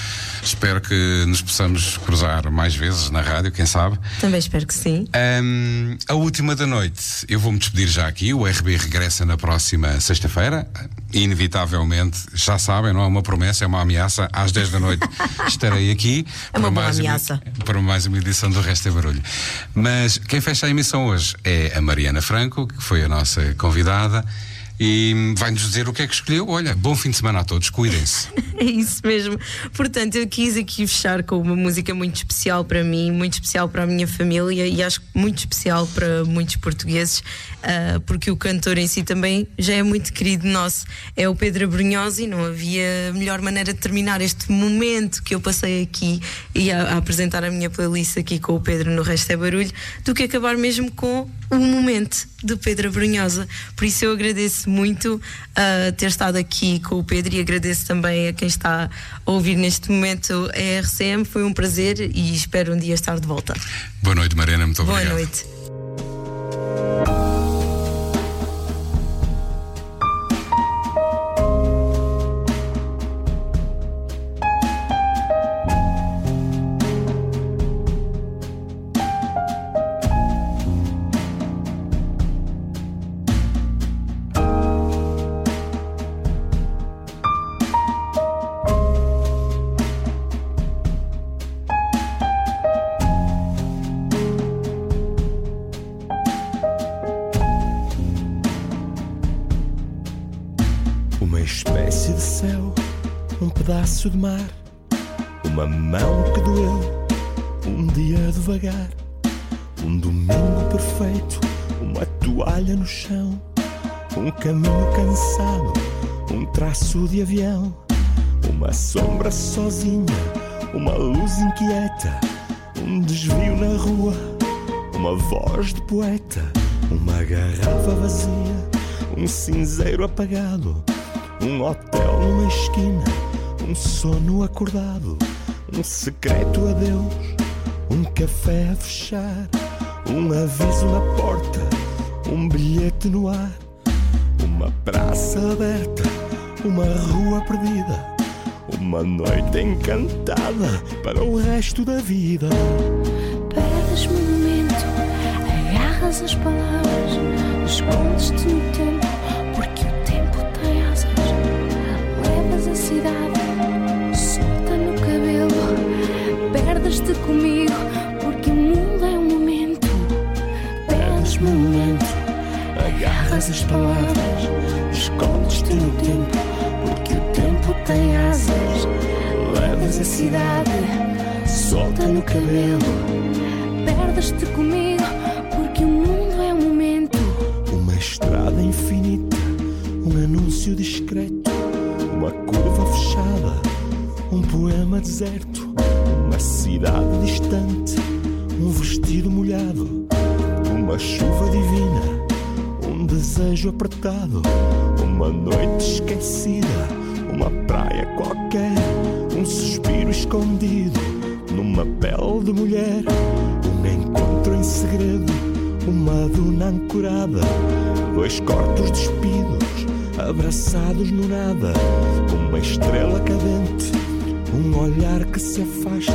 Espero 0.42 0.80
que 0.80 1.24
nos 1.26 1.42
possamos 1.42 1.98
cruzar 1.98 2.50
mais 2.50 2.74
vezes 2.74 3.10
na 3.10 3.20
rádio, 3.20 3.50
quem 3.52 3.66
sabe. 3.66 3.98
Também 4.20 4.38
espero 4.38 4.66
que 4.66 4.74
sim. 4.74 5.06
Ahm, 5.12 5.96
a 6.08 6.14
última 6.14 6.54
da 6.54 6.66
noite, 6.66 7.02
eu 7.28 7.38
vou-me 7.40 7.58
despedir 7.58 7.88
já 7.88 8.06
aqui. 8.06 8.32
O 8.32 8.46
RB 8.46 8.76
regressa 8.76 9.24
na 9.24 9.36
próxima 9.36 10.00
sexta-feira. 10.00 10.66
Inevitavelmente, 11.12 12.18
já 12.34 12.58
sabem, 12.58 12.92
não 12.92 13.02
é 13.02 13.06
uma 13.06 13.22
promessa, 13.22 13.64
é 13.64 13.66
uma 13.66 13.80
ameaça. 13.82 14.28
Às 14.32 14.50
10 14.52 14.70
da 14.70 14.80
noite 14.80 15.06
estarei 15.46 15.90
aqui. 15.90 16.26
É 16.52 16.58
uma 16.58 16.70
boa 16.70 16.88
ameaça. 16.88 17.40
para 17.64 17.80
mais 17.82 18.06
uma 18.06 18.18
edição 18.18 18.50
do 18.50 18.60
Resto 18.60 18.88
é 18.88 18.90
Barulho. 18.90 19.22
Mas 19.74 20.18
quem 20.18 20.40
fecha 20.40 20.66
a 20.66 20.70
emissão 20.70 21.06
hoje 21.06 21.34
é 21.44 21.72
a 21.76 21.80
Mariana 21.80 22.11
Franco, 22.20 22.66
que 22.66 22.82
foi 22.82 23.04
a 23.04 23.08
nossa 23.08 23.54
convidada. 23.54 24.24
E 24.78 25.34
vai-nos 25.36 25.62
dizer 25.62 25.88
o 25.88 25.92
que 25.92 26.02
é 26.02 26.06
que 26.06 26.14
escolheu. 26.14 26.48
Olha, 26.48 26.74
bom 26.74 26.94
fim 26.96 27.10
de 27.10 27.16
semana 27.16 27.40
a 27.40 27.44
todos, 27.44 27.70
cuidem-se. 27.70 28.28
É 28.62 28.64
isso 28.64 29.00
mesmo. 29.04 29.36
Portanto, 29.72 30.14
eu 30.14 30.28
quis 30.28 30.56
aqui 30.56 30.86
fechar 30.86 31.24
com 31.24 31.36
uma 31.36 31.56
música 31.56 31.92
muito 31.92 32.14
especial 32.14 32.64
para 32.64 32.84
mim, 32.84 33.10
muito 33.10 33.32
especial 33.32 33.68
para 33.68 33.82
a 33.82 33.86
minha 33.86 34.06
família 34.06 34.68
e 34.68 34.80
acho 34.80 35.02
muito 35.12 35.38
especial 35.38 35.84
para 35.88 36.24
muitos 36.24 36.54
portugueses, 36.56 37.24
ah, 37.60 38.00
porque 38.06 38.30
o 38.30 38.36
cantor 38.36 38.78
em 38.78 38.86
si 38.86 39.02
também 39.02 39.48
já 39.58 39.74
é 39.74 39.82
muito 39.82 40.12
querido 40.12 40.46
nosso. 40.46 40.86
É 41.16 41.28
o 41.28 41.34
Pedro 41.34 41.64
Abrunhosa 41.64 42.22
e 42.22 42.28
não 42.28 42.44
havia 42.44 43.12
melhor 43.14 43.40
maneira 43.40 43.72
de 43.72 43.80
terminar 43.80 44.20
este 44.20 44.52
momento 44.52 45.24
que 45.24 45.34
eu 45.34 45.40
passei 45.40 45.82
aqui 45.82 46.20
e 46.54 46.70
a, 46.70 46.94
a 46.94 46.96
apresentar 46.98 47.42
a 47.42 47.50
minha 47.50 47.68
playlist 47.68 48.16
aqui 48.16 48.38
com 48.38 48.54
o 48.54 48.60
Pedro 48.60 48.92
no 48.92 49.02
Resto 49.02 49.32
é 49.32 49.36
Barulho, 49.36 49.72
do 50.04 50.14
que 50.14 50.22
acabar 50.22 50.56
mesmo 50.56 50.88
com 50.92 51.28
o 51.50 51.56
momento 51.56 52.28
do 52.44 52.58
Pedro 52.58 52.88
Abrunhosa. 52.88 53.48
Por 53.76 53.84
isso 53.84 54.04
eu 54.04 54.12
agradeço 54.12 54.68
muito 54.68 55.20
ah, 55.54 55.92
ter 55.96 56.06
estado 56.06 56.36
aqui 56.36 56.80
com 56.80 56.98
o 56.98 57.04
Pedro 57.04 57.34
e 57.34 57.40
agradeço 57.40 57.86
também 57.86 58.28
a 58.28 58.32
quem 58.32 58.48
está 58.48 58.90
a 59.24 59.30
ouvir 59.30 59.56
neste 59.56 59.90
momento 59.90 60.50
a 60.54 60.80
RCM. 60.80 61.24
Foi 61.24 61.44
um 61.44 61.52
prazer 61.52 62.00
e 62.00 62.34
espero 62.34 62.74
um 62.74 62.78
dia 62.78 62.94
estar 62.94 63.18
de 63.18 63.26
volta. 63.26 63.54
Boa 64.02 64.14
noite, 64.14 64.36
Mariana, 64.36 64.66
muito 64.66 64.82
Boa 64.84 64.98
obrigado. 64.98 65.16
noite. 65.16 67.41
Pedaço 104.02 104.10
de 104.10 104.18
mar, 104.18 104.48
uma 105.44 105.66
mão 105.66 106.24
que 106.32 106.40
doeu, 106.40 106.80
um 107.66 107.86
dia 107.88 108.18
devagar, 108.32 108.88
um 109.84 109.96
domingo 109.98 110.68
perfeito, 110.70 111.40
uma 111.80 112.04
toalha 112.06 112.74
no 112.74 112.86
chão, 112.86 113.40
um 114.16 114.30
caminho 114.30 114.92
cansado, 114.96 115.72
um 116.32 116.44
traço 116.46 117.06
de 117.08 117.22
avião, 117.22 117.74
uma 118.50 118.72
sombra 118.72 119.30
sozinha, 119.30 120.06
uma 120.74 120.94
luz 120.94 121.38
inquieta, 121.38 122.18
um 122.80 123.00
desvio 123.00 123.56
na 123.56 123.76
rua, 123.76 124.14
uma 124.94 125.14
voz 125.14 125.74
de 125.74 125.82
poeta, 125.82 126.42
uma 126.90 127.22
garrafa 127.22 127.94
vazia, 128.00 128.68
um 129.16 129.28
cinzeiro 129.28 130.04
apagado, 130.04 130.82
um 131.40 131.62
hotel 131.62 132.20
numa 132.20 132.48
esquina, 132.48 133.04
um 133.68 133.74
sono 133.74 134.42
acordado, 134.42 135.16
um 135.76 135.82
secreto 135.82 136.68
adeus, 136.68 137.12
um 137.90 138.04
café 138.04 138.70
a 138.72 138.76
fechar, 138.76 139.48
um 140.08 140.32
aviso 140.32 140.86
na 140.86 141.00
porta, 141.16 141.60
um 142.30 142.48
bilhete 142.48 143.08
no 143.08 143.28
ar, 143.28 143.52
uma 144.44 144.72
praça 144.84 145.38
aberta, 145.52 146.02
uma 146.64 146.84
rua 146.84 147.40
perdida, 147.42 148.06
uma 148.78 149.02
noite 149.02 149.58
encantada 149.58 150.82
para 151.02 151.22
o 151.22 151.36
resto 151.36 151.84
da 151.84 151.98
vida. 151.98 152.48
Perdes-me 153.54 154.18
no 154.18 154.38
momento, 154.38 154.74
agarras 155.70 156.22
as 156.22 156.34
palavras, 156.34 157.70
escondes-te 157.70 158.48
no 158.48 158.72
tempo, 158.72 159.01
as 173.50 173.62
palavras, 173.64 174.48
escondes-te 174.92 175.74
no 175.74 175.90
tempo, 175.96 176.38
porque 176.86 177.14
o 177.14 177.20
tempo 177.32 177.74
tem 177.86 178.16
asas. 178.16 178.88
Levas 179.58 179.98
a 180.00 180.04
cidade, 180.04 180.70
solta 181.46 182.06
no 182.06 182.22
cabelo, 182.22 182.78
Perdes-te 183.84 184.46
comigo, 184.46 185.02
porque 185.56 185.84
o 185.84 185.88
mundo 185.88 186.40
é 186.40 186.54
um 186.54 186.68
momento. 186.68 187.18
uma 187.72 187.94
estrada 187.94 188.62
infinita, 188.62 189.36
um 190.04 190.24
anúncio 190.24 190.74
discreto, 190.76 191.50
uma 192.14 192.30
curva 192.30 192.86
fechada, 192.92 193.60
um 194.30 194.40
poema 194.42 195.00
deserto, 195.00 195.74
uma 196.26 196.38
cidade 196.38 197.18
distante, 197.24 197.81
apertado, 203.72 204.42
uma 205.02 205.28
noite 205.28 205.94
esquecida, 205.94 206.66
uma 207.32 207.50
praia 207.66 208.06
qualquer, 208.16 208.74
um 209.36 209.44
suspiro 209.44 210.10
escondido 210.10 211.00
numa 211.50 211.84
pele 211.84 212.44
de 212.44 212.52
mulher, 212.52 213.02
um 213.66 213.86
encontro 213.86 214.54
em 214.54 214.62
segredo, 214.62 215.32
uma 215.88 216.28
duna 216.28 216.66
ancorada, 216.66 217.40
dois 218.14 218.40
corpos 218.40 218.90
despidos, 218.90 219.86
abraçados 220.18 221.10
no 221.10 221.26
nada, 221.26 221.72
uma 222.48 222.58
estrela 222.58 223.18
cadente, 223.20 223.92
um 224.54 224.78
olhar 224.78 225.24
que 225.26 225.40
se 225.40 225.62
afasta, 225.62 226.12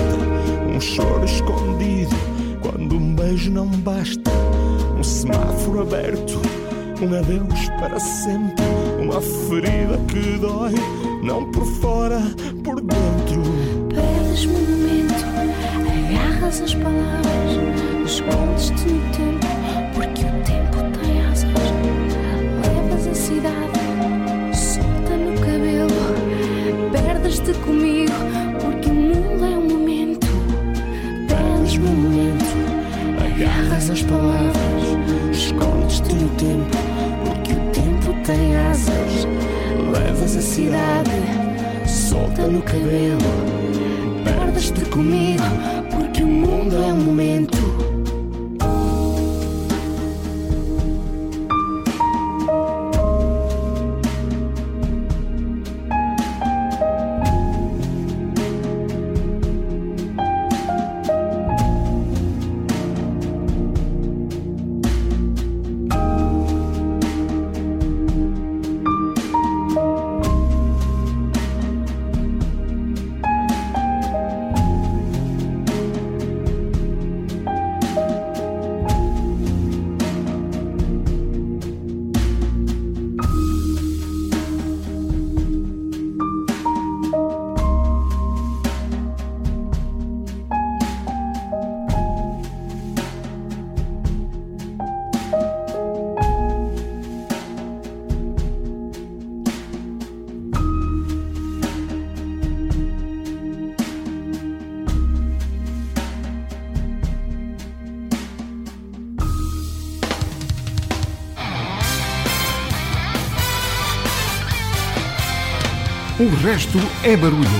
um 0.73 0.79
choro 0.79 1.25
escondido, 1.25 2.15
quando 2.61 2.95
um 2.95 3.15
beijo 3.15 3.51
não 3.51 3.67
basta, 3.67 4.31
um 4.97 5.03
semáforo 5.03 5.81
aberto, 5.81 6.39
um 7.01 7.13
adeus 7.17 7.69
para 7.79 7.99
sempre, 7.99 8.65
uma 8.99 9.21
ferida 9.21 9.97
que 10.07 10.37
dói, 10.39 10.73
não 11.21 11.45
por 11.51 11.65
fora, 11.65 12.19
por 12.63 12.81
dentro. 12.81 13.43
Perdes-me 13.93 14.53
no 14.53 14.77
momento, 14.77 15.13
agarras 16.09 16.61
as 16.61 16.73
palavras, 16.73 17.51
escondes-te 18.05 18.89
no 18.89 19.01
tempo, 19.11 19.47
porque 19.93 20.25
o 20.25 20.43
tempo 20.43 20.77
tem 20.99 21.21
asas. 21.27 21.51
Levas 22.63 23.07
a 23.07 23.13
cidade, 23.13 23.79
solta 24.53 25.17
no 25.17 25.39
cabelo, 25.39 26.91
perdes-te 26.91 27.53
comigo, 27.59 28.13
porque 28.59 28.89
o 28.89 28.93
mundo 28.93 29.45
é 29.45 29.57
um 29.57 29.67
momento. 29.69 30.27
Perdes-me 31.27 31.89
no 31.89 31.95
momento, 31.95 32.57
Agarras 33.37 33.89
as 33.91 34.01
palavras, 34.01 34.83
escondes-te 35.31 36.15
no 36.15 36.29
tempo, 36.29 36.76
cidade, 40.47 41.11
solta 41.85 42.47
no 42.47 42.61
cabelo, 42.61 43.19
perdes-te 44.23 44.85
comigo, 44.85 45.43
resto 116.47 116.79
é 117.03 117.17
barulho. 117.17 117.56